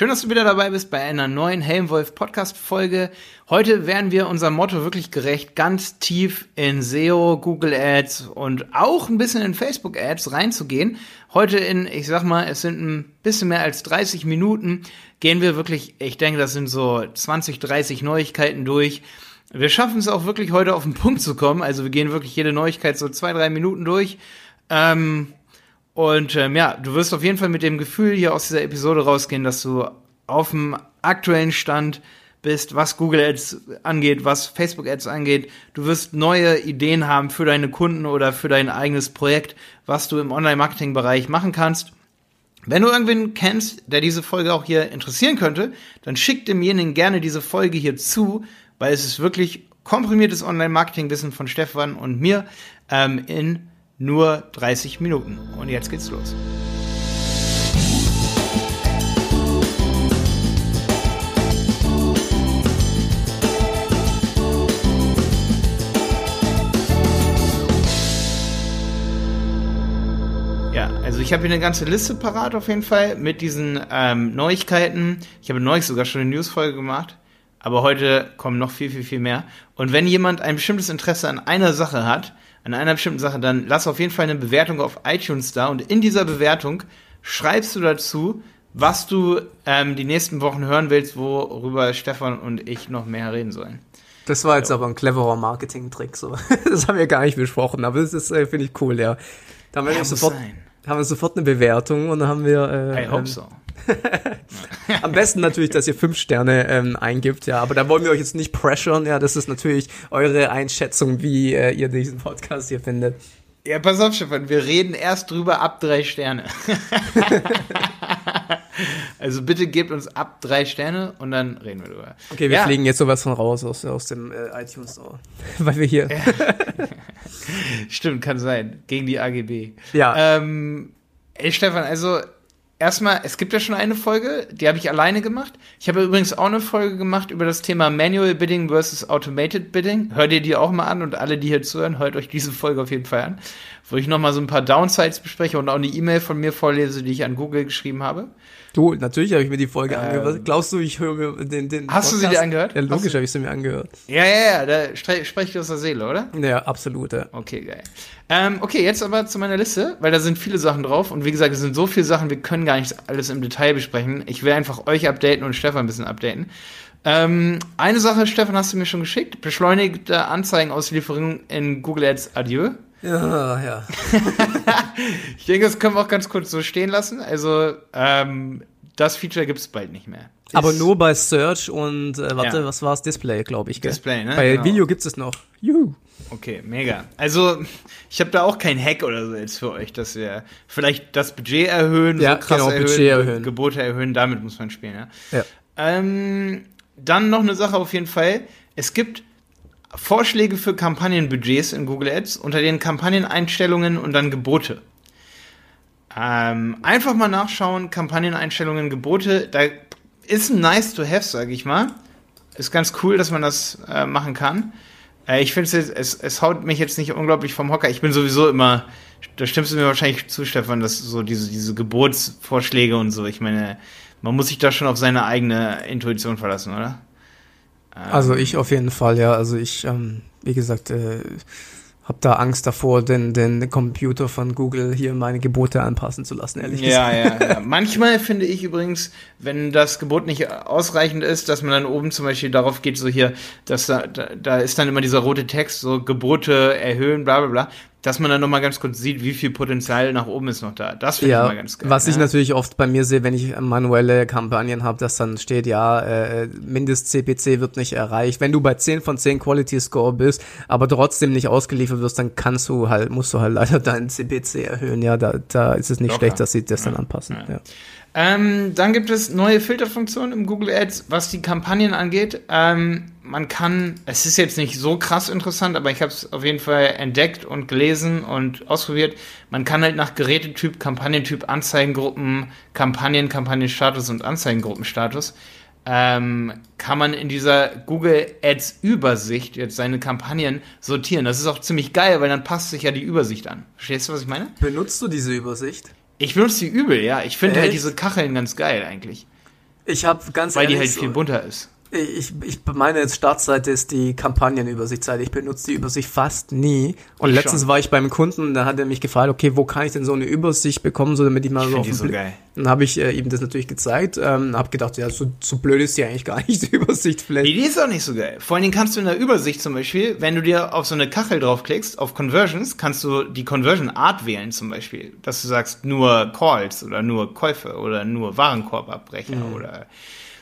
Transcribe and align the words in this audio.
Schön, 0.00 0.08
dass 0.08 0.22
du 0.22 0.30
wieder 0.30 0.44
dabei 0.44 0.70
bist 0.70 0.90
bei 0.90 1.02
einer 1.02 1.28
neuen 1.28 1.60
Helmwolf 1.60 2.14
Podcast 2.14 2.56
Folge. 2.56 3.10
Heute 3.50 3.86
werden 3.86 4.10
wir 4.10 4.30
unserem 4.30 4.54
Motto 4.54 4.82
wirklich 4.82 5.10
gerecht, 5.10 5.54
ganz 5.54 5.98
tief 5.98 6.48
in 6.56 6.80
SEO, 6.80 7.36
Google 7.36 7.74
Ads 7.74 8.28
und 8.28 8.74
auch 8.74 9.10
ein 9.10 9.18
bisschen 9.18 9.42
in 9.42 9.52
Facebook 9.52 10.00
Ads 10.00 10.32
reinzugehen. 10.32 10.96
Heute 11.34 11.58
in, 11.58 11.86
ich 11.86 12.06
sag 12.06 12.22
mal, 12.22 12.44
es 12.44 12.62
sind 12.62 12.80
ein 12.80 13.12
bisschen 13.22 13.48
mehr 13.48 13.60
als 13.60 13.82
30 13.82 14.24
Minuten, 14.24 14.84
gehen 15.20 15.42
wir 15.42 15.54
wirklich, 15.54 15.96
ich 15.98 16.16
denke, 16.16 16.38
das 16.38 16.54
sind 16.54 16.68
so 16.68 17.04
20, 17.04 17.58
30 17.58 18.00
Neuigkeiten 18.00 18.64
durch. 18.64 19.02
Wir 19.52 19.68
schaffen 19.68 19.98
es 19.98 20.08
auch 20.08 20.24
wirklich 20.24 20.50
heute 20.50 20.76
auf 20.76 20.84
den 20.84 20.94
Punkt 20.94 21.20
zu 21.20 21.36
kommen. 21.36 21.60
Also 21.60 21.82
wir 21.82 21.90
gehen 21.90 22.10
wirklich 22.10 22.34
jede 22.34 22.54
Neuigkeit 22.54 22.96
so 22.96 23.10
zwei, 23.10 23.34
drei 23.34 23.50
Minuten 23.50 23.84
durch. 23.84 24.16
Ähm, 24.70 25.34
und 25.94 26.36
ähm, 26.36 26.56
ja, 26.56 26.74
du 26.74 26.94
wirst 26.94 27.12
auf 27.12 27.22
jeden 27.24 27.38
Fall 27.38 27.48
mit 27.48 27.62
dem 27.62 27.78
Gefühl 27.78 28.14
hier 28.14 28.34
aus 28.34 28.48
dieser 28.48 28.62
Episode 28.62 29.04
rausgehen, 29.04 29.44
dass 29.44 29.62
du 29.62 29.88
auf 30.26 30.50
dem 30.50 30.76
aktuellen 31.02 31.52
Stand 31.52 32.00
bist, 32.42 32.74
was 32.74 32.96
Google 32.96 33.20
Ads 33.20 33.60
angeht, 33.82 34.24
was 34.24 34.46
Facebook 34.46 34.88
Ads 34.88 35.06
angeht. 35.06 35.50
Du 35.74 35.84
wirst 35.86 36.14
neue 36.14 36.58
Ideen 36.60 37.06
haben 37.06 37.30
für 37.30 37.44
deine 37.44 37.68
Kunden 37.68 38.06
oder 38.06 38.32
für 38.32 38.48
dein 38.48 38.68
eigenes 38.68 39.10
Projekt, 39.10 39.56
was 39.86 40.08
du 40.08 40.18
im 40.18 40.32
Online-Marketing-Bereich 40.32 41.28
machen 41.28 41.52
kannst. 41.52 41.92
Wenn 42.66 42.82
du 42.82 42.88
irgendwen 42.88 43.34
kennst, 43.34 43.82
der 43.86 44.00
diese 44.00 44.22
Folge 44.22 44.52
auch 44.52 44.64
hier 44.64 44.90
interessieren 44.90 45.36
könnte, 45.36 45.72
dann 46.02 46.16
schick 46.16 46.46
demjenigen 46.46 46.94
gerne 46.94 47.20
diese 47.20 47.40
Folge 47.40 47.78
hier 47.78 47.96
zu, 47.96 48.44
weil 48.78 48.92
es 48.92 49.04
ist 49.04 49.20
wirklich 49.20 49.64
komprimiertes 49.84 50.42
Online-Marketing-Wissen 50.42 51.32
von 51.32 51.48
Stefan 51.48 51.94
und 51.94 52.20
mir 52.20 52.46
ähm, 52.90 53.22
in 53.26 53.70
nur 54.00 54.44
30 54.52 55.00
Minuten. 55.00 55.38
Und 55.58 55.68
jetzt 55.68 55.90
geht's 55.90 56.10
los. 56.10 56.34
Ja, 70.72 70.90
also 71.04 71.20
ich 71.20 71.34
habe 71.34 71.42
hier 71.42 71.52
eine 71.52 71.60
ganze 71.60 71.84
Liste 71.84 72.14
parat 72.14 72.54
auf 72.54 72.68
jeden 72.68 72.82
Fall 72.82 73.16
mit 73.16 73.42
diesen 73.42 73.78
ähm, 73.90 74.34
Neuigkeiten. 74.34 75.18
Ich 75.42 75.50
habe 75.50 75.60
neulich 75.60 75.84
sogar 75.84 76.06
schon 76.06 76.22
eine 76.22 76.30
Newsfolge 76.30 76.74
gemacht, 76.74 77.18
aber 77.58 77.82
heute 77.82 78.32
kommen 78.38 78.56
noch 78.56 78.70
viel, 78.70 78.88
viel, 78.88 79.04
viel 79.04 79.20
mehr. 79.20 79.44
Und 79.74 79.92
wenn 79.92 80.06
jemand 80.06 80.40
ein 80.40 80.54
bestimmtes 80.54 80.88
Interesse 80.88 81.28
an 81.28 81.38
einer 81.38 81.74
Sache 81.74 82.06
hat, 82.06 82.32
an 82.64 82.74
einer 82.74 82.94
bestimmten 82.94 83.18
Sache, 83.18 83.38
dann 83.38 83.66
lass 83.66 83.86
auf 83.86 83.98
jeden 83.98 84.12
Fall 84.12 84.24
eine 84.24 84.34
Bewertung 84.34 84.80
auf 84.80 85.00
iTunes 85.04 85.52
da 85.52 85.68
und 85.68 85.82
in 85.82 86.00
dieser 86.00 86.24
Bewertung 86.24 86.82
schreibst 87.22 87.76
du 87.76 87.80
dazu, 87.80 88.42
was 88.74 89.06
du 89.06 89.40
ähm, 89.66 89.96
die 89.96 90.04
nächsten 90.04 90.40
Wochen 90.40 90.64
hören 90.64 90.90
willst, 90.90 91.16
worüber 91.16 91.92
Stefan 91.94 92.38
und 92.38 92.68
ich 92.68 92.88
noch 92.88 93.06
mehr 93.06 93.32
reden 93.32 93.52
sollen. 93.52 93.80
Das 94.26 94.44
war 94.44 94.58
jetzt 94.58 94.68
so. 94.68 94.74
aber 94.74 94.86
ein 94.86 94.94
cleverer 94.94 95.36
Marketing-Trick, 95.36 96.16
so. 96.16 96.36
Das 96.64 96.86
haben 96.86 96.98
wir 96.98 97.06
gar 97.06 97.22
nicht 97.22 97.36
besprochen, 97.36 97.84
aber 97.84 98.00
das 98.00 98.14
ist, 98.14 98.30
äh, 98.30 98.46
finde 98.46 98.66
ich 98.66 98.80
cool, 98.80 99.00
ja. 99.00 99.16
Da 99.72 99.80
haben 99.80 99.88
wir, 99.88 99.94
ja, 99.94 100.04
sofort, 100.04 100.34
haben 100.86 100.98
wir 100.98 101.04
sofort 101.04 101.36
eine 101.36 101.44
Bewertung 101.44 102.10
und 102.10 102.18
dann 102.20 102.28
haben 102.28 102.44
wir. 102.44 102.94
Äh, 102.96 103.04
I 103.04 103.08
hope 103.08 103.20
ähm, 103.20 103.26
so. 103.26 103.46
Am 105.02 105.12
besten 105.12 105.40
natürlich, 105.40 105.70
dass 105.70 105.88
ihr 105.88 105.94
fünf 105.94 106.16
Sterne 106.16 106.68
ähm, 106.68 106.96
eingibt, 106.96 107.46
ja. 107.46 107.60
Aber 107.60 107.74
da 107.74 107.88
wollen 107.88 108.04
wir 108.04 108.10
euch 108.10 108.18
jetzt 108.18 108.34
nicht 108.34 108.52
pressuren, 108.52 109.06
ja. 109.06 109.18
Das 109.18 109.36
ist 109.36 109.48
natürlich 109.48 109.88
eure 110.10 110.50
Einschätzung, 110.50 111.22
wie 111.22 111.54
äh, 111.54 111.72
ihr 111.72 111.88
diesen 111.88 112.18
Podcast 112.18 112.68
hier 112.68 112.80
findet. 112.80 113.14
Ja, 113.66 113.78
pass 113.78 114.00
auf, 114.00 114.14
Stefan, 114.14 114.48
wir 114.48 114.64
reden 114.64 114.94
erst 114.94 115.30
drüber 115.30 115.60
ab 115.60 115.80
drei 115.80 116.02
Sterne. 116.02 116.44
also 119.18 119.42
bitte 119.42 119.66
gebt 119.66 119.90
uns 119.90 120.08
ab 120.08 120.40
drei 120.40 120.64
Sterne 120.64 121.12
und 121.18 121.30
dann 121.30 121.58
reden 121.58 121.80
wir 121.80 121.88
drüber. 121.88 122.16
Okay, 122.30 122.48
wir 122.48 122.56
ja. 122.56 122.64
fliegen 122.64 122.86
jetzt 122.86 122.96
sowas 122.96 123.22
von 123.22 123.34
raus 123.34 123.62
aus, 123.64 123.84
aus 123.84 124.06
dem 124.06 124.32
äh, 124.32 124.62
iTunes 124.62 124.92
Store. 124.92 125.18
Weil 125.58 125.76
wir 125.76 125.86
hier. 125.86 126.08
Stimmt, 127.90 128.22
kann 128.22 128.38
sein. 128.38 128.82
Gegen 128.86 129.06
die 129.06 129.20
AGB. 129.20 129.72
Ja. 129.92 130.36
Ähm, 130.36 130.94
ey, 131.34 131.52
Stefan, 131.52 131.84
also 131.84 132.20
erstmal, 132.80 133.20
es 133.22 133.36
gibt 133.36 133.52
ja 133.52 133.60
schon 133.60 133.76
eine 133.76 133.94
Folge, 133.94 134.48
die 134.50 134.66
habe 134.66 134.78
ich 134.78 134.90
alleine 134.90 135.20
gemacht. 135.20 135.52
Ich 135.78 135.88
habe 135.88 136.02
übrigens 136.02 136.36
auch 136.36 136.46
eine 136.46 136.60
Folge 136.60 136.96
gemacht 136.96 137.30
über 137.30 137.44
das 137.44 137.62
Thema 137.62 137.90
Manual 137.90 138.34
Bidding 138.34 138.68
versus 138.68 139.08
Automated 139.08 139.70
Bidding. 139.70 140.12
Hört 140.14 140.32
ihr 140.32 140.40
die 140.40 140.56
auch 140.56 140.72
mal 140.72 140.86
an 140.86 141.02
und 141.02 141.14
alle, 141.14 141.38
die 141.38 141.48
hier 141.48 141.62
zuhören, 141.62 141.98
hört 141.98 142.16
euch 142.16 142.28
diese 142.28 142.50
Folge 142.50 142.82
auf 142.82 142.90
jeden 142.90 143.04
Fall 143.04 143.22
an, 143.22 143.38
wo 143.90 143.96
ich 143.96 144.06
nochmal 144.06 144.32
so 144.32 144.40
ein 144.40 144.46
paar 144.46 144.62
Downsides 144.62 145.20
bespreche 145.20 145.58
und 145.58 145.68
auch 145.68 145.74
eine 145.74 145.86
E-Mail 145.86 146.20
von 146.20 146.38
mir 146.38 146.52
vorlese, 146.52 147.02
die 147.02 147.12
ich 147.12 147.24
an 147.24 147.34
Google 147.34 147.64
geschrieben 147.64 148.02
habe. 148.02 148.28
Du, 148.72 148.94
natürlich 148.94 149.32
habe 149.32 149.42
ich 149.42 149.50
mir 149.50 149.56
die 149.56 149.66
Folge 149.66 149.96
ähm, 149.96 150.00
angehört. 150.00 150.44
Glaubst 150.44 150.72
du, 150.72 150.78
ich 150.78 151.00
höre 151.00 151.14
mir 151.14 151.44
den, 151.44 151.68
den 151.68 151.88
Hast 151.88 152.10
Podcast? 152.10 152.12
du 152.12 152.16
sie 152.18 152.28
dir 152.28 152.40
angehört? 152.40 152.74
Ja, 152.74 152.80
logisch 152.82 153.14
habe 153.14 153.24
ich 153.24 153.32
sie 153.32 153.40
mir 153.40 153.50
angehört. 153.50 153.90
Ja, 154.06 154.24
ja, 154.24 154.64
ja, 154.64 154.66
da 154.66 154.96
spreche 154.96 155.42
ich 155.42 155.58
aus 155.58 155.66
der 155.66 155.78
Seele, 155.78 156.08
oder? 156.08 156.28
Ja, 156.40 156.58
absolut, 156.58 157.12
ja. 157.12 157.26
Okay, 157.32 157.62
geil. 157.62 157.82
Ähm, 158.28 158.58
okay, 158.60 158.84
jetzt 158.84 159.02
aber 159.02 159.26
zu 159.26 159.38
meiner 159.40 159.56
Liste, 159.56 159.96
weil 160.00 160.12
da 160.12 160.20
sind 160.20 160.38
viele 160.38 160.58
Sachen 160.58 160.84
drauf 160.84 161.10
und 161.10 161.24
wie 161.24 161.32
gesagt, 161.32 161.52
es 161.52 161.60
sind 161.60 161.74
so 161.74 161.88
viele 161.88 162.04
Sachen, 162.04 162.30
wir 162.30 162.40
können 162.40 162.64
gar 162.64 162.78
nicht 162.78 162.94
alles 163.08 163.28
im 163.28 163.42
Detail 163.42 163.74
besprechen. 163.74 164.22
Ich 164.26 164.44
will 164.44 164.52
einfach 164.52 164.86
euch 164.86 165.08
updaten 165.08 165.44
und 165.44 165.54
Stefan 165.54 165.80
ein 165.80 165.86
bisschen 165.86 166.04
updaten. 166.04 166.46
Ähm, 167.04 167.58
eine 167.76 167.98
Sache, 167.98 168.26
Stefan, 168.26 168.56
hast 168.56 168.72
du 168.72 168.76
mir 168.76 168.86
schon 168.86 169.00
geschickt. 169.00 169.40
Beschleunigte 169.40 170.26
Anzeigenauslieferung 170.26 171.40
in 171.48 171.82
Google 171.82 172.04
Ads 172.04 172.36
Adieu. 172.36 172.70
Ja, 173.02 173.62
ja. 173.62 173.86
ich 175.38 175.46
denke, 175.46 175.66
das 175.66 175.78
können 175.78 175.94
wir 175.94 176.00
auch 176.00 176.08
ganz 176.08 176.28
kurz 176.28 176.50
so 176.50 176.62
stehen 176.62 176.90
lassen. 176.90 177.20
Also, 177.20 177.74
ähm, 177.92 178.62
das 178.96 179.16
Feature 179.16 179.46
gibt 179.46 179.58
es 179.58 179.68
bald 179.68 179.92
nicht 179.92 180.06
mehr. 180.06 180.28
Aber 180.52 180.72
nur 180.72 180.96
bei 180.96 181.14
Search 181.14 181.70
und, 181.70 182.18
äh, 182.18 182.36
warte, 182.36 182.58
ja. 182.58 182.64
was 182.64 182.82
war 182.82 182.92
es? 182.92 183.02
Display, 183.02 183.44
glaube 183.44 183.70
ich. 183.70 183.80
Gell? 183.80 183.90
Display, 183.90 184.24
ne? 184.24 184.36
Bei 184.36 184.52
genau. 184.52 184.64
Video 184.64 184.86
gibt 184.86 185.04
es 185.06 185.16
noch. 185.16 185.32
Juhu. 185.60 185.94
Okay, 186.30 186.62
mega. 186.64 187.04
Also, 187.16 187.58
ich 188.08 188.20
habe 188.20 188.30
da 188.30 188.42
auch 188.42 188.58
kein 188.58 188.78
Hack 188.82 189.02
oder 189.02 189.26
so 189.26 189.34
jetzt 189.34 189.58
für 189.58 189.72
euch, 189.72 189.92
dass 189.92 190.14
wir 190.16 190.44
vielleicht 190.66 191.16
das 191.16 191.34
Budget 191.34 191.68
erhöhen, 191.68 192.20
ja, 192.20 192.34
so 192.34 192.38
krass 192.38 192.58
genau, 192.58 192.70
erhöhen, 192.70 192.86
Budget 192.86 193.08
erhöhen, 193.08 193.42
Gebote 193.42 193.82
erhöhen, 193.82 194.14
damit 194.14 194.42
muss 194.42 194.58
man 194.58 194.70
spielen, 194.70 194.94
ja. 194.94 195.08
ja. 195.32 195.44
Ähm, 195.76 196.64
dann 196.96 197.30
noch 197.30 197.40
eine 197.40 197.54
Sache 197.54 197.76
auf 197.76 197.92
jeden 197.92 198.06
Fall. 198.06 198.42
Es 198.76 198.92
gibt 198.92 199.22
Vorschläge 199.94 200.56
für 200.56 200.74
Kampagnenbudgets 200.74 201.72
in 201.72 201.86
Google 201.86 202.10
Ads 202.10 202.36
unter 202.36 202.60
den 202.60 202.78
Kampagneneinstellungen 202.78 203.98
und 203.98 204.12
dann 204.12 204.30
Gebote. 204.30 204.82
Ähm, 206.16 206.76
einfach 206.82 207.14
mal 207.14 207.28
nachschauen, 207.28 207.90
Kampagneneinstellungen, 207.90 208.90
Gebote. 208.90 209.48
Da 209.48 209.60
ist 210.26 210.50
ein 210.50 210.60
nice 210.60 210.94
to 210.94 211.04
have, 211.04 211.22
sage 211.22 211.52
ich 211.52 211.64
mal. 211.64 211.88
Ist 212.56 212.70
ganz 212.70 212.92
cool, 213.02 213.16
dass 213.16 213.30
man 213.30 213.42
das 213.42 213.78
äh, 213.88 214.06
machen 214.06 214.34
kann. 214.34 214.72
Äh, 215.26 215.42
ich 215.42 215.52
finde 215.52 215.68
es, 215.70 216.14
es 216.14 216.42
haut 216.42 216.64
mich 216.64 216.78
jetzt 216.78 216.98
nicht 216.98 217.12
unglaublich 217.12 217.54
vom 217.54 217.70
Hocker. 217.70 217.88
Ich 217.88 218.00
bin 218.00 218.12
sowieso 218.12 218.48
immer, 218.48 218.86
da 219.36 219.46
stimmst 219.46 219.72
du 219.72 219.76
mir 219.76 219.86
wahrscheinlich 219.86 220.28
zu, 220.28 220.44
Stefan, 220.44 220.80
dass 220.80 220.98
so 220.98 221.22
diese, 221.22 221.50
diese 221.50 221.74
Gebotsvorschläge 221.74 222.96
und 222.96 223.10
so, 223.10 223.26
ich 223.26 223.40
meine, 223.40 223.78
man 224.22 224.36
muss 224.36 224.48
sich 224.48 224.58
da 224.58 224.70
schon 224.72 224.88
auf 224.88 224.98
seine 224.98 225.24
eigene 225.24 225.86
Intuition 225.86 226.36
verlassen, 226.36 226.74
oder? 226.74 227.00
Ähm, 227.96 228.02
also 228.12 228.34
ich 228.34 228.56
auf 228.56 228.70
jeden 228.70 228.90
Fall, 228.90 229.18
ja. 229.18 229.32
Also 229.32 229.56
ich, 229.56 229.84
ähm, 229.84 230.22
wie 230.42 230.54
gesagt, 230.54 230.90
äh, 230.90 231.20
habe 232.10 232.18
da 232.20 232.32
Angst 232.32 232.66
davor, 232.66 233.04
den, 233.04 233.32
den 233.34 233.70
Computer 233.70 234.28
von 234.28 234.56
Google 234.56 234.92
hier 234.92 235.14
meine 235.14 235.38
Gebote 235.38 235.80
anpassen 235.80 236.24
zu 236.24 236.34
lassen, 236.34 236.60
ehrlich 236.60 236.80
ja, 236.80 237.08
gesagt. 237.08 237.40
Ja, 237.42 237.48
ja. 237.50 237.60
Manchmal 237.64 238.18
finde 238.18 238.46
ich 238.46 238.64
übrigens, 238.64 239.12
wenn 239.38 239.70
das 239.70 240.00
Gebot 240.00 240.26
nicht 240.26 240.50
ausreichend 240.50 241.22
ist, 241.22 241.48
dass 241.48 241.62
man 241.62 241.70
dann 241.70 241.86
oben 241.86 242.10
zum 242.10 242.24
Beispiel 242.24 242.50
darauf 242.50 242.82
geht, 242.82 242.98
so 242.98 243.06
hier, 243.06 243.32
dass 243.64 243.86
da, 243.86 244.08
da, 244.08 244.30
da 244.34 244.58
ist 244.58 244.76
dann 244.76 244.88
immer 244.88 245.00
dieser 245.00 245.20
rote 245.20 245.46
Text, 245.46 245.80
so 245.80 246.02
Gebote 246.02 246.76
erhöhen, 246.80 247.22
bla 247.24 247.40
bla 247.40 247.48
bla 247.48 247.68
dass 248.02 248.18
man 248.18 248.30
dann 248.30 248.40
nochmal 248.40 248.62
ganz 248.62 248.80
kurz 248.80 248.98
sieht, 248.98 249.22
wie 249.22 249.34
viel 249.34 249.50
Potenzial 249.50 250.12
nach 250.12 250.26
oben 250.26 250.48
ist 250.48 250.62
noch 250.62 250.74
da. 250.74 250.94
Das 250.94 251.18
finde 251.18 251.32
ja, 251.32 251.44
ich 251.44 251.50
immer 251.50 251.60
ganz 251.60 251.76
geil. 251.76 251.90
Was 251.90 252.06
ja. 252.06 252.12
ich 252.12 252.18
natürlich 252.18 252.54
oft 252.54 252.76
bei 252.78 252.86
mir 252.86 253.04
sehe, 253.04 253.22
wenn 253.22 253.34
ich 253.34 253.58
manuelle 253.60 254.24
Kampagnen 254.26 254.82
habe, 254.82 254.98
dass 254.98 255.16
dann 255.16 255.36
steht, 255.36 255.66
ja, 255.66 256.00
äh, 256.00 256.46
Mindest-CPC 256.46 257.60
wird 257.60 257.76
nicht 257.76 257.92
erreicht. 257.92 258.40
Wenn 258.40 258.52
du 258.52 258.60
bei 258.62 258.74
10 258.74 259.02
von 259.02 259.18
10 259.18 259.38
Quality 259.38 259.80
Score 259.80 260.14
bist, 260.14 260.42
aber 260.66 260.88
trotzdem 260.88 261.32
nicht 261.32 261.48
ausgeliefert 261.48 262.00
wirst, 262.00 262.18
dann 262.18 262.34
kannst 262.34 262.68
du 262.70 262.88
halt, 262.88 263.10
musst 263.10 263.34
du 263.34 263.40
halt 263.40 263.52
leider 263.54 263.80
deinen 263.80 264.08
CPC 264.08 264.66
erhöhen. 264.66 265.02
Ja, 265.02 265.18
da, 265.18 265.34
da 265.48 265.74
ist 265.74 265.90
es 265.90 266.00
nicht 266.00 266.12
Locker. 266.12 266.20
schlecht, 266.20 266.40
dass 266.40 266.52
sie 266.52 266.64
das 266.64 266.84
ja. 266.84 266.92
dann 266.92 267.00
anpassen. 267.00 267.36
Ja. 267.48 267.60
Ähm, 268.12 268.74
dann 268.74 268.92
gibt 268.92 269.08
es 269.08 269.30
neue 269.30 269.60
Filterfunktionen 269.60 270.32
im 270.32 270.46
Google 270.46 270.70
Ads, 270.70 271.06
was 271.08 271.30
die 271.30 271.42
Kampagnen 271.42 271.94
angeht. 271.94 272.40
Ähm, 272.48 273.06
man 273.22 273.46
kann, 273.46 273.94
es 274.06 274.26
ist 274.26 274.36
jetzt 274.36 274.56
nicht 274.56 274.78
so 274.78 274.98
krass 274.98 275.28
interessant, 275.28 275.76
aber 275.76 275.92
ich 275.92 276.02
habe 276.02 276.10
es 276.10 276.32
auf 276.32 276.44
jeden 276.44 276.58
Fall 276.58 276.94
entdeckt 276.98 277.44
und 277.44 277.68
gelesen 277.68 278.24
und 278.24 278.68
ausprobiert. 278.68 279.16
Man 279.50 279.64
kann 279.64 279.82
halt 279.82 279.94
nach 279.94 280.16
Gerätetyp, 280.16 280.80
Kampagnentyp, 280.80 281.48
Anzeigengruppen, 281.48 282.50
Kampagnen, 282.74 283.28
Kampagnenstatus 283.28 284.10
und 284.10 284.24
Anzeigengruppenstatus 284.24 285.34
ähm, 285.86 286.52
kann 286.78 286.98
man 286.98 287.14
in 287.14 287.28
dieser 287.28 287.68
Google 287.68 288.26
Ads 288.42 288.80
Übersicht 288.82 289.56
jetzt 289.56 289.76
seine 289.76 289.98
Kampagnen 289.98 290.62
sortieren. 290.80 291.24
Das 291.24 291.40
ist 291.40 291.46
auch 291.46 291.58
ziemlich 291.60 291.92
geil, 291.92 292.20
weil 292.20 292.28
dann 292.28 292.44
passt 292.44 292.70
sich 292.70 292.82
ja 292.82 292.90
die 292.90 293.02
Übersicht 293.02 293.48
an. 293.48 293.64
Verstehst 293.76 294.08
du, 294.08 294.12
was 294.12 294.22
ich 294.22 294.28
meine? 294.28 294.48
Benutzt 294.60 295.00
du 295.00 295.08
diese 295.08 295.32
Übersicht? 295.32 295.90
Ich 296.20 296.34
benutze 296.34 296.66
die 296.66 296.70
übel, 296.70 297.00
ja. 297.00 297.22
Ich 297.22 297.38
finde 297.38 297.60
halt 297.60 297.72
diese 297.72 297.94
Kacheln 297.94 298.34
ganz 298.34 298.54
geil 298.54 298.84
eigentlich. 298.84 299.26
Ich 299.86 300.04
habe 300.04 300.22
ganz 300.32 300.54
Weil 300.54 300.66
die 300.66 300.74
ehrlich 300.74 300.90
halt 300.90 300.94
so- 300.96 301.00
viel 301.00 301.08
bunter 301.10 301.42
ist. 301.42 301.70
Ich, 301.92 302.32
ich 302.44 302.60
meine 302.72 303.00
jetzt 303.00 303.16
Startseite 303.16 303.72
ist 303.72 303.90
die 303.90 304.14
Kampagnenübersichtsseite. 304.14 305.24
Ich 305.24 305.32
benutze 305.32 305.66
die 305.66 305.72
Übersicht 305.72 306.08
fast 306.08 306.52
nie. 306.52 306.94
Und 307.18 307.30
Ich 307.30 307.34
letztens 307.34 307.62
schon. 307.62 307.68
war 307.68 307.80
ich 307.80 307.90
beim 307.90 308.10
Kunden, 308.10 308.54
da 308.54 308.64
hat 308.64 308.78
er 308.78 308.86
mich 308.86 309.00
gefragt, 309.00 309.28
okay, 309.28 309.56
wo 309.56 309.64
kann 309.64 309.86
ich 309.86 309.92
denn 309.92 310.04
so 310.04 310.12
eine 310.12 310.24
Übersicht 310.24 310.84
bekommen, 310.84 311.16
so 311.16 311.24
damit 311.24 311.44
ich 311.44 311.50
mal 311.50 311.64
Ich 311.64 311.70
so 311.72 311.76
auf 311.78 311.82
die 311.82 311.90
den 311.90 311.96
so 311.98 312.08
geil. 312.08 312.32
Dann 312.54 312.68
habe 312.68 312.84
ich 312.84 312.98
äh, 312.98 313.10
ihm 313.10 313.28
das 313.28 313.40
natürlich 313.40 313.66
gezeigt, 313.66 314.18
ähm, 314.22 314.56
habe 314.56 314.70
gedacht, 314.70 314.98
ja, 314.98 315.10
so, 315.10 315.32
so 315.40 315.56
blöd 315.56 315.80
ist 315.80 315.96
die 315.96 316.04
eigentlich 316.04 316.24
gar 316.24 316.40
nicht, 316.46 316.62
die 316.70 316.76
Übersicht 316.76 317.22
vielleicht. 317.22 317.46
Die 317.46 317.54
Idee 317.54 317.66
ist 317.66 317.80
auch 317.80 317.88
nicht 317.88 318.04
so 318.04 318.14
geil. 318.14 318.36
Vor 318.38 318.56
allen 318.56 318.62
Dingen 318.62 318.74
kannst 318.74 318.94
du 318.94 319.00
in 319.00 319.06
der 319.06 319.18
Übersicht 319.18 319.60
zum 319.60 319.74
Beispiel, 319.74 320.16
wenn 320.20 320.36
du 320.36 320.42
dir 320.42 320.72
auf 320.74 320.86
so 320.86 320.94
eine 320.94 321.10
Kachel 321.10 321.40
draufklickst, 321.40 321.98
auf 321.98 322.14
Conversions, 322.14 322.76
kannst 322.76 323.02
du 323.02 323.24
die 323.24 323.44
Conversion 323.44 323.90
Art 323.90 324.26
wählen 324.26 324.52
zum 324.52 324.70
Beispiel. 324.70 325.12
Dass 325.22 325.42
du 325.42 325.48
sagst 325.48 325.84
nur 325.84 326.32
Calls 326.36 326.84
oder 326.84 327.02
nur 327.02 327.34
Käufe 327.34 327.76
oder 327.76 328.04
nur 328.04 328.36
Warenkorbabbrecher 328.36 329.32
oder 329.56 329.86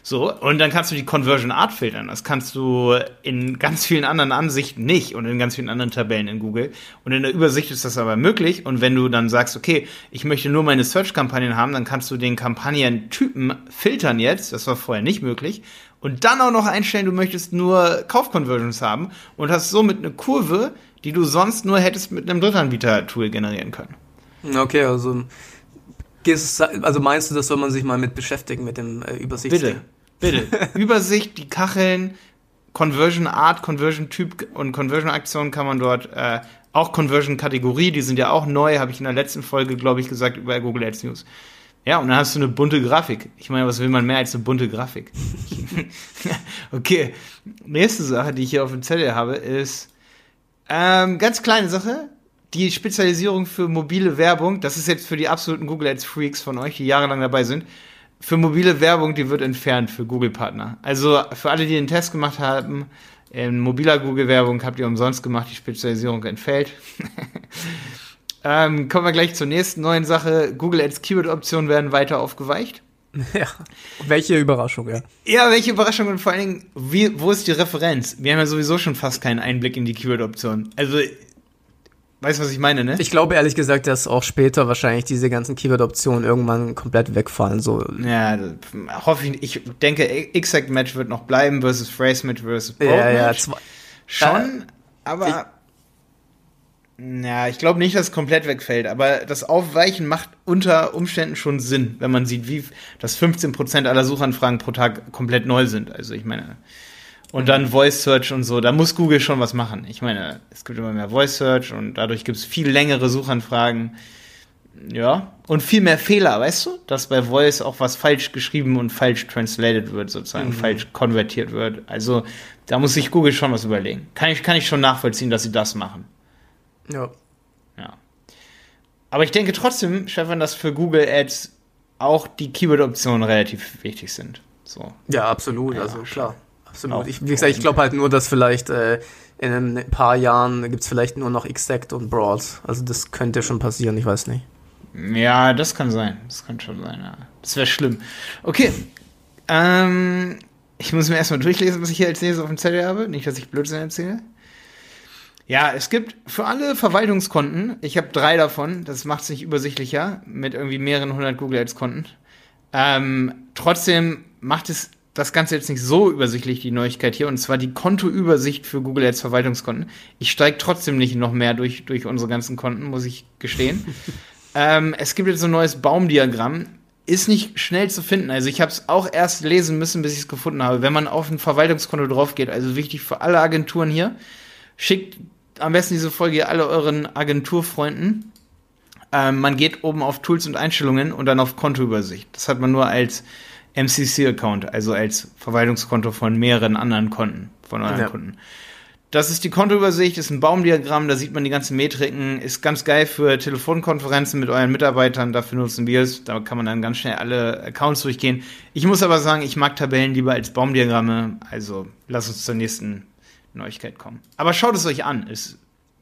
so. 0.08 0.32
Und 0.32 0.58
dann 0.58 0.70
kannst 0.70 0.90
du 0.90 0.94
die 0.94 1.04
Conversion 1.04 1.50
Art 1.50 1.72
filtern. 1.72 2.08
Das 2.08 2.24
kannst 2.24 2.54
du 2.54 2.98
in 3.22 3.58
ganz 3.58 3.86
vielen 3.86 4.04
anderen 4.04 4.32
Ansichten 4.32 4.84
nicht 4.84 5.14
und 5.14 5.26
in 5.26 5.38
ganz 5.38 5.56
vielen 5.56 5.68
anderen 5.68 5.90
Tabellen 5.90 6.28
in 6.28 6.38
Google. 6.38 6.72
Und 7.04 7.12
in 7.12 7.22
der 7.22 7.32
Übersicht 7.32 7.70
ist 7.70 7.84
das 7.84 7.98
aber 7.98 8.16
möglich. 8.16 8.66
Und 8.66 8.80
wenn 8.80 8.94
du 8.94 9.08
dann 9.08 9.28
sagst, 9.28 9.56
okay, 9.56 9.86
ich 10.10 10.24
möchte 10.24 10.48
nur 10.48 10.62
meine 10.62 10.84
Search-Kampagnen 10.84 11.56
haben, 11.56 11.72
dann 11.72 11.84
kannst 11.84 12.10
du 12.10 12.16
den 12.16 12.36
Kampagnentypen 12.36 13.54
filtern 13.70 14.18
jetzt. 14.18 14.52
Das 14.52 14.66
war 14.66 14.76
vorher 14.76 15.02
nicht 15.02 15.22
möglich. 15.22 15.62
Und 16.00 16.24
dann 16.24 16.40
auch 16.40 16.52
noch 16.52 16.66
einstellen, 16.66 17.06
du 17.06 17.12
möchtest 17.12 17.52
nur 17.52 18.04
Kauf-Conversions 18.06 18.82
haben 18.82 19.10
und 19.36 19.50
hast 19.50 19.70
somit 19.70 19.98
eine 19.98 20.12
Kurve, 20.12 20.72
die 21.04 21.12
du 21.12 21.24
sonst 21.24 21.64
nur 21.64 21.78
hättest 21.80 22.12
mit 22.12 22.30
einem 22.30 22.40
Drittanbieter-Tool 22.40 23.30
generieren 23.30 23.72
können. 23.72 23.94
Okay, 24.56 24.84
also, 24.84 25.24
also 26.82 27.00
meinst 27.00 27.30
du, 27.30 27.34
das 27.34 27.48
soll 27.48 27.56
man 27.56 27.70
sich 27.70 27.82
mal 27.82 27.98
mit 27.98 28.14
beschäftigen, 28.14 28.64
mit 28.64 28.76
dem 28.76 29.02
äh, 29.02 29.16
Übersicht? 29.16 29.50
Bitte, 29.50 29.82
bitte. 30.20 30.46
Übersicht, 30.74 31.38
die 31.38 31.48
Kacheln, 31.48 32.14
Conversion 32.72 33.26
Art, 33.26 33.62
Conversion 33.62 34.08
Typ 34.10 34.46
und 34.54 34.72
Conversion 34.72 35.10
Aktion 35.10 35.50
kann 35.50 35.66
man 35.66 35.78
dort, 35.78 36.10
äh, 36.12 36.40
auch 36.72 36.92
Conversion 36.92 37.36
Kategorie, 37.36 37.90
die 37.90 38.02
sind 38.02 38.18
ja 38.18 38.30
auch 38.30 38.46
neu, 38.46 38.78
habe 38.78 38.90
ich 38.90 38.98
in 38.98 39.04
der 39.04 39.12
letzten 39.12 39.42
Folge, 39.42 39.76
glaube 39.76 40.00
ich, 40.00 40.08
gesagt, 40.08 40.36
über 40.36 40.60
Google 40.60 40.84
Ads 40.84 41.02
News. 41.04 41.24
Ja, 41.84 41.98
und 41.98 42.08
dann 42.08 42.18
hast 42.18 42.34
du 42.34 42.40
eine 42.40 42.48
bunte 42.48 42.82
Grafik. 42.82 43.30
Ich 43.38 43.48
meine, 43.50 43.66
was 43.66 43.80
will 43.80 43.88
man 43.88 44.04
mehr 44.04 44.18
als 44.18 44.34
eine 44.34 44.44
bunte 44.44 44.68
Grafik? 44.68 45.10
okay, 46.72 47.14
nächste 47.64 48.02
Sache, 48.02 48.34
die 48.34 48.42
ich 48.42 48.50
hier 48.50 48.62
auf 48.62 48.70
dem 48.70 48.82
Zettel 48.82 49.14
habe, 49.14 49.36
ist 49.36 49.88
ähm, 50.68 51.18
ganz 51.18 51.42
kleine 51.42 51.68
Sache. 51.68 52.10
Die 52.54 52.70
Spezialisierung 52.70 53.46
für 53.46 53.68
mobile 53.68 54.18
Werbung, 54.18 54.60
das 54.60 54.76
ist 54.76 54.88
jetzt 54.88 55.06
für 55.06 55.16
die 55.16 55.28
absoluten 55.28 55.66
Google 55.66 55.88
Ads 55.88 56.04
Freaks 56.04 56.42
von 56.42 56.58
euch, 56.58 56.76
die 56.76 56.86
jahrelang 56.86 57.20
dabei 57.20 57.44
sind. 57.44 57.64
Für 58.20 58.36
mobile 58.36 58.80
Werbung, 58.80 59.14
die 59.14 59.30
wird 59.30 59.42
entfernt 59.42 59.90
für 59.90 60.04
Google-Partner. 60.04 60.78
Also 60.82 61.22
für 61.34 61.50
alle, 61.50 61.66
die 61.66 61.74
den 61.74 61.86
Test 61.86 62.12
gemacht 62.12 62.38
haben, 62.38 62.86
in 63.30 63.60
mobiler 63.60 63.98
Google-Werbung 63.98 64.62
habt 64.64 64.78
ihr 64.78 64.86
umsonst 64.86 65.22
gemacht, 65.22 65.48
die 65.50 65.54
Spezialisierung 65.54 66.24
entfällt. 66.24 66.72
ähm, 68.44 68.88
kommen 68.88 69.04
wir 69.04 69.12
gleich 69.12 69.34
zur 69.34 69.46
nächsten 69.46 69.82
neuen 69.82 70.04
Sache. 70.04 70.54
Google 70.56 70.80
Ads 70.80 71.02
Keyword-Optionen 71.02 71.68
werden 71.68 71.92
weiter 71.92 72.20
aufgeweicht. 72.20 72.82
Ja. 73.32 73.46
Welche 74.06 74.38
Überraschung, 74.38 74.88
ja. 74.88 75.00
Ja, 75.24 75.50
welche 75.50 75.70
Überraschung 75.70 76.08
und 76.08 76.18
vor 76.18 76.32
allen 76.32 76.40
Dingen, 76.40 76.66
wie, 76.74 77.18
wo 77.18 77.30
ist 77.30 77.46
die 77.46 77.52
Referenz? 77.52 78.16
Wir 78.20 78.32
haben 78.32 78.38
ja 78.38 78.46
sowieso 78.46 78.78
schon 78.78 78.94
fast 78.94 79.22
keinen 79.22 79.38
Einblick 79.38 79.76
in 79.76 79.86
die 79.86 79.94
Keyword-Optionen. 79.94 80.70
Also, 80.76 80.98
weißt 82.20 82.38
du, 82.38 82.44
was 82.44 82.50
ich 82.50 82.58
meine, 82.58 82.84
ne? 82.84 82.96
Ich 82.98 83.10
glaube 83.10 83.34
ehrlich 83.34 83.54
gesagt, 83.54 83.86
dass 83.86 84.06
auch 84.06 84.22
später 84.22 84.68
wahrscheinlich 84.68 85.04
diese 85.04 85.30
ganzen 85.30 85.54
Keyword-Optionen 85.54 86.24
irgendwann 86.24 86.74
komplett 86.74 87.14
wegfallen. 87.14 87.60
So, 87.60 87.84
ja, 88.02 88.38
hoffe 89.06 89.26
ich. 89.26 89.42
Ich 89.42 89.62
denke, 89.80 90.08
Exact 90.34 90.70
Match 90.70 90.94
wird 90.94 91.08
noch 91.08 91.22
bleiben 91.22 91.60
versus 91.60 91.88
Phrase 91.88 92.26
Match 92.26 92.42
versus 92.42 92.72
Broad 92.72 92.90
ja, 92.90 93.32
zwei, 93.34 93.56
Schon, 94.06 94.64
aber. 95.04 95.46
Ja, 97.00 97.46
ich 97.46 97.58
glaube 97.58 97.78
nicht, 97.78 97.94
dass 97.94 98.08
es 98.08 98.12
komplett 98.12 98.48
wegfällt, 98.48 98.88
aber 98.88 99.18
das 99.18 99.44
Aufweichen 99.44 100.08
macht 100.08 100.30
unter 100.44 100.94
Umständen 100.94 101.36
schon 101.36 101.60
Sinn, 101.60 101.94
wenn 102.00 102.10
man 102.10 102.26
sieht, 102.26 102.48
wie 102.48 102.64
dass 102.98 103.16
15% 103.22 103.86
aller 103.86 104.02
Suchanfragen 104.02 104.58
pro 104.58 104.72
Tag 104.72 105.12
komplett 105.12 105.46
neu 105.46 105.66
sind. 105.66 105.94
Also 105.94 106.14
ich 106.14 106.24
meine. 106.24 106.56
Und 107.30 107.48
dann 107.48 107.66
Voice 107.66 108.02
Search 108.02 108.32
und 108.32 108.44
so, 108.44 108.60
da 108.60 108.72
muss 108.72 108.94
Google 108.94 109.20
schon 109.20 109.38
was 109.38 109.52
machen. 109.52 109.84
Ich 109.88 110.00
meine, 110.00 110.40
es 110.50 110.64
gibt 110.64 110.78
immer 110.78 110.92
mehr 110.92 111.10
Voice 111.10 111.36
Search 111.36 111.72
und 111.72 111.94
dadurch 111.94 112.24
gibt 112.24 112.38
es 112.38 112.44
viel 112.44 112.68
längere 112.70 113.08
Suchanfragen. 113.08 113.96
Ja. 114.92 115.32
Und 115.46 115.62
viel 115.62 115.80
mehr 115.80 115.98
Fehler, 115.98 116.40
weißt 116.40 116.66
du? 116.66 116.78
Dass 116.86 117.08
bei 117.08 117.22
Voice 117.22 117.60
auch 117.60 117.80
was 117.80 117.96
falsch 117.96 118.32
geschrieben 118.32 118.78
und 118.78 118.90
falsch 118.90 119.26
translated 119.26 119.92
wird, 119.92 120.08
sozusagen, 120.08 120.52
falsch 120.52 120.88
konvertiert 120.92 121.50
wird. 121.52 121.82
Also, 121.86 122.24
da 122.66 122.78
muss 122.78 122.94
sich 122.94 123.10
Google 123.10 123.32
schon 123.32 123.52
was 123.52 123.64
überlegen. 123.64 124.08
Kann 124.14 124.30
ich, 124.30 124.42
kann 124.42 124.56
ich 124.56 124.66
schon 124.66 124.80
nachvollziehen, 124.80 125.30
dass 125.30 125.42
sie 125.42 125.52
das 125.52 125.74
machen. 125.74 126.04
ja. 126.90 127.10
Ja. 127.76 127.94
Aber 129.10 129.24
ich 129.24 129.30
denke 129.30 129.52
trotzdem, 129.52 130.08
Stefan, 130.08 130.40
dass 130.40 130.54
für 130.54 130.72
Google 130.72 131.08
Ads 131.08 131.52
auch 131.98 132.26
die 132.26 132.52
Keyword-Optionen 132.52 133.22
relativ 133.22 133.82
wichtig 133.82 134.12
sind. 134.12 134.42
So. 134.64 134.92
ja, 135.08 135.24
absolut, 135.30 135.76
Ja, 135.76 135.82
also 135.82 135.98
klar. 136.02 136.34
Absolut. 136.84 136.96
Auch- 136.96 137.06
Ich, 137.06 137.22
wie 137.22 137.30
gesagt, 137.30 137.50
ich 137.52 137.60
glaube 137.60 137.80
halt 137.80 137.92
nur, 137.92 138.08
dass 138.08 138.28
vielleicht 138.28 138.70
äh, 138.70 139.00
in 139.38 139.52
ein 139.52 139.90
paar 139.90 140.16
Jahren 140.16 140.68
gibt's 140.70 140.88
vielleicht 140.88 141.16
nur 141.16 141.30
noch 141.30 141.44
Exact 141.44 141.92
und 141.92 142.10
Broad. 142.10 142.42
Also 142.66 142.84
das 142.84 143.10
könnte 143.10 143.42
schon 143.42 143.58
passieren, 143.58 143.96
ich 143.96 144.04
weiß 144.06 144.26
nicht. 144.28 144.44
Ja, 145.14 145.52
das 145.52 145.74
kann 145.74 145.90
sein. 145.90 146.16
Das 146.26 146.44
kann 146.46 146.58
schon 146.60 146.82
sein, 146.82 146.98
ja. 147.02 147.16
Das 147.42 147.54
wäre 147.56 147.66
schlimm. 147.66 147.98
Okay. 148.42 148.72
Ähm, 149.46 150.38
ich 150.78 150.92
muss 150.92 151.08
mir 151.08 151.16
erstmal 151.16 151.38
durchlesen, 151.40 151.80
was 151.82 151.90
ich 151.90 151.96
hier 151.98 152.08
als 152.08 152.20
nächstes 152.20 152.42
auf 152.42 152.48
dem 152.48 152.58
Zettel 152.58 152.84
habe. 152.84 153.08
Nicht, 153.08 153.26
dass 153.26 153.38
ich 153.38 153.48
Blödsinn 153.50 153.78
erzähle. 153.78 154.20
Ja, 155.46 155.72
es 155.72 155.88
gibt 155.88 156.14
für 156.26 156.44
alle 156.44 156.76
Verwaltungskonten, 156.76 157.76
ich 157.80 157.96
habe 157.96 158.08
drei 158.12 158.36
davon, 158.36 158.84
das 158.84 159.06
macht 159.06 159.22
es 159.22 159.30
nicht 159.30 159.40
übersichtlicher, 159.42 160.20
mit 160.26 160.52
irgendwie 160.52 160.78
mehreren 160.78 161.14
hundert 161.14 161.38
Google 161.38 161.60
Ads-Konten. 161.60 162.04
Ähm, 162.74 163.32
trotzdem 163.54 164.26
macht 164.40 164.68
es 164.68 164.90
das 165.18 165.32
Ganze 165.32 165.56
jetzt 165.56 165.68
nicht 165.68 165.82
so 165.82 166.10
übersichtlich, 166.10 166.60
die 166.60 166.70
Neuigkeit 166.70 167.16
hier, 167.16 167.26
und 167.26 167.38
zwar 167.38 167.58
die 167.58 167.72
Kontoübersicht 167.72 168.66
für 168.66 168.80
Google 168.80 169.04
Ads 169.04 169.20
Verwaltungskonten. 169.20 169.90
Ich 170.20 170.30
steige 170.30 170.58
trotzdem 170.58 170.96
nicht 170.96 171.16
noch 171.16 171.32
mehr 171.32 171.54
durch, 171.54 171.84
durch 171.84 172.06
unsere 172.06 172.30
ganzen 172.30 172.54
Konten, 172.54 172.84
muss 172.84 173.04
ich 173.04 173.24
gestehen. 173.40 173.84
ähm, 174.54 174.94
es 174.96 175.16
gibt 175.16 175.28
jetzt 175.28 175.40
so 175.40 175.48
ein 175.48 175.50
neues 175.50 175.82
Baumdiagramm, 175.82 176.66
ist 177.06 177.26
nicht 177.26 177.58
schnell 177.58 177.90
zu 177.90 178.00
finden. 178.00 178.30
Also 178.30 178.48
ich 178.48 178.60
habe 178.60 178.70
es 178.70 178.88
auch 178.88 179.12
erst 179.12 179.42
lesen 179.42 179.76
müssen, 179.78 180.02
bis 180.02 180.12
ich 180.12 180.20
es 180.20 180.28
gefunden 180.28 180.62
habe. 180.62 180.82
Wenn 180.82 180.92
man 180.92 181.08
auf 181.08 181.30
ein 181.30 181.40
Verwaltungskonto 181.40 182.06
drauf 182.06 182.36
geht, 182.36 182.48
also 182.48 182.76
wichtig 182.76 183.00
für 183.00 183.20
alle 183.20 183.40
Agenturen 183.40 183.90
hier, 183.90 184.14
schickt 184.76 185.16
am 185.58 185.72
besten 185.72 185.94
diese 185.94 186.12
Folge 186.12 186.48
alle 186.48 186.68
euren 186.68 187.06
Agenturfreunden. 187.16 188.30
Ähm, 189.10 189.40
man 189.40 189.56
geht 189.56 189.82
oben 189.82 190.04
auf 190.04 190.22
Tools 190.22 190.46
und 190.46 190.56
Einstellungen 190.56 191.12
und 191.12 191.26
dann 191.26 191.40
auf 191.40 191.56
Kontoübersicht. 191.56 192.28
Das 192.32 192.48
hat 192.48 192.60
man 192.60 192.70
nur 192.70 192.86
als 192.86 193.24
MCC-Account, 193.82 194.72
also 194.72 194.92
als 194.92 195.30
Verwaltungskonto 195.36 196.10
von 196.12 196.36
mehreren 196.36 196.76
anderen 196.76 197.10
Konten, 197.10 197.50
von 197.68 197.82
euren 197.82 197.98
Ja. 197.98 198.08
Kunden. 198.08 198.36
Das 199.10 199.30
ist 199.30 199.42
die 199.42 199.48
Kontoübersicht, 199.48 200.18
ist 200.18 200.28
ein 200.28 200.40
Baumdiagramm, 200.40 201.08
da 201.08 201.16
sieht 201.16 201.32
man 201.32 201.42
die 201.42 201.48
ganzen 201.48 201.76
Metriken, 201.76 202.42
ist 202.42 202.60
ganz 202.60 202.84
geil 202.84 203.06
für 203.06 203.38
Telefonkonferenzen 203.38 204.38
mit 204.38 204.50
euren 204.50 204.70
Mitarbeitern, 204.70 205.32
dafür 205.32 205.58
nutzen 205.58 205.86
wir 205.86 206.02
es, 206.02 206.24
da 206.24 206.40
kann 206.40 206.58
man 206.58 206.66
dann 206.66 206.82
ganz 206.82 206.98
schnell 206.98 207.14
alle 207.14 207.62
Accounts 207.62 208.02
durchgehen. 208.02 208.42
Ich 208.74 208.84
muss 208.84 209.02
aber 209.02 209.18
sagen, 209.18 209.40
ich 209.40 209.56
mag 209.56 209.76
Tabellen 209.76 210.12
lieber 210.12 210.32
als 210.32 210.52
Baumdiagramme, 210.52 211.38
also 211.50 211.86
lasst 212.06 212.28
uns 212.28 212.44
zur 212.44 212.54
nächsten 212.54 213.06
Neuigkeit 213.54 213.98
kommen. 213.98 214.20
Aber 214.36 214.52
schaut 214.52 214.74
es 214.74 214.84
euch 214.84 215.06
an, 215.06 215.26
ist, 215.26 215.56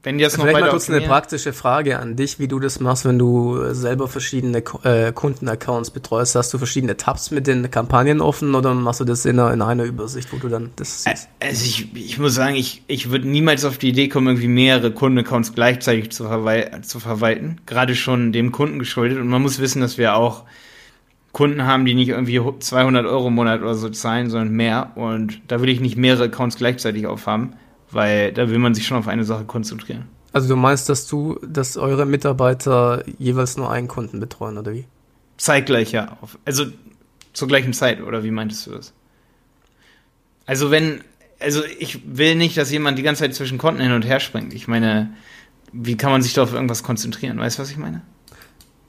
wenn 0.06 0.20
ihr 0.20 0.26
das 0.26 0.36
noch 0.36 0.44
Vielleicht 0.44 0.60
mal 0.60 0.70
kurz 0.70 0.88
eine 0.88 1.00
praktische 1.00 1.52
Frage 1.52 1.98
an 1.98 2.14
dich, 2.14 2.38
wie 2.38 2.46
du 2.46 2.60
das 2.60 2.78
machst, 2.78 3.04
wenn 3.04 3.18
du 3.18 3.74
selber 3.74 4.06
verschiedene 4.06 4.62
äh, 4.84 5.10
Kundenaccounts 5.10 5.90
betreust. 5.90 6.36
Hast 6.36 6.54
du 6.54 6.58
verschiedene 6.58 6.96
Tabs 6.96 7.32
mit 7.32 7.48
den 7.48 7.72
Kampagnen 7.72 8.20
offen 8.20 8.54
oder 8.54 8.72
machst 8.72 9.00
du 9.00 9.04
das 9.04 9.24
in 9.24 9.40
einer, 9.40 9.52
in 9.52 9.62
einer 9.62 9.82
Übersicht, 9.82 10.32
wo 10.32 10.36
du 10.36 10.48
dann 10.48 10.70
das 10.76 11.02
siehst? 11.02 11.28
Also 11.40 11.64
ich, 11.64 11.88
ich 11.96 12.18
muss 12.20 12.36
sagen, 12.36 12.54
ich, 12.54 12.84
ich 12.86 13.10
würde 13.10 13.26
niemals 13.26 13.64
auf 13.64 13.78
die 13.78 13.88
Idee 13.88 14.06
kommen, 14.06 14.28
irgendwie 14.28 14.46
mehrere 14.46 14.92
Kundenaccounts 14.92 15.54
gleichzeitig 15.54 16.12
zu, 16.12 16.22
verwal 16.22 16.82
zu 16.82 17.00
verwalten. 17.00 17.58
Gerade 17.66 17.96
schon 17.96 18.30
dem 18.30 18.52
Kunden 18.52 18.78
geschuldet. 18.78 19.18
Und 19.18 19.26
man 19.26 19.42
muss 19.42 19.58
wissen, 19.58 19.80
dass 19.80 19.98
wir 19.98 20.14
auch 20.14 20.44
Kunden 21.32 21.66
haben, 21.66 21.84
die 21.84 21.94
nicht 21.94 22.10
irgendwie 22.10 22.40
200 22.60 23.06
Euro 23.06 23.26
im 23.26 23.34
Monat 23.34 23.60
oder 23.60 23.74
so 23.74 23.88
zahlen, 23.88 24.30
sondern 24.30 24.52
mehr. 24.52 24.92
Und 24.94 25.40
da 25.48 25.60
will 25.60 25.68
ich 25.68 25.80
nicht 25.80 25.96
mehrere 25.96 26.26
Accounts 26.26 26.58
gleichzeitig 26.58 27.08
aufhaben, 27.08 27.54
weil 27.90 28.32
da 28.32 28.48
will 28.50 28.58
man 28.58 28.74
sich 28.74 28.86
schon 28.86 28.96
auf 28.96 29.08
eine 29.08 29.24
Sache 29.24 29.44
konzentrieren. 29.44 30.06
Also 30.32 30.48
du 30.48 30.56
meinst, 30.56 30.88
dass 30.88 31.06
du, 31.06 31.38
dass 31.46 31.76
eure 31.76 32.04
Mitarbeiter 32.04 33.04
jeweils 33.18 33.56
nur 33.56 33.70
einen 33.70 33.88
Kunden 33.88 34.20
betreuen, 34.20 34.58
oder 34.58 34.72
wie? 34.72 34.84
Zeitgleich 35.38 35.92
ja. 35.92 36.18
Also 36.44 36.66
zur 37.32 37.48
gleichen 37.48 37.72
Zeit, 37.72 38.02
oder 38.02 38.24
wie 38.24 38.30
meintest 38.30 38.66
du 38.66 38.72
das? 38.72 38.92
Also 40.46 40.70
wenn, 40.70 41.02
also 41.40 41.62
ich 41.78 42.00
will 42.06 42.34
nicht, 42.34 42.56
dass 42.56 42.70
jemand 42.70 42.98
die 42.98 43.02
ganze 43.02 43.22
Zeit 43.22 43.34
zwischen 43.34 43.58
Konten 43.58 43.82
hin 43.82 43.92
und 43.92 44.04
her 44.04 44.20
springt. 44.20 44.54
Ich 44.54 44.68
meine, 44.68 45.12
wie 45.72 45.96
kann 45.96 46.10
man 46.10 46.22
sich 46.22 46.34
da 46.34 46.42
auf 46.42 46.52
irgendwas 46.52 46.82
konzentrieren? 46.82 47.38
Weißt 47.38 47.58
du, 47.58 47.62
was 47.62 47.70
ich 47.70 47.76
meine? 47.76 48.02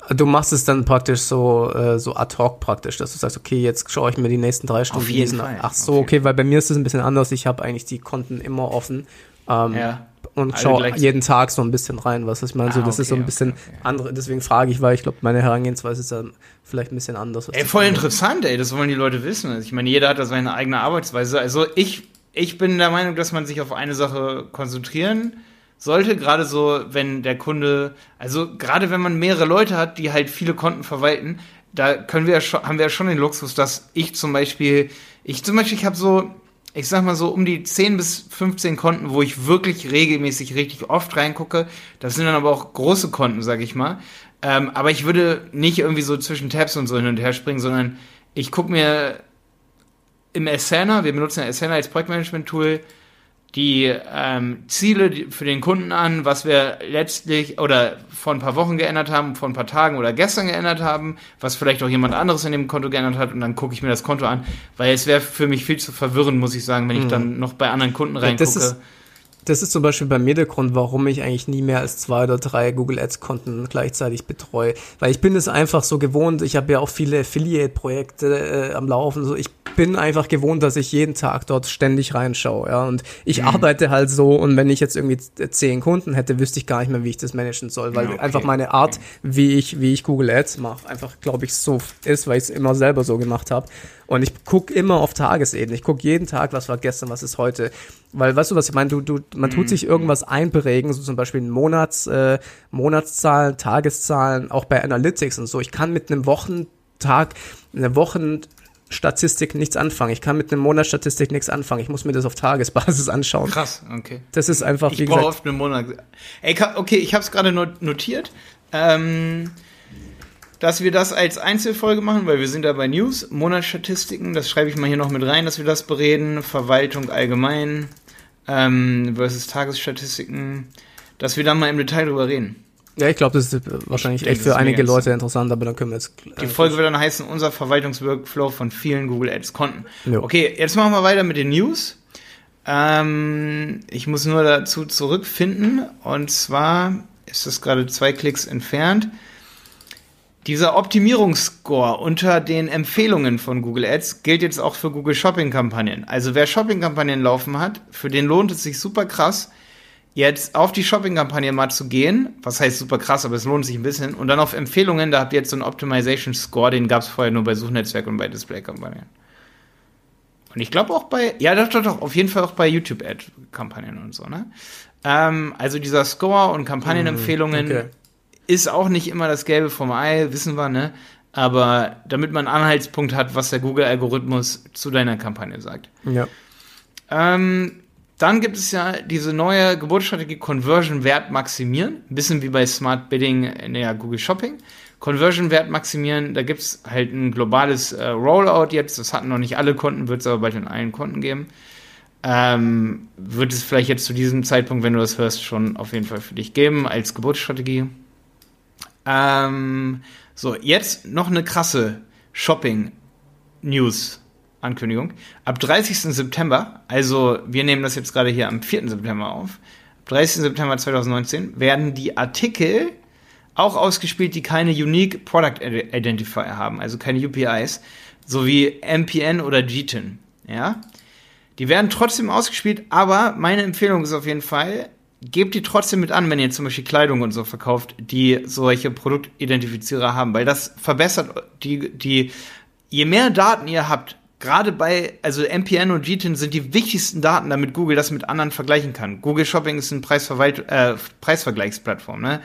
Du 0.10 0.26
machst 0.26 0.54
es 0.54 0.64
dann 0.64 0.86
praktisch 0.86 1.22
so, 1.22 1.72
äh, 1.74 2.00
so 2.00 2.16
ad 2.16 2.36
hoc 2.38 2.60
praktisch, 2.60 2.98
dass 2.98 3.12
du 3.14 3.20
sagst, 3.20 3.38
okay, 3.38 3.62
jetzt 3.62 3.92
schaue 3.92 4.10
ich 4.10 4.18
mir 4.18 4.30
die 4.30 4.38
nächsten 4.38 4.68
drei 4.68 4.86
Stunden 4.86 5.06
diesen-. 5.08 5.42
Ach 5.42 5.74
so, 5.74 5.98
okay, 5.98 6.24
weil 6.24 6.34
bei 6.34 6.44
mir 6.44 6.60
ist 6.60 6.72
es 6.72 6.78
ein 6.78 6.84
bisschen 6.84 7.02
anders. 7.02 7.32
Ich 7.32 7.46
habe 7.46 7.64
eigentlich 7.64 7.86
die 7.86 8.00
Konten 8.00 8.40
immer 8.40 8.72
offen. 8.72 9.08
Ähm, 9.50 9.74
Ja. 9.74 10.06
Und 10.36 10.54
Alle 10.54 10.62
schaue 10.62 10.96
jeden 10.98 11.22
Tag 11.22 11.50
so 11.50 11.64
ein 11.64 11.72
bisschen 11.72 11.98
rein, 11.98 12.28
was 12.28 12.44
ich 12.44 12.54
meine. 12.54 12.72
so, 12.72 12.82
Ah, 12.82 12.84
das 12.84 13.00
ist 13.00 13.08
so 13.08 13.16
okay, 13.16 13.24
ein 13.24 13.26
bisschen 13.26 13.50
okay, 13.54 13.60
okay. 13.70 13.78
andere, 13.84 14.14
deswegen 14.14 14.42
frage 14.42 14.70
ich, 14.72 14.82
weil 14.82 14.94
ich 14.94 15.02
glaube, 15.02 15.18
meine 15.22 15.42
Herangehensweise 15.42 16.02
ist 16.02 16.12
dann 16.12 16.34
vielleicht 16.64 16.92
ein 16.92 16.96
bisschen 16.96 17.16
anders. 17.16 17.50
Ey, 17.50 17.66
voll 17.66 17.86
interessant, 17.86 18.46
ey, 18.46 18.56
das 18.56 18.76
wollen 18.78 18.88
die 18.90 18.94
Leute 18.96 19.24
wissen. 19.24 19.50
Also 19.50 19.64
ich 19.64 19.72
meine, 19.72 19.90
jeder 19.90 20.10
hat 20.10 20.20
da 20.20 20.26
seine 20.28 20.54
eigene 20.54 20.80
Arbeitsweise. 20.80 21.40
Also 21.40 21.66
ich, 21.74 22.04
ich 22.34 22.60
bin 22.60 22.78
der 22.78 22.92
Meinung, 22.92 23.16
dass 23.16 23.32
man 23.32 23.48
sich 23.48 23.62
auf 23.62 23.74
eine 23.74 23.96
Sache 23.96 24.46
konzentrieren 24.52 25.38
sollte, 25.78 26.16
gerade 26.16 26.46
so, 26.46 26.82
wenn 26.90 27.24
der 27.24 27.38
Kunde, 27.38 27.96
also 28.18 28.58
gerade 28.58 28.90
wenn 28.90 29.02
man 29.02 29.20
mehrere 29.20 29.46
Leute 29.46 29.78
hat, 29.78 29.98
die 29.98 30.12
halt 30.12 30.30
viele 30.30 30.54
Konten 30.54 30.84
verwalten, 30.84 31.40
da 31.72 31.96
können 31.96 32.26
wir 32.26 32.34
ja 32.34 32.42
schon, 32.42 32.64
haben 32.64 32.78
wir 32.78 32.86
ja 32.86 32.90
schon 32.90 33.08
den 33.08 33.18
Luxus, 33.18 33.54
dass 33.54 33.90
ich 33.94 34.16
zum 34.16 34.34
Beispiel, 34.34 34.90
ich 35.24 35.44
zum 35.44 35.56
Beispiel, 35.56 35.78
ich 35.78 35.86
habe 35.86 35.96
so, 35.96 36.32
ich 36.74 36.88
sag 36.88 37.04
mal 37.04 37.16
so 37.16 37.30
um 37.30 37.46
die 37.46 37.64
10 37.64 37.98
bis 37.98 38.26
15 38.30 38.76
Konten, 38.78 39.10
wo 39.12 39.22
ich 39.22 39.46
wirklich 39.46 39.92
regelmäßig 39.92 40.56
richtig 40.56 40.90
oft 40.90 41.16
reingucke. 41.16 41.68
Das 42.00 42.16
sind 42.16 42.26
dann 42.26 42.36
aber 42.36 42.52
auch 42.52 42.74
große 42.74 43.10
Konten, 43.10 43.42
sag 43.42 43.62
ich 43.62 43.76
mal. 43.76 44.00
Ähm, 44.42 44.72
aber 44.74 44.92
ich 44.92 45.04
würde 45.04 45.48
nicht 45.52 45.80
irgendwie 45.80 46.04
so 46.04 46.18
zwischen 46.18 46.50
Tabs 46.50 46.78
und 46.78 46.88
so 46.88 46.98
hin 46.98 47.08
und 47.08 47.20
her 47.20 47.34
springen, 47.34 47.60
sondern 47.60 47.98
ich 48.34 48.52
gucke 48.52 48.72
mir 48.72 49.22
im 50.34 50.48
Asana, 50.48 51.04
wir 51.04 51.14
benutzen 51.14 51.42
ja 51.42 51.48
Asana 51.48 51.74
als 51.74 51.88
Projektmanagement-Tool, 51.88 52.82
die 53.58 53.92
ähm, 54.14 54.60
Ziele 54.68 55.12
für 55.32 55.44
den 55.44 55.62
Kunden 55.62 55.92
an, 55.92 56.26
was 56.26 56.46
wir 56.46 56.78
letztlich 56.88 57.60
oder 57.60 57.98
vor 58.08 58.34
ein 58.36 58.40
paar 58.40 58.56
Wochen 58.56 58.78
geändert 58.78 59.10
haben, 59.10 59.36
vor 59.36 59.50
ein 59.50 59.54
paar 59.54 59.66
Tagen 59.66 59.98
oder 59.98 60.14
gestern 60.14 60.46
geändert 60.46 60.80
haben, 60.80 61.18
was 61.40 61.56
vielleicht 61.56 61.82
auch 61.82 61.90
jemand 61.90 62.14
anderes 62.14 62.46
in 62.46 62.52
dem 62.52 62.68
Konto 62.68 62.92
geändert 62.92 63.18
hat 63.18 63.34
und 63.34 63.40
dann 63.42 63.56
gucke 63.56 63.74
ich 63.74 63.82
mir 63.82 63.90
das 63.90 64.04
Konto 64.04 64.26
an, 64.28 64.46
weil 64.78 64.94
es 64.94 65.08
wäre 65.08 65.22
für 65.22 65.48
mich 65.48 65.66
viel 65.66 65.78
zu 65.78 65.92
verwirrend, 65.92 66.40
muss 66.40 66.54
ich 66.54 66.64
sagen, 66.66 66.88
wenn 66.88 66.98
ich 67.02 67.08
dann 67.08 67.40
noch 67.40 67.54
bei 67.54 67.72
anderen 67.72 67.94
Kunden 67.94 68.16
Ja, 68.16 68.22
reingucke. 68.22 68.44
ist- 68.60 68.76
Das 69.50 69.62
ist 69.62 69.72
zum 69.72 69.82
Beispiel 69.82 70.08
bei 70.08 70.20
mir 70.20 70.34
der 70.34 70.46
Grund, 70.46 70.76
warum 70.76 71.08
ich 71.08 71.22
eigentlich 71.24 71.48
nie 71.48 71.62
mehr 71.62 71.80
als 71.80 71.98
zwei 71.98 72.24
oder 72.24 72.38
drei 72.38 72.72
Google 72.72 73.00
Ads 73.00 73.20
Konten 73.20 73.68
gleichzeitig 73.70 74.26
betreue. 74.26 74.74
Weil 75.00 75.12
ich 75.12 75.22
bin 75.22 75.36
es 75.36 75.48
einfach 75.48 75.84
so 75.84 76.00
gewohnt. 76.00 76.42
Ich 76.42 76.56
habe 76.56 76.72
ja 76.74 76.80
auch 76.80 76.90
viele 76.90 77.20
Affiliate-Projekte 77.22 78.70
äh, 78.72 78.74
am 78.74 78.88
Laufen. 78.88 79.24
So, 79.26 79.36
ich 79.36 79.50
bin 79.76 79.96
einfach 79.96 80.28
gewohnt, 80.28 80.64
dass 80.64 80.76
ich 80.76 80.92
jeden 80.92 81.14
Tag 81.14 81.46
dort 81.48 81.68
ständig 81.68 82.14
reinschaue. 82.16 82.68
Ja, 82.70 82.86
und 82.88 83.04
ich 83.26 83.42
Mhm. 83.42 83.48
arbeite 83.50 83.90
halt 83.90 84.10
so. 84.10 84.36
Und 84.36 84.58
wenn 84.58 84.70
ich 84.70 84.80
jetzt 84.80 84.96
irgendwie 84.96 85.18
z- 85.18 85.54
zehn 85.54 85.82
Kunden 85.82 86.14
hätte, 86.14 86.40
wüsste 86.40 86.60
ich 86.60 86.66
gar 86.66 86.80
nicht 86.80 86.90
mehr, 86.90 87.04
wie 87.04 87.10
ich 87.12 87.18
das 87.18 87.34
managen 87.34 87.70
soll, 87.70 87.94
weil 87.96 88.08
okay, 88.08 88.20
einfach 88.20 88.44
meine 88.44 88.74
Art, 88.74 89.00
wie 89.24 89.54
ich 89.56 89.80
wie 89.80 89.94
ich 89.94 90.04
Google 90.04 90.30
Ads 90.32 90.58
mache, 90.58 90.90
einfach 90.90 91.20
glaube 91.22 91.46
ich 91.46 91.54
so 91.54 91.78
ist, 92.06 92.28
weil 92.28 92.38
ich 92.38 92.46
es 92.46 92.50
immer 92.50 92.74
selber 92.76 93.04
so 93.04 93.18
gemacht 93.18 93.52
habe. 93.52 93.68
Und 94.08 94.24
ich 94.24 94.46
gucke 94.46 94.74
immer 94.74 94.96
auf 95.02 95.14
Tagesebene. 95.14 95.76
Ich 95.76 95.84
gucke 95.84 96.02
jeden 96.02 96.28
Tag, 96.28 96.54
was 96.54 96.70
war 96.70 96.78
gestern, 96.78 97.10
was 97.10 97.24
ist 97.24 97.38
heute. 97.38 97.72
Weil, 98.14 98.36
weißt 98.36 98.52
du, 98.52 98.56
was 98.56 98.70
ich 98.70 98.74
meine? 98.74 98.90
Du, 98.90 99.02
du, 99.02 99.20
man 99.36 99.50
tut 99.50 99.68
sich 99.70 99.86
irgendwas 99.86 100.24
einprägen, 100.24 100.94
so 100.94 101.02
zum 101.02 101.16
Beispiel 101.18 101.42
Monats, 101.42 102.08
äh, 102.08 102.40
Monatszahlen, 102.72 103.58
Tageszahlen, 103.58 104.50
auch 104.50 104.64
bei 104.66 104.82
Analytics 104.84 105.40
und 105.40 105.48
so. 105.48 105.60
Ich 105.60 105.72
kann 105.72 105.92
mit 105.92 106.10
einem 106.10 106.26
Wochentag, 106.26 107.34
einer 107.76 107.96
Wochenstatistik 108.90 109.56
nichts 109.56 109.76
anfangen. 109.76 110.14
Ich 110.14 110.22
kann 110.22 110.38
mit 110.38 110.52
einem 110.52 110.62
Monatsstatistik 110.62 111.32
nichts 111.32 111.50
anfangen. 111.50 111.82
Ich 111.82 111.90
muss 111.90 112.06
mir 112.06 112.14
das 112.14 112.26
auf 112.26 112.36
Tagesbasis 112.36 113.10
anschauen. 113.10 113.50
Krass, 113.50 113.84
okay. 113.94 114.22
Das 114.32 114.48
ist 114.50 114.64
einfach, 114.64 114.92
Ich 114.94 115.00
wie 115.00 115.06
brauche 115.06 115.18
gesagt, 115.20 115.36
oft 115.36 115.46
einen 115.48 115.58
Monat. 115.58 115.86
Ey, 116.42 116.54
ka- 116.54 116.76
okay, 116.78 116.96
ich 116.98 117.14
habe 117.14 117.24
es 117.24 117.32
gerade 117.32 117.52
not- 117.52 117.82
notiert, 117.82 118.32
ähm, 118.72 119.52
dass 120.60 120.82
wir 120.82 120.92
das 120.92 121.14
als 121.14 121.38
Einzelfolge 121.38 122.02
machen, 122.02 122.26
weil 122.26 122.40
wir 122.40 122.48
sind 122.48 122.64
da 122.64 122.74
bei 122.74 122.88
News, 122.88 123.30
Monatsstatistiken, 123.30 124.34
das 124.34 124.50
schreibe 124.50 124.70
ich 124.70 124.78
mal 124.78 124.88
hier 124.88 124.98
noch 124.98 125.10
mit 125.12 125.24
rein, 125.24 125.46
dass 125.46 125.58
wir 125.58 125.66
das 125.66 125.84
bereden, 125.84 126.42
Verwaltung 126.44 127.10
allgemein 127.10 127.90
ähm, 128.48 129.14
versus 129.16 129.48
Tagesstatistiken, 129.48 130.68
dass 131.18 131.38
wir 131.38 131.44
da 131.44 131.54
mal 131.54 131.70
im 131.70 131.78
Detail 131.78 132.06
drüber 132.06 132.28
reden. 132.28 132.56
ja, 132.98 133.08
ich 133.10 133.18
glaube, 133.18 133.38
das 133.38 133.54
ist 133.54 133.62
wahrscheinlich 133.90 134.26
echt 134.26 134.42
für 134.42 134.56
einige 134.56 134.82
Leute 134.84 135.12
interessant, 135.12 135.52
aber 135.52 135.66
dann 135.66 135.76
können 135.76 135.92
wir 135.92 135.98
jetzt. 135.98 136.14
äh, 136.26 136.42
Die 136.42 136.48
Folge 136.48 136.76
wird 136.78 136.86
dann 136.88 136.98
heißen, 136.98 137.26
unser 137.28 137.52
Verwaltungsworkflow 137.52 138.50
von 138.50 138.72
vielen 138.72 139.08
Google 139.08 139.30
Ads 139.30 139.54
Konten. 139.54 139.86
Jo. 140.06 140.24
Okay, 140.24 140.56
jetzt 140.58 140.76
machen 140.76 140.92
wir 140.92 141.04
weiter 141.04 141.24
mit 141.24 141.38
den 141.38 141.50
News. 141.50 141.98
Ähm, 142.66 143.82
ich 143.90 144.08
muss 144.08 144.26
nur 144.26 144.44
dazu 144.44 144.86
zurückfinden. 144.86 145.86
Und 146.04 146.32
zwar 146.32 147.04
ist 147.26 147.46
das 147.46 147.62
gerade 147.62 147.86
zwei 147.88 148.14
Klicks 148.14 148.46
entfernt. 148.46 149.08
Dieser 150.48 150.78
Optimierungsscore 150.78 151.98
unter 151.98 152.40
den 152.40 152.70
Empfehlungen 152.70 153.38
von 153.38 153.62
Google 153.62 153.86
Ads 153.86 154.24
gilt 154.24 154.42
jetzt 154.42 154.60
auch 154.60 154.76
für 154.76 154.92
Google 154.92 155.14
Shopping 155.14 155.52
Kampagnen. 155.52 156.06
Also 156.06 156.36
wer 156.36 156.48
Shopping 156.48 156.80
Kampagnen 156.80 157.22
laufen 157.22 157.60
hat, 157.60 157.82
für 157.92 158.08
den 158.08 158.26
lohnt 158.26 158.52
es 158.52 158.64
sich 158.64 158.80
super 158.80 159.06
krass, 159.06 159.52
jetzt 160.18 160.56
auf 160.56 160.72
die 160.72 160.84
Shopping-Kampagne 160.84 161.52
mal 161.52 161.70
zu 161.70 161.88
gehen, 161.88 162.30
was 162.42 162.60
heißt 162.60 162.80
super 162.80 162.98
krass, 162.98 163.24
aber 163.24 163.36
es 163.36 163.46
lohnt 163.46 163.68
sich 163.68 163.76
ein 163.76 163.84
bisschen, 163.84 164.16
und 164.16 164.28
dann 164.28 164.40
auf 164.40 164.54
Empfehlungen, 164.54 165.12
da 165.12 165.20
habt 165.20 165.32
ihr 165.32 165.40
jetzt 165.40 165.52
so 165.52 165.56
einen 165.56 165.62
Optimization-Score, 165.62 166.72
den 166.72 166.88
gab 166.88 167.04
es 167.04 167.08
vorher 167.08 167.32
nur 167.32 167.44
bei 167.44 167.54
Suchnetzwerk 167.54 168.08
und 168.08 168.18
bei 168.18 168.28
Display-Kampagnen. 168.28 169.06
Und 170.56 170.62
ich 170.62 170.72
glaube 170.72 170.92
auch 170.96 171.04
bei, 171.04 171.36
ja 171.38 171.54
doch, 171.54 171.70
doch, 171.70 171.84
doch, 171.84 172.02
auf 172.02 172.16
jeden 172.16 172.30
Fall 172.30 172.44
auch 172.44 172.54
bei 172.54 172.68
YouTube-Ad-Kampagnen 172.68 174.00
und 174.00 174.16
so, 174.16 174.24
ne? 174.26 174.50
Ähm, 175.04 175.54
also 175.60 175.78
dieser 175.78 176.04
Score 176.04 176.52
und 176.52 176.66
Kampagnenempfehlungen 176.66 177.66
okay. 177.68 177.86
Ist 178.48 178.68
auch 178.68 178.90
nicht 178.90 179.08
immer 179.08 179.28
das 179.28 179.46
Gelbe 179.46 179.70
vom 179.70 179.92
Ei, 179.92 180.28
wissen 180.32 180.56
wir, 180.56 180.70
ne? 180.70 180.94
Aber 181.34 181.98
damit 182.08 182.32
man 182.32 182.48
einen 182.48 182.56
Anhaltspunkt 182.56 183.14
hat, 183.14 183.36
was 183.36 183.52
der 183.52 183.60
Google-Algorithmus 183.60 184.64
zu 184.74 184.90
deiner 184.90 185.18
Kampagne 185.18 185.62
sagt. 185.62 185.90
Ja. 186.04 186.28
Ähm, 187.12 187.84
dann 188.18 188.42
gibt 188.42 188.58
es 188.58 188.72
ja 188.72 188.94
diese 188.94 189.34
neue 189.34 189.78
Geburtsstrategie 189.78 190.38
Conversion 190.38 191.04
Wert 191.04 191.30
maximieren. 191.30 191.98
Ein 192.10 192.16
bisschen 192.16 192.42
wie 192.42 192.50
bei 192.50 192.66
Smart 192.66 193.10
Bidding 193.10 193.44
in 193.44 193.76
der 193.76 193.94
Google 193.94 194.18
Shopping. 194.18 194.58
Conversion 195.00 195.52
Wert 195.52 195.70
maximieren, 195.70 196.34
da 196.34 196.42
gibt 196.42 196.60
es 196.60 196.82
halt 196.90 197.14
ein 197.14 197.32
globales 197.32 197.92
äh, 197.92 198.08
Rollout 198.08 198.70
jetzt. 198.72 198.98
Das 198.98 199.14
hatten 199.14 199.28
noch 199.28 199.38
nicht 199.38 199.58
alle 199.58 199.76
Kunden, 199.76 200.08
wird 200.08 200.22
es 200.22 200.28
aber 200.28 200.40
bald 200.40 200.56
in 200.56 200.68
allen 200.68 200.92
Kunden 200.92 201.22
geben. 201.22 201.48
Ähm, 202.24 203.10
wird 203.16 203.54
es 203.54 203.62
vielleicht 203.62 203.90
jetzt 203.90 204.06
zu 204.06 204.14
diesem 204.14 204.44
Zeitpunkt, 204.44 204.84
wenn 204.84 204.94
du 204.94 205.00
das 205.00 205.20
hörst, 205.20 205.44
schon 205.44 205.78
auf 205.78 205.94
jeden 205.94 206.06
Fall 206.06 206.20
für 206.20 206.34
dich 206.34 206.54
geben 206.54 206.88
als 206.88 207.14
Geburtsstrategie. 207.14 207.86
Ähm, 209.08 210.02
so, 210.36 210.56
jetzt 210.56 211.08
noch 211.08 211.28
eine 211.28 211.44
krasse 211.44 212.02
Shopping-News. 212.34 214.22
Ankündigung. 214.60 215.14
Ab 215.46 215.60
30. 215.60 216.00
September, 216.14 216.82
also 216.88 217.40
wir 217.46 217.64
nehmen 217.64 217.84
das 217.84 217.96
jetzt 217.96 218.12
gerade 218.12 218.30
hier 218.30 218.48
am 218.48 218.62
4. 218.62 218.90
September 218.90 219.32
auf, 219.32 219.60
ab 220.00 220.10
30. 220.10 220.42
September 220.42 220.78
2019 220.78 221.60
werden 221.60 221.94
die 221.94 222.18
Artikel 222.18 222.92
auch 223.56 223.76
ausgespielt, 223.76 224.36
die 224.36 224.42
keine 224.44 224.72
Unique 224.72 225.26
Product 225.26 225.64
Identifier 225.64 226.58
haben, 226.58 226.80
also 226.80 226.98
keine 226.98 227.26
UPIs, 227.26 227.82
sowie 228.26 228.82
MPN 228.82 229.42
oder 229.42 229.64
GTIN. 229.64 230.20
Ja? 230.48 230.82
Die 231.60 231.70
werden 231.70 231.90
trotzdem 231.90 232.30
ausgespielt, 232.30 232.84
aber 232.90 233.36
meine 233.38 233.64
Empfehlung 233.64 234.04
ist 234.04 234.14
auf 234.14 234.26
jeden 234.28 234.42
Fall, 234.42 234.90
gebt 235.22 235.56
die 235.56 235.62
trotzdem 235.62 236.00
mit 236.00 236.12
an, 236.12 236.30
wenn 236.30 236.40
ihr 236.40 236.50
zum 236.52 236.66
Beispiel 236.66 236.84
Kleidung 236.84 237.22
und 237.22 237.32
so 237.32 237.44
verkauft, 237.44 237.96
die 238.00 238.42
solche 238.46 238.92
Produktidentifizierer 238.92 240.14
haben, 240.14 240.34
weil 240.34 240.46
das 240.46 240.74
verbessert 240.78 241.44
die, 241.64 241.90
die, 241.90 242.32
je 242.90 243.06
mehr 243.06 243.30
Daten 243.30 243.68
ihr 243.68 243.90
habt, 243.90 244.18
gerade 244.40 244.72
bei, 244.72 245.14
also 245.24 245.42
MPN 245.44 245.92
und 245.92 246.06
GTIN 246.06 246.36
sind 246.36 246.54
die 246.54 246.74
wichtigsten 246.74 247.22
Daten, 247.22 247.50
damit 247.50 247.74
Google 247.74 247.96
das 247.96 248.12
mit 248.12 248.30
anderen 248.30 248.52
vergleichen 248.52 248.94
kann. 248.94 249.22
Google 249.22 249.46
Shopping 249.46 249.78
ist 249.78 249.92
ein 249.92 250.02
Preisverwalt 250.02 250.66
äh, 250.70 250.96
Preisvergleichsplattform, 251.22 252.22
ne? 252.22 252.42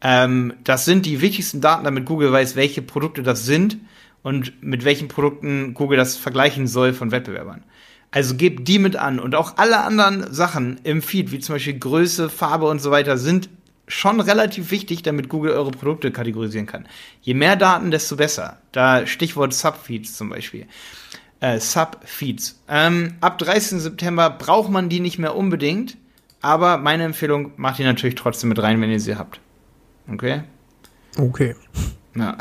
Ähm, 0.00 0.54
das 0.62 0.84
sind 0.84 1.06
die 1.06 1.20
wichtigsten 1.20 1.60
Daten, 1.60 1.84
damit 1.84 2.04
Google 2.04 2.32
weiß, 2.32 2.54
welche 2.54 2.82
Produkte 2.82 3.24
das 3.24 3.44
sind 3.46 3.78
und 4.22 4.62
mit 4.62 4.84
welchen 4.84 5.08
Produkten 5.08 5.74
Google 5.74 5.98
das 5.98 6.16
vergleichen 6.16 6.68
soll 6.68 6.92
von 6.92 7.10
Wettbewerbern. 7.10 7.64
Also 8.10 8.36
gebt 8.36 8.66
die 8.68 8.78
mit 8.78 8.96
an 8.96 9.18
und 9.20 9.34
auch 9.34 9.58
alle 9.58 9.80
anderen 9.80 10.32
Sachen 10.32 10.80
im 10.82 11.02
Feed, 11.02 11.30
wie 11.30 11.40
zum 11.40 11.56
Beispiel 11.56 11.78
Größe, 11.78 12.30
Farbe 12.30 12.66
und 12.66 12.80
so 12.80 12.90
weiter, 12.90 13.18
sind 13.18 13.50
schon 13.86 14.20
relativ 14.20 14.70
wichtig, 14.70 15.02
damit 15.02 15.28
Google 15.28 15.52
eure 15.52 15.70
Produkte 15.70 16.10
kategorisieren 16.10 16.66
kann. 16.66 16.86
Je 17.22 17.34
mehr 17.34 17.56
Daten, 17.56 17.90
desto 17.90 18.16
besser. 18.16 18.58
Da 18.72 19.06
Stichwort 19.06 19.52
Subfeeds 19.52 20.16
zum 20.16 20.30
Beispiel. 20.30 20.66
Äh, 21.40 21.60
Subfeeds. 21.60 22.60
Ähm, 22.68 23.14
ab 23.20 23.38
30. 23.38 23.80
September 23.80 24.30
braucht 24.30 24.70
man 24.70 24.88
die 24.88 25.00
nicht 25.00 25.18
mehr 25.18 25.36
unbedingt, 25.36 25.96
aber 26.40 26.78
meine 26.78 27.04
Empfehlung, 27.04 27.52
macht 27.56 27.78
die 27.78 27.84
natürlich 27.84 28.16
trotzdem 28.16 28.48
mit 28.48 28.62
rein, 28.62 28.80
wenn 28.80 28.90
ihr 28.90 29.00
sie 29.00 29.16
habt. 29.16 29.40
Okay? 30.10 30.42
Okay. 31.16 31.54
Ja. 32.18 32.36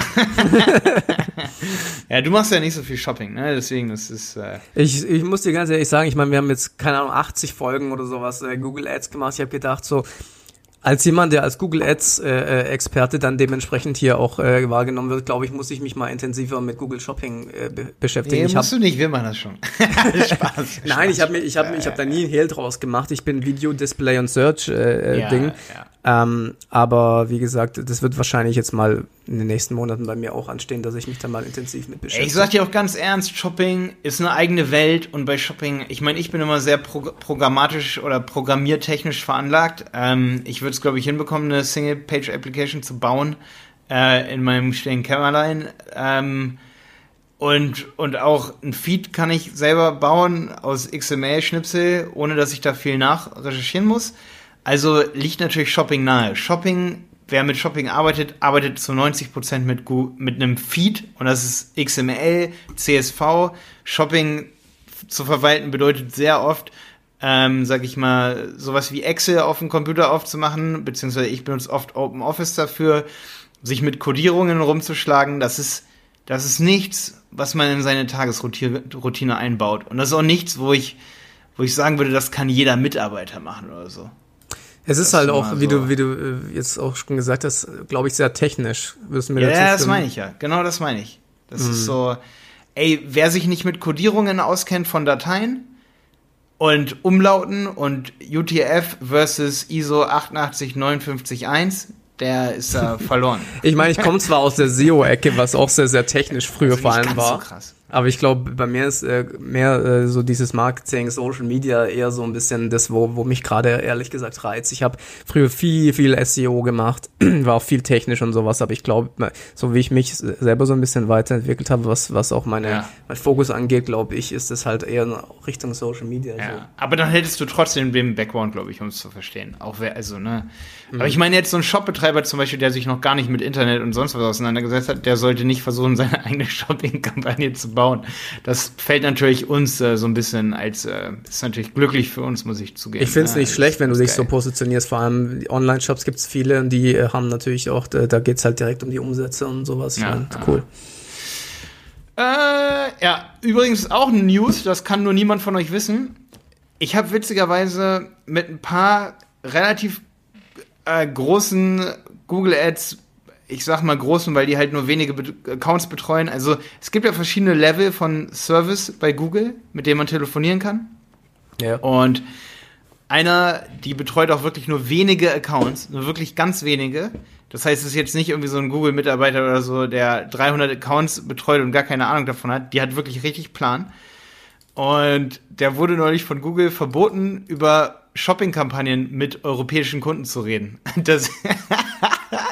ja, 2.09 2.21
du 2.21 2.31
machst 2.31 2.51
ja 2.51 2.59
nicht 2.59 2.73
so 2.73 2.83
viel 2.83 2.97
Shopping, 2.97 3.33
ne? 3.33 3.55
Deswegen, 3.55 3.89
das 3.89 4.09
ist. 4.09 4.35
Äh, 4.37 4.59
Ich, 4.75 5.07
ich 5.07 5.23
muss 5.23 5.41
dir 5.43 5.53
ganz 5.53 5.69
ehrlich 5.69 5.87
sagen, 5.89 6.07
ich 6.07 6.15
meine, 6.15 6.31
wir 6.31 6.37
haben 6.37 6.49
jetzt, 6.49 6.77
keine 6.77 6.99
Ahnung, 6.99 7.11
80 7.11 7.53
Folgen 7.53 7.91
oder 7.91 8.05
sowas 8.05 8.41
äh, 8.41 8.57
Google 8.57 8.87
Ads 8.87 9.09
gemacht. 9.11 9.33
Ich 9.35 9.39
habe 9.39 9.49
gedacht, 9.51 9.85
so, 9.85 10.03
als 10.87 11.03
jemand, 11.03 11.33
der 11.33 11.43
als 11.43 11.57
Google 11.57 11.83
Ads 11.83 12.19
äh, 12.19 12.29
äh, 12.29 12.61
Experte 12.69 13.19
dann 13.19 13.37
dementsprechend 13.37 13.97
hier 13.97 14.19
auch 14.19 14.39
äh, 14.39 14.69
wahrgenommen 14.69 15.09
wird, 15.09 15.25
glaube 15.25 15.43
ich, 15.43 15.51
muss 15.51 15.69
ich 15.69 15.81
mich 15.81 15.97
mal 15.97 16.07
intensiver 16.07 16.61
mit 16.61 16.77
Google 16.77 17.01
Shopping 17.01 17.49
äh, 17.49 17.69
be 17.69 17.93
beschäftigen. 17.99 18.43
Nee, 18.43 18.47
ich 18.47 18.55
musst 18.55 18.71
hab, 18.71 18.79
du 18.79 18.85
nicht, 18.85 18.97
wir 18.97 19.09
machen 19.09 19.25
das 19.25 19.37
schon. 19.37 19.57
Spaß. 20.25 20.81
Nein, 20.85 21.09
ich 21.09 21.19
habe 21.19 21.33
mir, 21.33 21.39
ich 21.39 21.57
habe, 21.57 21.75
ich 21.75 21.85
habe 21.87 21.97
da 21.97 22.05
nie 22.05 22.23
ein 22.23 22.29
Hehl 22.29 22.47
draus 22.47 22.79
gemacht. 22.79 23.11
Ich 23.11 23.25
bin 23.25 23.45
Video, 23.45 23.73
Display 23.73 24.17
und 24.17 24.29
Search 24.29 24.69
äh, 24.69 25.19
ja, 25.19 25.29
Ding. 25.29 25.45
Ja. 25.45 25.86
Ähm, 26.03 26.55
aber 26.69 27.29
wie 27.29 27.39
gesagt, 27.39 27.81
das 27.89 28.01
wird 28.01 28.17
wahrscheinlich 28.17 28.55
jetzt 28.55 28.71
mal 28.71 29.05
in 29.25 29.39
den 29.39 29.47
nächsten 29.47 29.73
Monaten 29.73 30.05
bei 30.05 30.15
mir 30.15 30.33
auch 30.33 30.47
anstehen, 30.47 30.81
dass 30.81 30.95
ich 30.95 31.07
mich 31.07 31.17
da 31.17 31.27
mal 31.27 31.43
intensiv 31.43 31.89
mit 31.89 32.01
beschäftige. 32.01 32.27
Ich 32.27 32.33
sag 32.33 32.51
dir 32.51 32.63
auch 32.63 32.71
ganz 32.71 32.95
ernst, 32.95 33.35
Shopping 33.35 33.93
ist 34.03 34.21
eine 34.21 34.31
eigene 34.31 34.71
Welt 34.71 35.09
und 35.11 35.25
bei 35.25 35.37
Shopping, 35.37 35.85
ich 35.89 36.01
meine, 36.01 36.19
ich 36.19 36.31
bin 36.31 36.39
immer 36.39 36.61
sehr 36.61 36.77
pro 36.77 37.01
programmatisch 37.01 38.01
oder 38.01 38.19
programmiertechnisch 38.19 39.25
veranlagt. 39.25 39.85
Ähm, 39.93 40.41
ich 40.45 40.61
würde 40.61 40.71
es, 40.71 40.81
glaube 40.81 40.99
ich, 40.99 41.05
hinbekommen, 41.05 41.51
eine 41.51 41.63
Single-Page-Application 41.63 42.83
zu 42.83 42.99
bauen 42.99 43.35
äh, 43.89 44.33
in 44.33 44.43
meinem 44.43 44.73
stillen 44.73 45.03
Kämmerlein. 45.03 45.67
Ähm, 45.93 46.57
und, 47.37 47.85
und 47.97 48.17
auch 48.17 48.53
ein 48.63 48.73
Feed 48.73 49.13
kann 49.13 49.29
ich 49.29 49.51
selber 49.53 49.91
bauen 49.91 50.49
aus 50.49 50.89
XML-Schnipsel, 50.89 52.09
ohne 52.13 52.35
dass 52.35 52.53
ich 52.53 52.61
da 52.61 52.73
viel 52.73 52.97
nachrecherchieren 52.97 53.85
muss. 53.85 54.13
Also 54.67 55.01
liegt 55.13 55.39
natürlich 55.39 55.71
Shopping 55.71 56.03
nahe. 56.03 56.35
Shopping, 56.35 57.05
wer 57.29 57.45
mit 57.45 57.55
Shopping 57.55 57.87
arbeitet, 57.87 58.35
arbeitet 58.41 58.79
zu 58.79 58.91
90% 58.91 59.59
mit, 59.59 59.89
mit 60.19 60.35
einem 60.35 60.57
Feed 60.57 61.05
und 61.17 61.25
das 61.25 61.45
ist 61.45 61.77
XML, 61.77 62.51
CSV. 62.75 63.51
Shopping 63.85 64.47
zu 65.07 65.23
verwalten 65.23 65.71
bedeutet 65.71 66.13
sehr 66.13 66.43
oft, 66.43 66.73
ähm, 67.21 67.63
sag 67.65 67.85
ich 67.85 67.95
mal, 67.95 68.55
sowas 68.57 68.91
wie 68.91 69.03
Excel 69.03 69.39
auf 69.39 69.59
dem 69.59 69.69
Computer 69.69 70.11
aufzumachen, 70.11 70.83
beziehungsweise 70.83 71.27
ich 71.27 71.45
benutze 71.45 71.69
oft 71.69 71.95
Open 71.95 72.21
Office 72.21 72.55
dafür, 72.55 73.05
sich 73.63 73.81
mit 73.81 73.99
Codierungen 73.99 74.59
rumzuschlagen. 74.59 75.39
Das 75.39 75.59
ist, 75.59 75.85
das 76.25 76.43
ist 76.43 76.59
nichts, 76.59 77.23
was 77.31 77.55
man 77.55 77.71
in 77.71 77.83
seine 77.83 78.05
Tagesroutine 78.05 79.37
einbaut. 79.37 79.87
Und 79.87 79.95
das 79.95 80.09
ist 80.09 80.13
auch 80.13 80.21
nichts, 80.21 80.59
wo 80.59 80.73
ich, 80.73 80.97
wo 81.55 81.63
ich 81.63 81.73
sagen 81.73 81.99
würde, 81.99 82.11
das 82.11 82.31
kann 82.31 82.49
jeder 82.49 82.75
Mitarbeiter 82.75 83.39
machen 83.39 83.71
oder 83.71 83.89
so. 83.89 84.09
Es 84.87 84.97
ist 84.97 85.13
halt 85.13 85.29
auch, 85.29 85.59
wie 85.59 85.65
so. 85.65 85.71
du, 85.71 85.89
wie 85.89 85.97
du 85.97 86.13
äh, 86.13 86.55
jetzt 86.55 86.79
auch 86.79 86.95
schon 86.95 87.17
gesagt 87.17 87.43
hast, 87.43 87.67
glaube 87.89 88.07
ich, 88.07 88.13
sehr 88.13 88.33
technisch. 88.33 88.95
Wirst 89.09 89.27
du 89.27 89.33
mir 89.33 89.41
ja, 89.41 89.73
das 89.73 89.85
meine 89.85 90.05
ich 90.05 90.15
ja. 90.15 90.33
Genau 90.39 90.63
das 90.63 90.79
meine 90.79 91.01
ich. 91.01 91.19
Das 91.49 91.63
mhm. 91.63 91.71
ist 91.71 91.85
so, 91.85 92.15
ey, 92.73 93.03
wer 93.05 93.29
sich 93.29 93.47
nicht 93.47 93.65
mit 93.65 93.81
Codierungen 93.81 94.39
auskennt 94.39 94.87
von 94.87 95.03
Dateien 95.05 95.65
und 96.57 97.03
Umlauten 97.03 97.67
und 97.67 98.13
UTF 98.21 98.97
versus 99.05 99.65
ISO 99.69 100.03
88951, 100.05 101.47
der 102.19 102.55
ist 102.55 102.73
da 102.73 102.97
verloren. 103.07 103.41
ich 103.63 103.75
meine, 103.75 103.91
ich 103.91 103.97
komme 103.99 104.19
zwar 104.19 104.39
aus 104.39 104.55
der 104.55 104.69
SEO-Ecke, 104.69 105.35
was 105.35 105.53
auch 105.53 105.69
sehr, 105.69 105.89
sehr 105.89 106.05
technisch 106.05 106.49
früher 106.49 106.71
also 106.71 106.81
vor 106.81 106.93
allem 106.93 107.15
war. 107.17 107.39
So 107.39 107.45
krass. 107.45 107.75
Aber 107.89 108.07
ich 108.07 108.19
glaube, 108.19 108.51
bei 108.51 108.67
mir 108.67 108.85
ist 108.85 109.03
äh, 109.03 109.25
mehr 109.39 109.83
äh, 109.83 110.07
so 110.07 110.21
dieses 110.21 110.53
Marketing, 110.53 111.09
Social 111.09 111.45
Media 111.45 111.85
eher 111.85 112.11
so 112.11 112.23
ein 112.23 112.33
bisschen 112.33 112.69
das, 112.69 112.91
wo, 112.91 113.15
wo 113.15 113.23
mich 113.23 113.43
gerade 113.43 113.69
ehrlich 113.69 114.09
gesagt 114.09 114.43
reizt. 114.43 114.73
Ich 114.73 114.83
habe 114.83 114.97
früher 115.25 115.49
viel, 115.49 115.93
viel 115.93 116.25
SEO 116.25 116.63
gemacht, 116.63 117.09
war 117.19 117.55
auch 117.55 117.61
viel 117.61 117.81
technisch 117.81 118.21
und 118.21 118.33
sowas, 118.33 118.61
aber 118.61 118.73
ich 118.73 118.83
glaube, 118.83 119.31
so 119.55 119.73
wie 119.73 119.79
ich 119.79 119.89
mich 119.89 120.15
selber 120.15 120.65
so 120.65 120.73
ein 120.73 120.81
bisschen 120.81 121.07
weiterentwickelt 121.07 121.69
habe, 121.69 121.85
was, 121.85 122.13
was 122.13 122.33
auch 122.33 122.45
meine, 122.45 122.69
ja. 122.69 122.89
mein 123.07 123.17
Fokus 123.17 123.51
angeht, 123.51 123.85
glaube 123.85 124.15
ich, 124.15 124.33
ist 124.33 124.51
es 124.51 124.65
halt 124.65 124.83
eher 124.83 125.23
Richtung 125.45 125.73
Social 125.73 126.07
Media. 126.07 126.35
Ja. 126.35 126.51
So. 126.51 126.61
Aber 126.75 126.95
dann 126.97 127.09
hättest 127.09 127.39
du 127.39 127.45
trotzdem 127.45 127.93
den 127.93 128.15
Background, 128.15 128.51
glaube 128.51 128.69
ich, 128.71 128.81
um 128.81 128.87
es 128.87 128.97
zu 128.97 129.09
verstehen. 129.09 129.55
Auch 129.59 129.77
wer, 129.79 129.95
also, 129.95 130.19
ne. 130.19 130.49
Mhm. 130.91 130.99
Aber 130.99 131.07
ich 131.07 131.17
meine 131.17 131.35
jetzt 131.37 131.51
so 131.51 131.57
ein 131.57 131.63
Shopbetreiber 131.63 132.23
zum 132.23 132.39
Beispiel, 132.39 132.59
der 132.59 132.71
sich 132.71 132.85
noch 132.85 132.99
gar 132.99 133.15
nicht 133.15 133.29
mit 133.29 133.41
Internet 133.41 133.81
und 133.81 133.93
sonst 133.93 134.13
was 134.15 134.23
auseinandergesetzt 134.23 134.89
hat, 134.89 135.05
der 135.05 135.15
sollte 135.15 135.45
nicht 135.45 135.61
versuchen, 135.61 135.95
seine 135.95 136.25
eigene 136.25 136.45
Shopping-Kampagne 136.49 137.53
zu 137.53 137.76
bauen. 137.77 138.01
Das 138.43 138.73
fällt 138.75 139.03
natürlich 139.03 139.47
uns 139.47 139.79
äh, 139.79 139.97
so 139.97 140.07
ein 140.07 140.15
bisschen 140.15 140.55
als, 140.55 140.85
äh, 140.85 141.11
ist 141.29 141.43
natürlich 141.43 141.75
glücklich 141.75 142.09
für 142.09 142.23
uns, 142.23 142.43
muss 142.43 142.59
ich 142.59 142.75
zugeben. 142.75 143.03
Ich 143.03 143.11
finde 143.11 143.29
es 143.29 143.35
nicht 143.35 143.53
schlecht, 143.53 143.79
wenn 143.79 143.91
du 143.91 143.95
dich 143.95 144.07
geil. 144.07 144.15
so 144.15 144.25
positionierst. 144.25 144.89
Vor 144.89 144.97
allem 144.97 145.43
Online-Shops 145.47 146.03
gibt 146.03 146.17
es 146.17 146.25
viele, 146.25 146.63
die 146.65 146.95
äh, 146.95 147.09
haben 147.09 147.27
natürlich 147.29 147.69
auch, 147.69 147.85
da, 147.85 148.07
da 148.07 148.19
geht 148.19 148.39
es 148.39 148.45
halt 148.45 148.59
direkt 148.59 148.81
um 148.81 148.89
die 148.89 148.97
Umsätze 148.97 149.45
und 149.45 149.65
sowas. 149.65 149.97
Ja, 149.97 150.15
ja. 150.15 150.27
cool. 150.47 150.63
Äh, 152.17 152.21
ja, 153.03 153.25
übrigens 153.41 153.91
auch 153.91 154.07
eine 154.07 154.23
News, 154.23 154.63
das 154.63 154.83
kann 154.83 155.03
nur 155.03 155.13
niemand 155.13 155.43
von 155.43 155.55
euch 155.55 155.71
wissen. 155.71 156.15
Ich 156.79 156.95
habe 156.95 157.11
witzigerweise 157.11 158.09
mit 158.25 158.49
ein 158.49 158.57
paar 158.57 159.19
relativ 159.43 160.01
äh, 160.85 161.05
großen 161.05 161.85
Google 162.25 162.55
Ads 162.55 162.97
ich 163.47 163.63
sag 163.63 163.81
mal 163.81 163.97
großen, 163.97 164.35
weil 164.35 164.45
die 164.45 164.57
halt 164.57 164.73
nur 164.73 164.87
wenige 164.87 165.13
Be 165.13 165.33
Accounts 165.51 165.87
betreuen. 165.87 166.29
Also 166.29 166.57
es 166.81 166.91
gibt 166.91 167.05
ja 167.05 167.13
verschiedene 167.13 167.53
Level 167.53 167.91
von 167.91 168.29
Service 168.33 168.91
bei 168.99 169.13
Google, 169.13 169.55
mit 169.73 169.85
denen 169.85 169.97
man 169.97 170.07
telefonieren 170.07 170.59
kann. 170.59 170.87
Ja. 171.61 171.77
Und 171.77 172.23
einer, 173.07 173.63
die 173.83 173.93
betreut 173.93 174.31
auch 174.31 174.43
wirklich 174.43 174.67
nur 174.67 174.89
wenige 174.89 175.33
Accounts, 175.33 175.89
nur 175.89 176.05
wirklich 176.05 176.35
ganz 176.35 176.63
wenige. 176.63 177.11
Das 177.49 177.65
heißt, 177.65 177.81
es 177.81 177.89
ist 177.89 177.95
jetzt 177.95 178.15
nicht 178.15 178.29
irgendwie 178.29 178.49
so 178.49 178.57
ein 178.57 178.67
Google-Mitarbeiter 178.67 179.41
oder 179.41 179.61
so, 179.61 179.87
der 179.87 180.25
300 180.25 180.71
Accounts 180.71 181.25
betreut 181.27 181.61
und 181.61 181.71
gar 181.71 181.83
keine 181.83 182.07
Ahnung 182.07 182.25
davon 182.25 182.51
hat. 182.51 182.73
Die 182.73 182.81
hat 182.81 182.97
wirklich 182.97 183.23
richtig 183.23 183.53
Plan. 183.53 183.93
Und 184.73 185.39
der 185.49 185.77
wurde 185.77 185.95
neulich 185.95 186.25
von 186.25 186.41
Google 186.41 186.69
verboten, 186.69 187.45
über 187.47 188.03
Shopping-Kampagnen 188.13 189.11
mit 189.11 189.45
europäischen 189.45 190.01
Kunden 190.01 190.25
zu 190.25 190.41
reden. 190.41 190.79
Das 190.97 191.31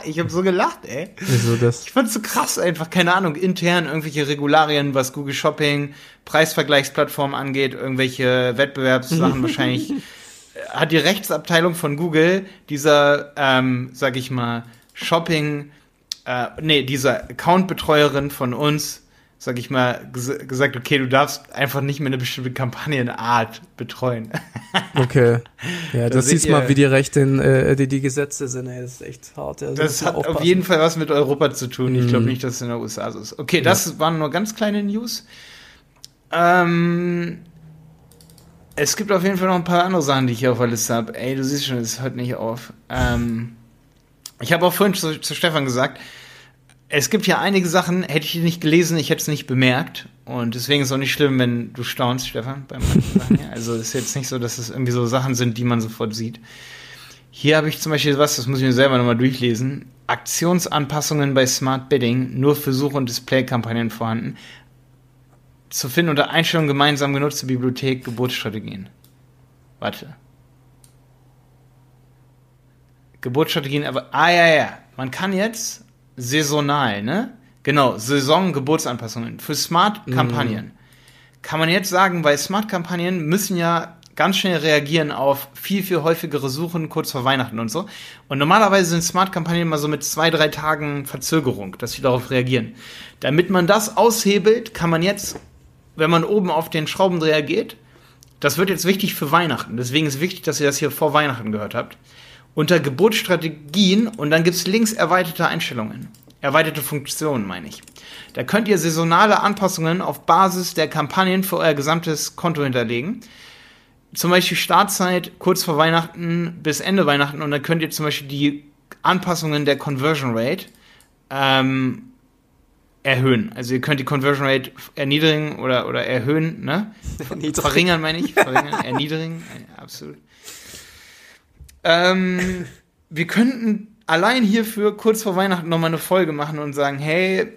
ich 0.06 0.20
habe 0.20 0.30
so 0.30 0.42
gelacht, 0.42 0.80
ey. 0.86 1.10
Wieso 1.20 1.56
das? 1.56 1.86
Ich 1.86 1.92
fand's 1.92 2.14
so 2.14 2.22
krass 2.22 2.60
einfach, 2.60 2.90
keine 2.90 3.14
Ahnung, 3.14 3.36
intern 3.36 3.86
irgendwelche 3.86 4.28
Regularien, 4.28 4.94
was 4.94 5.14
Google 5.14 5.34
Shopping, 5.34 5.94
Preisvergleichsplattformen 6.26 7.36
angeht, 7.36 7.74
irgendwelche 7.74 8.58
Wettbewerbssachen 8.58 9.42
wahrscheinlich. 9.42 9.94
Hat 10.70 10.92
die 10.92 10.98
Rechtsabteilung 10.98 11.76
von 11.76 11.98
Google 11.98 12.46
dieser, 12.70 13.34
ähm, 13.36 13.90
sag 13.94 14.16
ich 14.16 14.32
mal, 14.32 14.64
Shopping, 14.94 15.72
äh, 16.26 16.48
nee, 16.62 16.84
dieser 16.84 17.30
Account-Betreuerin 17.30 18.32
von 18.32 18.54
uns 18.54 19.05
sag 19.46 19.60
ich 19.60 19.70
mal, 19.70 20.10
ges 20.12 20.36
gesagt, 20.48 20.76
okay, 20.76 20.98
du 20.98 21.08
darfst 21.08 21.54
einfach 21.54 21.82
nicht 21.82 22.00
mehr 22.00 22.08
eine 22.08 22.18
bestimmte 22.18 22.52
Kampagnenart 22.52 23.62
betreuen. 23.78 24.32
okay. 24.96 25.38
Ja, 25.94 26.10
das 26.10 26.26
siehst 26.26 26.50
mal, 26.50 26.68
wie 26.68 26.74
die 26.74 26.84
Rechte, 26.84 27.22
äh, 27.22 27.76
die, 27.76 27.88
die 27.88 28.02
Gesetze 28.02 28.48
sind, 28.48 28.66
ey, 28.66 28.82
das 28.82 28.94
ist 28.94 29.02
echt 29.04 29.38
hart. 29.38 29.62
Also 29.62 29.76
das 29.76 30.04
hat 30.04 30.16
aufpassen. 30.16 30.38
auf 30.38 30.44
jeden 30.44 30.64
Fall 30.64 30.80
was 30.80 30.98
mit 30.98 31.12
Europa 31.12 31.54
zu 31.54 31.68
tun. 31.68 31.94
Ich 31.94 32.08
glaube 32.08 32.22
mhm. 32.22 32.30
nicht, 32.30 32.44
dass 32.44 32.56
es 32.56 32.62
in 32.64 32.70
der 32.70 32.80
USA 32.80 33.12
so 33.12 33.20
ist. 33.20 33.38
Okay, 33.38 33.62
das 33.62 33.86
ja. 33.86 34.00
waren 34.00 34.18
nur 34.18 34.32
ganz 34.32 34.56
kleine 34.56 34.82
News. 34.82 35.28
Ähm, 36.32 37.38
es 38.76 38.98
gibt 38.98 39.12
auf 39.12 39.24
jeden 39.24 39.38
Fall 39.38 39.50
noch 39.50 39.56
ein 39.56 39.64
paar 39.64 39.84
andere 39.84 40.02
Sachen, 40.02 40.26
die 40.26 40.34
ich 40.34 40.40
hier 40.40 40.54
auf 40.54 40.58
der 40.58 40.68
Liste 40.68 40.96
habe. 40.96 41.16
Ey, 41.16 41.36
du 41.36 41.44
siehst 41.44 41.68
schon, 41.68 41.78
es 41.78 42.02
hört 42.02 42.16
nicht 42.16 42.34
auf. 42.34 42.74
Ähm, 42.90 43.56
ich 44.42 44.52
habe 44.54 44.66
auch 44.66 44.74
vorhin 44.74 44.96
zu, 44.96 45.22
zu 45.22 45.36
Stefan 45.36 45.66
gesagt, 45.66 46.00
es 46.98 47.10
gibt 47.10 47.28
ja 47.28 47.40
einige 47.40 47.68
Sachen, 47.68 48.04
hätte 48.04 48.26
ich 48.26 48.36
nicht 48.36 48.62
gelesen, 48.62 48.98
ich 48.98 49.10
hätte 49.10 49.22
es 49.22 49.28
nicht 49.28 49.48
bemerkt. 49.48 50.08
Und 50.24 50.56
deswegen 50.56 50.82
ist 50.82 50.88
es 50.88 50.92
auch 50.94 50.98
nicht 50.98 51.12
schlimm, 51.12 51.38
wenn 51.38 51.74
du 51.74 51.84
staunst, 51.84 52.30
Stefan, 52.30 52.64
bei 52.70 52.80
manchen 52.80 53.02
Sachen. 53.20 53.38
Ja. 53.38 53.50
Also 53.50 53.74
es 53.74 53.88
ist 53.88 53.94
jetzt 53.94 54.16
nicht 54.16 54.30
so, 54.30 54.40
dass 54.40 54.58
es 54.58 54.70
irgendwie 54.70 54.94
so 54.94 55.06
Sachen 55.06 55.36
sind, 55.36 55.58
die 55.58 55.66
man 55.66 55.82
sofort 55.82 56.16
sieht. 56.16 56.40
Hier 57.32 57.58
habe 57.58 57.68
ich 57.68 57.82
zum 57.82 57.92
Beispiel 57.92 58.18
was, 58.18 58.38
das 58.38 58.48
muss 58.48 58.60
ich 58.60 58.66
mir 58.66 58.72
selber 58.72 58.98
nochmal 58.98 59.18
durchlesen. 59.18 59.88
Aktionsanpassungen 60.08 61.34
bei 61.34 61.46
Smart 61.46 61.90
Bidding, 61.90 62.40
nur 62.40 62.56
für 62.56 62.72
Such- 62.72 62.94
und 62.94 63.10
Display-Kampagnen 63.10 63.90
vorhanden. 63.90 64.38
Zu 65.70 65.90
finden 65.90 66.12
unter 66.12 66.30
Einstellung 66.30 66.68
gemeinsam 66.68 67.14
genutzte 67.14 67.46
Bibliothek, 67.46 68.06
Geburtsstrategien. 68.06 68.88
Warte. 69.82 70.16
Geburtsstrategien, 73.20 73.84
aber, 73.84 74.14
ah 74.14 74.30
ja, 74.32 74.48
ja. 74.48 74.78
Man 74.96 75.12
kann 75.12 75.34
jetzt 75.34 75.85
saisonal, 76.18 77.04
ne? 77.04 77.34
Genau, 77.64 77.98
Saison-Geburtsanpassungen 77.98 79.40
für 79.40 79.56
Smart-Kampagnen. 79.56 80.66
Mhm. 80.66 80.72
Kann 81.42 81.60
man 81.60 81.70
jetzt 81.70 81.90
sagen, 81.90 82.24
weil 82.24 82.38
Smart-Kampagnen 82.38 83.26
müssen 83.26 83.58
ja 83.58 83.98
ganz 84.16 84.38
schnell 84.38 84.58
reagieren 84.58 85.12
auf 85.12 85.50
viel, 85.54 85.84
viel 85.84 86.04
häufigere 86.04 86.50
Suchen 86.50 86.90
kurz 86.90 87.12
vor 87.12 87.24
Weihnachten 87.24 87.60
und 87.60 87.70
so. 87.70 87.88
Und 88.28 88.38
normalerweise 88.38 88.92
sind 88.92 89.04
Smart-Kampagnen 89.04 89.64
immer 89.64 89.78
so 89.78 89.88
mit 89.88 90.04
zwei, 90.04 90.30
drei 90.30 90.48
Tagen 90.50 91.06
Verzögerung, 91.06 91.76
dass 91.80 91.94
sie 91.94 92.02
darauf 92.02 92.30
reagieren. 92.30 92.76
Damit 93.20 93.50
man 93.50 93.68
das 93.68 93.98
aushebelt, 93.98 94.74
kann 94.74 94.90
man 94.90 95.02
jetzt, 95.02 95.40
wenn 95.96 96.12
man 96.12 96.24
oben 96.24 96.52
auf 96.52 96.70
den 96.70 96.88
Schraubendreher 96.88 97.42
geht, 97.42 97.78
das 98.40 98.58
wird 98.58 98.70
jetzt 98.70 98.86
wichtig 98.86 99.16
für 99.16 99.32
Weihnachten. 99.32 99.76
Deswegen 99.76 100.06
ist 100.06 100.22
wichtig, 100.22 100.44
dass 100.44 100.60
ihr 100.60 100.68
das 100.68 100.78
hier 100.78 100.92
vor 100.92 101.14
Weihnachten 101.14 101.52
gehört 101.52 101.74
habt 101.74 101.98
unter 102.56 102.80
Geburtsstrategien 102.80 104.08
und 104.08 104.32
dann 104.32 104.44
gibt 104.44 104.56
es 104.56 104.66
links 104.66 104.94
erweiterte 104.94 105.48
Einstellungen. 105.48 106.08
Erweiterte 106.42 106.82
Funktionen, 106.82 107.46
meine 107.46 107.68
ich. 107.68 107.82
Da 108.34 108.44
könnt 108.44 108.68
ihr 108.68 108.78
saisonale 108.78 109.42
Anpassungen 109.42 110.02
auf 110.02 110.26
Basis 110.26 110.74
der 110.74 110.88
Kampagnen 110.88 111.44
für 111.44 111.58
euer 111.58 111.74
gesamtes 111.74 112.36
Konto 112.36 112.64
hinterlegen. 112.64 113.22
zum 114.14 114.32
Beispiel 114.32 114.58
Startzeit 114.58 115.40
kurz 115.40 115.64
vor 115.64 115.78
Weihnachten 115.78 116.60
bis 116.64 116.80
Ende 116.80 117.06
Weihnachten 117.06 117.42
und 117.42 117.52
dann 117.52 117.62
könnt 117.62 117.82
ihr 117.82 117.90
zum 117.90 118.06
Beispiel 118.06 118.28
die 118.28 118.64
Anpassungen 119.02 119.66
der 119.66 119.78
Conversion 119.78 120.38
Rate 120.38 120.66
ähm, 121.30 122.14
erhöhen. 123.04 123.52
Also 123.56 123.74
ihr 123.74 123.82
könnt 123.82 124.00
die 124.00 124.06
Conversion 124.06 124.48
Rate 124.48 124.72
erniedrigen 124.96 125.60
oder, 125.60 125.88
oder 125.88 126.06
erhöhen, 126.06 126.64
ne? 126.64 126.94
Verringern 127.54 128.02
meine 128.02 128.20
ich, 128.20 128.34
verringern, 128.34 128.84
erniedrigen, 128.84 129.44
absolut. 129.78 130.18
Ähm, 131.86 132.66
wir 133.12 133.28
könnten 133.28 133.96
allein 134.08 134.44
hierfür 134.44 134.98
kurz 134.98 135.22
vor 135.24 135.36
Weihnachten 135.36 135.70
nochmal 135.70 135.92
eine 135.92 136.00
Folge 136.00 136.32
machen 136.32 136.58
und 136.58 136.74
sagen, 136.74 136.98
hey, 136.98 137.54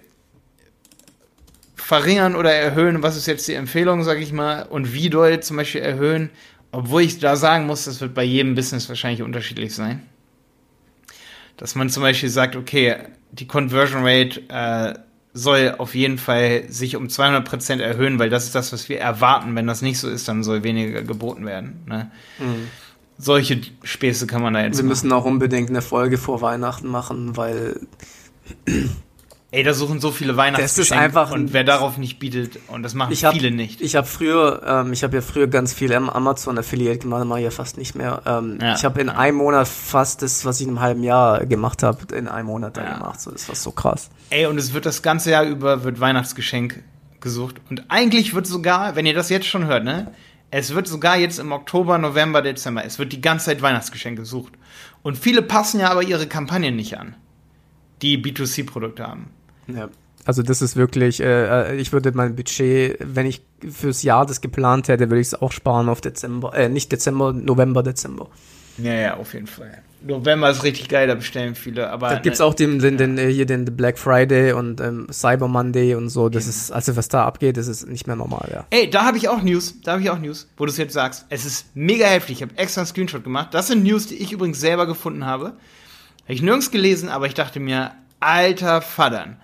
verringern 1.75 2.35
oder 2.35 2.53
erhöhen, 2.53 3.01
was 3.01 3.17
ist 3.17 3.25
jetzt 3.25 3.47
die 3.47 3.55
Empfehlung, 3.55 4.03
sag 4.03 4.19
ich 4.19 4.31
mal, 4.31 4.63
und 4.63 4.93
wie 4.93 5.09
doll 5.09 5.39
zum 5.39 5.57
Beispiel 5.57 5.81
erhöhen, 5.81 6.29
obwohl 6.71 7.01
ich 7.01 7.17
da 7.17 7.35
sagen 7.35 7.65
muss, 7.65 7.85
das 7.85 7.99
wird 8.01 8.13
bei 8.13 8.23
jedem 8.23 8.53
Business 8.53 8.87
wahrscheinlich 8.87 9.23
unterschiedlich 9.23 9.73
sein. 9.73 10.03
Dass 11.57 11.73
man 11.73 11.89
zum 11.89 12.03
Beispiel 12.03 12.29
sagt, 12.29 12.55
okay, 12.55 12.97
die 13.31 13.47
Conversion 13.47 14.05
Rate 14.05 14.41
äh, 14.49 14.99
soll 15.33 15.75
auf 15.79 15.95
jeden 15.95 16.19
Fall 16.19 16.65
sich 16.69 16.95
um 16.95 17.07
200% 17.07 17.81
erhöhen, 17.81 18.19
weil 18.19 18.29
das 18.29 18.45
ist 18.45 18.53
das, 18.53 18.71
was 18.71 18.87
wir 18.89 18.99
erwarten. 18.99 19.55
Wenn 19.55 19.65
das 19.65 19.81
nicht 19.81 19.97
so 19.97 20.07
ist, 20.07 20.27
dann 20.27 20.43
soll 20.43 20.63
weniger 20.63 21.01
geboten 21.01 21.47
werden. 21.47 21.83
Ne? 21.87 22.11
Mhm. 22.37 22.67
Solche 23.21 23.59
Späße 23.83 24.27
kann 24.27 24.41
man 24.41 24.53
da 24.53 24.61
jetzt 24.61 24.77
Wir 24.77 24.83
machen. 24.83 24.89
müssen 24.89 25.11
auch 25.11 25.25
unbedingt 25.25 25.69
eine 25.69 25.81
Folge 25.81 26.17
vor 26.17 26.41
Weihnachten 26.41 26.87
machen, 26.87 27.35
weil 27.35 27.79
Ey, 29.51 29.63
da 29.63 29.73
suchen 29.73 29.99
so 29.99 30.11
viele 30.11 30.37
Weihnachtsgeschenke 30.37 31.19
und 31.33 31.53
wer 31.53 31.63
darauf 31.63 31.97
nicht 31.97 32.19
bietet, 32.19 32.59
und 32.67 32.83
das 32.83 32.93
machen 32.93 33.15
hab, 33.15 33.33
viele 33.33 33.49
nicht. 33.49 33.81
Ich 33.81 33.95
habe 33.95 34.05
früher, 34.05 34.61
ähm, 34.63 34.93
ich 34.93 35.03
habe 35.03 35.15
ja 35.15 35.21
früher 35.23 35.47
ganz 35.47 35.73
viel 35.73 35.91
Amazon 35.91 36.55
Affiliate 36.59 36.99
gemacht, 36.99 37.25
mache 37.25 37.39
ich 37.39 37.45
ja 37.45 37.51
fast 37.51 37.79
nicht 37.79 37.95
mehr. 37.95 38.21
Ähm, 38.27 38.59
ja. 38.61 38.75
Ich 38.75 38.85
habe 38.85 39.01
in 39.01 39.09
einem 39.09 39.37
Monat 39.37 39.67
fast 39.67 40.21
das, 40.21 40.45
was 40.45 40.61
ich 40.61 40.67
in 40.67 40.73
einem 40.73 40.81
halben 40.81 41.03
Jahr 41.03 41.47
gemacht 41.47 41.81
habe, 41.81 42.15
in 42.15 42.27
einem 42.27 42.45
Monat 42.45 42.77
ja. 42.77 42.93
gemacht. 42.93 43.19
So, 43.21 43.31
das 43.31 43.49
war 43.49 43.55
so 43.55 43.71
krass. 43.71 44.11
Ey, 44.29 44.45
und 44.45 44.59
es 44.59 44.73
wird 44.73 44.85
das 44.85 45.01
ganze 45.01 45.31
Jahr 45.31 45.45
über 45.45 45.83
wird 45.83 45.99
Weihnachtsgeschenk 45.99 46.83
gesucht 47.19 47.55
und 47.71 47.85
eigentlich 47.89 48.35
wird 48.35 48.45
sogar, 48.45 48.95
wenn 48.95 49.07
ihr 49.07 49.15
das 49.15 49.29
jetzt 49.29 49.47
schon 49.47 49.65
hört, 49.65 49.83
ne, 49.83 50.13
es 50.51 50.73
wird 50.73 50.87
sogar 50.87 51.17
jetzt 51.17 51.39
im 51.39 51.51
Oktober, 51.51 51.97
November, 51.97 52.41
Dezember, 52.41 52.85
es 52.85 52.99
wird 52.99 53.13
die 53.13 53.21
ganze 53.21 53.45
Zeit 53.45 53.61
Weihnachtsgeschenk 53.61 54.17
gesucht. 54.17 54.53
Und 55.01 55.17
viele 55.17 55.41
passen 55.41 55.79
ja 55.79 55.89
aber 55.91 56.03
ihre 56.03 56.27
Kampagnen 56.27 56.75
nicht 56.75 56.97
an, 56.97 57.15
die 58.01 58.17
B2C-Produkte 58.17 59.07
haben. 59.07 59.29
Ja. 59.67 59.89
Also 60.25 60.43
das 60.43 60.61
ist 60.61 60.75
wirklich, 60.75 61.21
äh, 61.21 61.71
äh, 61.71 61.75
ich 61.77 61.91
würde 61.93 62.11
mein 62.13 62.35
Budget, 62.35 62.97
wenn 62.99 63.25
ich 63.25 63.41
fürs 63.67 64.03
Jahr 64.03 64.25
das 64.25 64.41
geplant 64.41 64.87
hätte, 64.87 65.09
würde 65.09 65.21
ich 65.21 65.27
es 65.27 65.41
auch 65.41 65.51
sparen 65.51 65.89
auf 65.89 66.01
Dezember, 66.01 66.53
äh, 66.53 66.69
nicht 66.69 66.91
Dezember, 66.91 67.33
November, 67.33 67.81
Dezember. 67.81 68.29
Ja, 68.77 68.93
ja, 68.93 69.17
auf 69.17 69.33
jeden 69.33 69.47
Fall. 69.47 69.81
November 70.01 70.49
ist 70.49 70.63
richtig 70.63 70.87
geil, 70.89 71.07
da 71.07 71.15
bestellen 71.15 71.55
viele, 71.55 71.89
aber. 71.89 72.09
Da 72.09 72.19
gibt's 72.19 72.39
ne, 72.39 72.45
auch 72.45 72.53
den, 72.53 72.79
den, 72.79 72.97
den, 72.97 73.17
äh, 73.17 73.31
hier 73.31 73.45
den 73.45 73.65
Black 73.65 73.99
Friday 73.99 74.53
und 74.53 74.79
ähm, 74.81 75.07
Cyber 75.11 75.47
Monday 75.47 75.95
und 75.95 76.09
so. 76.09 76.29
Das 76.29 76.45
mhm. 76.45 76.49
ist, 76.49 76.71
also 76.71 76.95
was 76.95 77.09
da 77.09 77.25
abgeht, 77.25 77.57
das 77.57 77.67
ist 77.67 77.87
nicht 77.87 78.07
mehr 78.07 78.15
normal, 78.15 78.49
ja. 78.51 78.65
Ey, 78.69 78.89
da 78.89 79.05
habe 79.05 79.17
ich 79.17 79.29
auch 79.29 79.41
News, 79.41 79.75
da 79.83 79.93
habe 79.93 80.01
ich 80.01 80.09
auch 80.09 80.19
News, 80.19 80.47
wo 80.57 80.65
du 80.65 80.71
es 80.71 80.77
jetzt 80.77 80.93
sagst. 80.93 81.25
Es 81.29 81.45
ist 81.45 81.75
mega 81.75 82.05
heftig. 82.05 82.37
Ich 82.37 82.41
habe 82.41 82.57
extra 82.57 82.81
einen 82.81 82.87
Screenshot 82.87 83.23
gemacht. 83.23 83.53
Das 83.53 83.67
sind 83.67 83.83
News, 83.83 84.07
die 84.07 84.15
ich 84.15 84.31
übrigens 84.31 84.59
selber 84.59 84.85
gefunden 84.85 85.25
habe. 85.25 85.53
Habe 86.23 86.33
ich 86.33 86.41
nirgends 86.41 86.71
gelesen, 86.71 87.09
aber 87.09 87.25
ich 87.25 87.33
dachte 87.33 87.59
mir, 87.59 87.91
alter 88.19 88.81
Vadern 88.81 89.37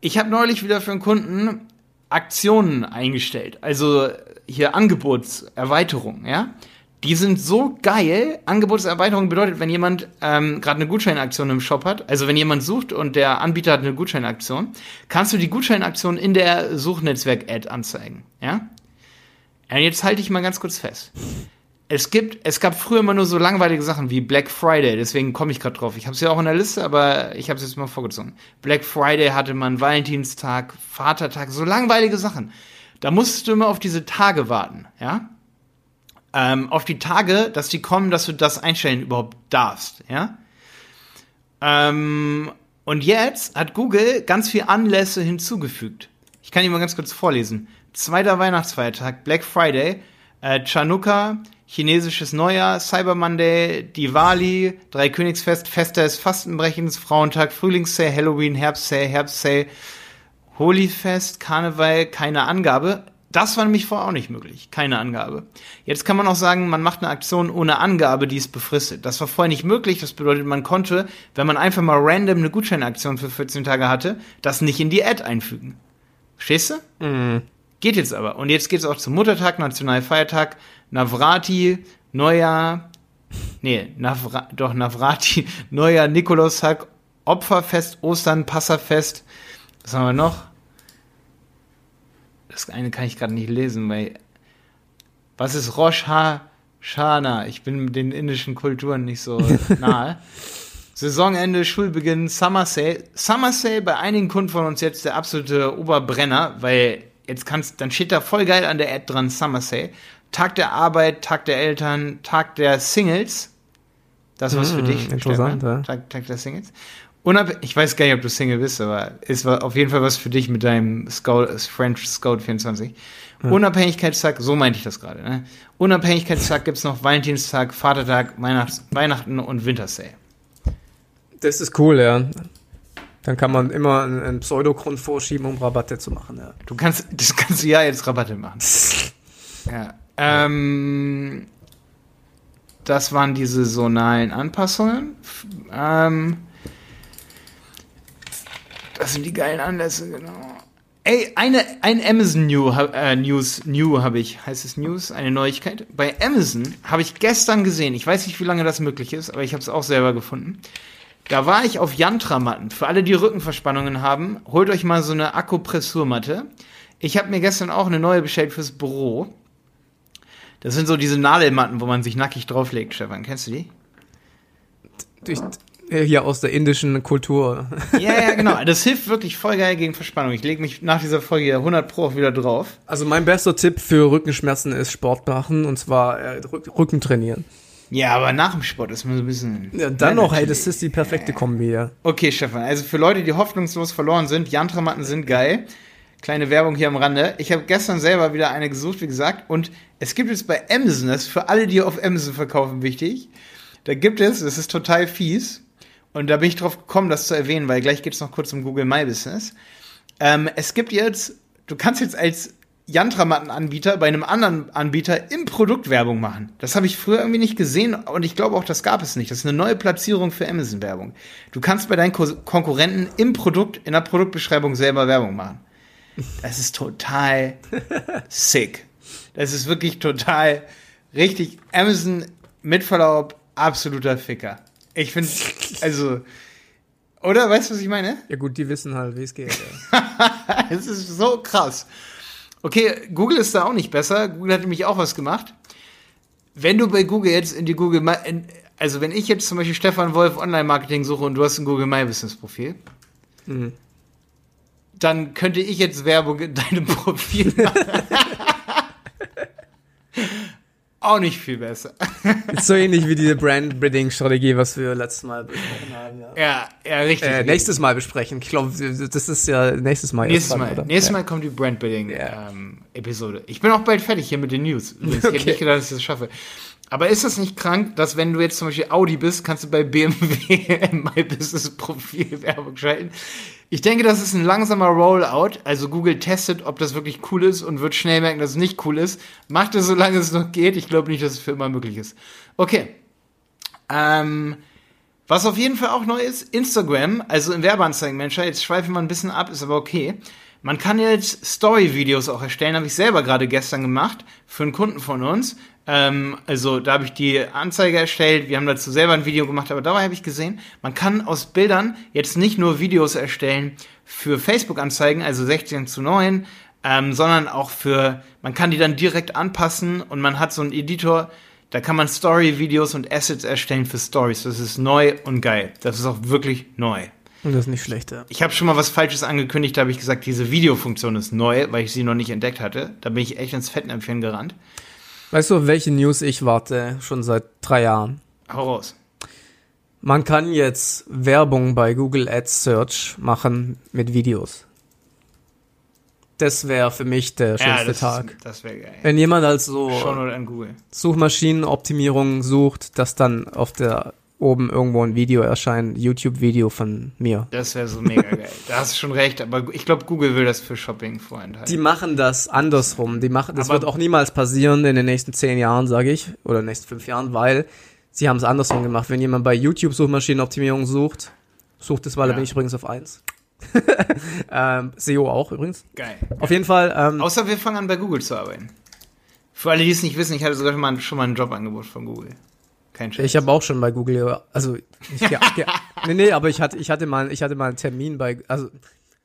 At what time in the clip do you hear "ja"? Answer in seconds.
6.24-6.54, 18.40-18.68, 26.20-26.30, 35.00-35.30, 40.08-40.36, 115.62-115.82, 123.42-123.50, 132.00-132.22, 136.38-136.54, 139.66-139.92, 177.98-178.12, 178.20-178.34, 187.90-188.14, 189.72-189.90, 191.70-191.90, 238.28-238.34, 266.20-266.36, 266.36-266.68, 266.90-267.00, 269.48-269.72, 328.10-328.26, 347.80-347.84, 372.28-372.32, 385.20-385.38, 385.56-385.66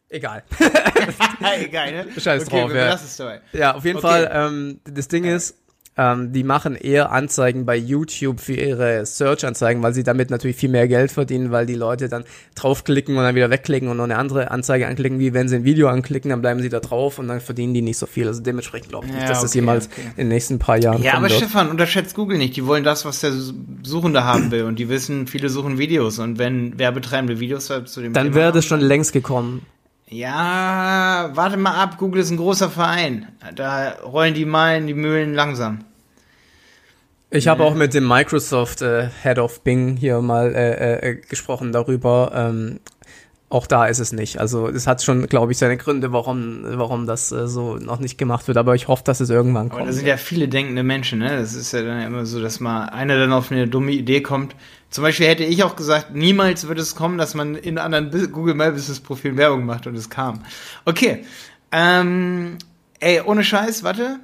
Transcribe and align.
egal. 0.10 0.44
egal, 1.60 1.92
ne? 1.92 2.08
Scheiß 2.16 2.46
okay, 2.46 2.62
drauf, 2.62 2.72
ja. 2.72 3.40
Ja, 3.52 3.74
auf 3.74 3.84
jeden 3.84 3.98
okay. 3.98 4.08
Fall. 4.08 4.32
Ähm, 4.32 4.80
das 4.84 5.08
Ding 5.08 5.24
ist, 5.24 5.58
ähm, 5.96 6.34
die 6.34 6.44
machen 6.44 6.76
eher 6.76 7.12
Anzeigen 7.12 7.66
bei 7.66 7.76
YouTube 7.76 8.40
für 8.40 8.54
ihre 8.54 9.06
Search-Anzeigen, 9.06 9.84
weil 9.84 9.94
sie 9.94 10.04
damit 10.04 10.32
natürlich 10.32 10.56
viel 10.56 10.70
mehr 10.70 10.88
Geld 10.88 11.12
verdienen, 11.12 11.52
weil 11.52 11.66
die 11.66 11.76
Leute 11.76 12.10
dann 12.10 12.24
draufklicken 12.56 13.16
und 13.16 13.24
dann 13.24 13.36
wieder 13.36 13.50
wegklicken 13.50 13.90
und 13.90 13.98
noch 13.98 14.06
eine 14.06 14.18
andere 14.18 14.50
Anzeige 14.50 14.88
anklicken, 14.88 15.20
wie 15.20 15.34
wenn 15.34 15.48
sie 15.48 15.58
ein 15.58 15.66
Video 15.66 15.88
anklicken, 15.90 16.30
dann 16.30 16.42
bleiben 16.42 16.62
sie 16.62 16.70
da 16.70 16.80
drauf 16.80 17.20
und 17.20 17.28
dann 17.28 17.42
verdienen 17.42 17.74
die 17.74 17.82
nicht 17.82 17.98
so 17.98 18.08
viel. 18.08 18.28
Also 18.28 18.42
dementsprechend 18.42 18.90
glaube 18.90 19.06
ich 19.06 19.12
nicht, 19.12 19.22
ja, 19.22 19.28
dass 19.28 19.40
okay, 19.40 19.46
das 19.46 19.54
jemals 19.54 19.90
okay. 19.92 20.02
in 20.12 20.16
den 20.16 20.28
nächsten 20.30 20.58
paar 20.58 20.78
Jahren 20.78 21.04
Ja, 21.04 21.14
aber 21.14 21.30
wird. 21.30 21.34
Stefan, 21.34 21.70
unterschätzt 21.70 22.16
Google 22.16 22.40
nicht. 22.40 22.56
Die 22.56 22.66
wollen 22.66 22.84
das, 22.84 23.06
was 23.06 23.20
der 23.20 23.32
Suchende 23.84 24.24
haben 24.24 24.50
will 24.50 24.64
und 24.64 24.80
die 24.80 24.90
wissen, 24.90 25.28
viele 25.28 25.50
suchen 25.50 25.78
Videos 25.78 26.18
und 26.18 26.40
wenn 26.40 26.80
Werbetreibende 26.80 27.40
Videos 27.40 27.68
zu 27.68 28.02
dem 28.02 28.14
Dann 28.14 28.34
wäre 28.34 28.52
das 28.52 28.66
schon 28.66 28.82
längst 28.82 29.14
gekommen. 29.14 29.64
Ja, 30.14 31.32
warte 31.34 31.58
mal 31.58 31.74
ab, 31.74 31.98
Google 31.98 32.22
ist 32.22 32.30
ein 32.30 32.38
großer 32.38 32.70
Verein. 32.70 33.30
Da 33.56 33.94
rollen 34.06 34.36
die 34.36 34.46
Malen, 34.46 34.86
die 34.86 34.94
Mühlen 34.94 35.34
langsam. 35.34 35.86
Ich 37.32 37.48
habe 37.48 37.64
auch 37.64 37.74
mit 37.74 37.96
dem 37.96 38.08
Microsoft 38.08 38.84
äh, 38.84 39.10
Head 39.24 39.40
of 39.40 39.62
Bing 39.62 39.98
hier 39.98 40.22
mal 40.22 40.54
äh, 40.54 41.10
äh, 41.10 41.16
gesprochen 41.16 41.72
darüber. 41.72 42.32
Ähm, 42.36 42.80
auch 43.50 43.66
da 43.66 43.88
ist 43.88 43.98
es 43.98 44.14
nicht. 44.14 44.40
Also 44.40 44.68
es 44.68 44.86
hat 44.86 45.02
schon, 45.02 45.26
glaube 45.26 45.52
ich, 45.52 45.58
seine 45.58 45.78
Gründe, 45.78 46.12
warum, 46.12 46.62
warum 46.64 47.08
das 47.08 47.32
äh, 47.32 47.48
so 47.48 47.78
noch 47.78 48.00
nicht 48.00 48.20
gemacht 48.20 48.48
wird. 48.48 48.58
Aber 48.58 48.76
ich 48.76 48.88
hoffe, 48.88 49.04
dass 49.04 49.20
es 49.20 49.32
irgendwann 49.32 49.70
kommt. 49.70 49.82
Aber 49.82 49.90
da 49.90 49.94
sind 49.94 50.06
ja 50.06 50.18
viele 50.18 50.48
denkende 50.48 50.84
Menschen. 50.84 51.20
Ne? 51.20 51.30
Das 51.30 51.56
ist 51.56 51.72
ja 51.72 51.82
dann 51.82 52.02
immer 52.02 52.28
so, 52.28 52.40
dass 52.40 52.60
mal 52.60 52.86
einer 52.86 53.18
dann 53.18 53.34
auf 53.34 53.52
eine 53.52 53.68
dumme 53.68 53.94
Idee 53.94 54.22
kommt. 54.22 54.56
Zum 54.94 55.02
Beispiel 55.02 55.26
hätte 55.26 55.44
ich 55.44 55.64
auch 55.64 55.76
gesagt, 55.76 56.14
niemals 56.14 56.68
wird 56.68 56.78
es 56.78 56.94
kommen, 56.94 57.18
dass 57.18 57.34
man 57.34 57.56
in 57.56 57.80
anderen 57.80 58.12
Google 58.32 58.54
My 58.54 58.70
Business 58.70 59.00
Profilen 59.00 59.38
Werbung 59.38 59.66
macht 59.66 59.88
und 59.88 59.96
es 59.96 60.08
kam. 60.08 60.44
Okay. 60.86 61.26
Ähm, 61.72 62.60
ey, 63.00 63.20
ohne 63.22 63.44
Scheiß, 63.44 63.84
warte. 63.84 64.20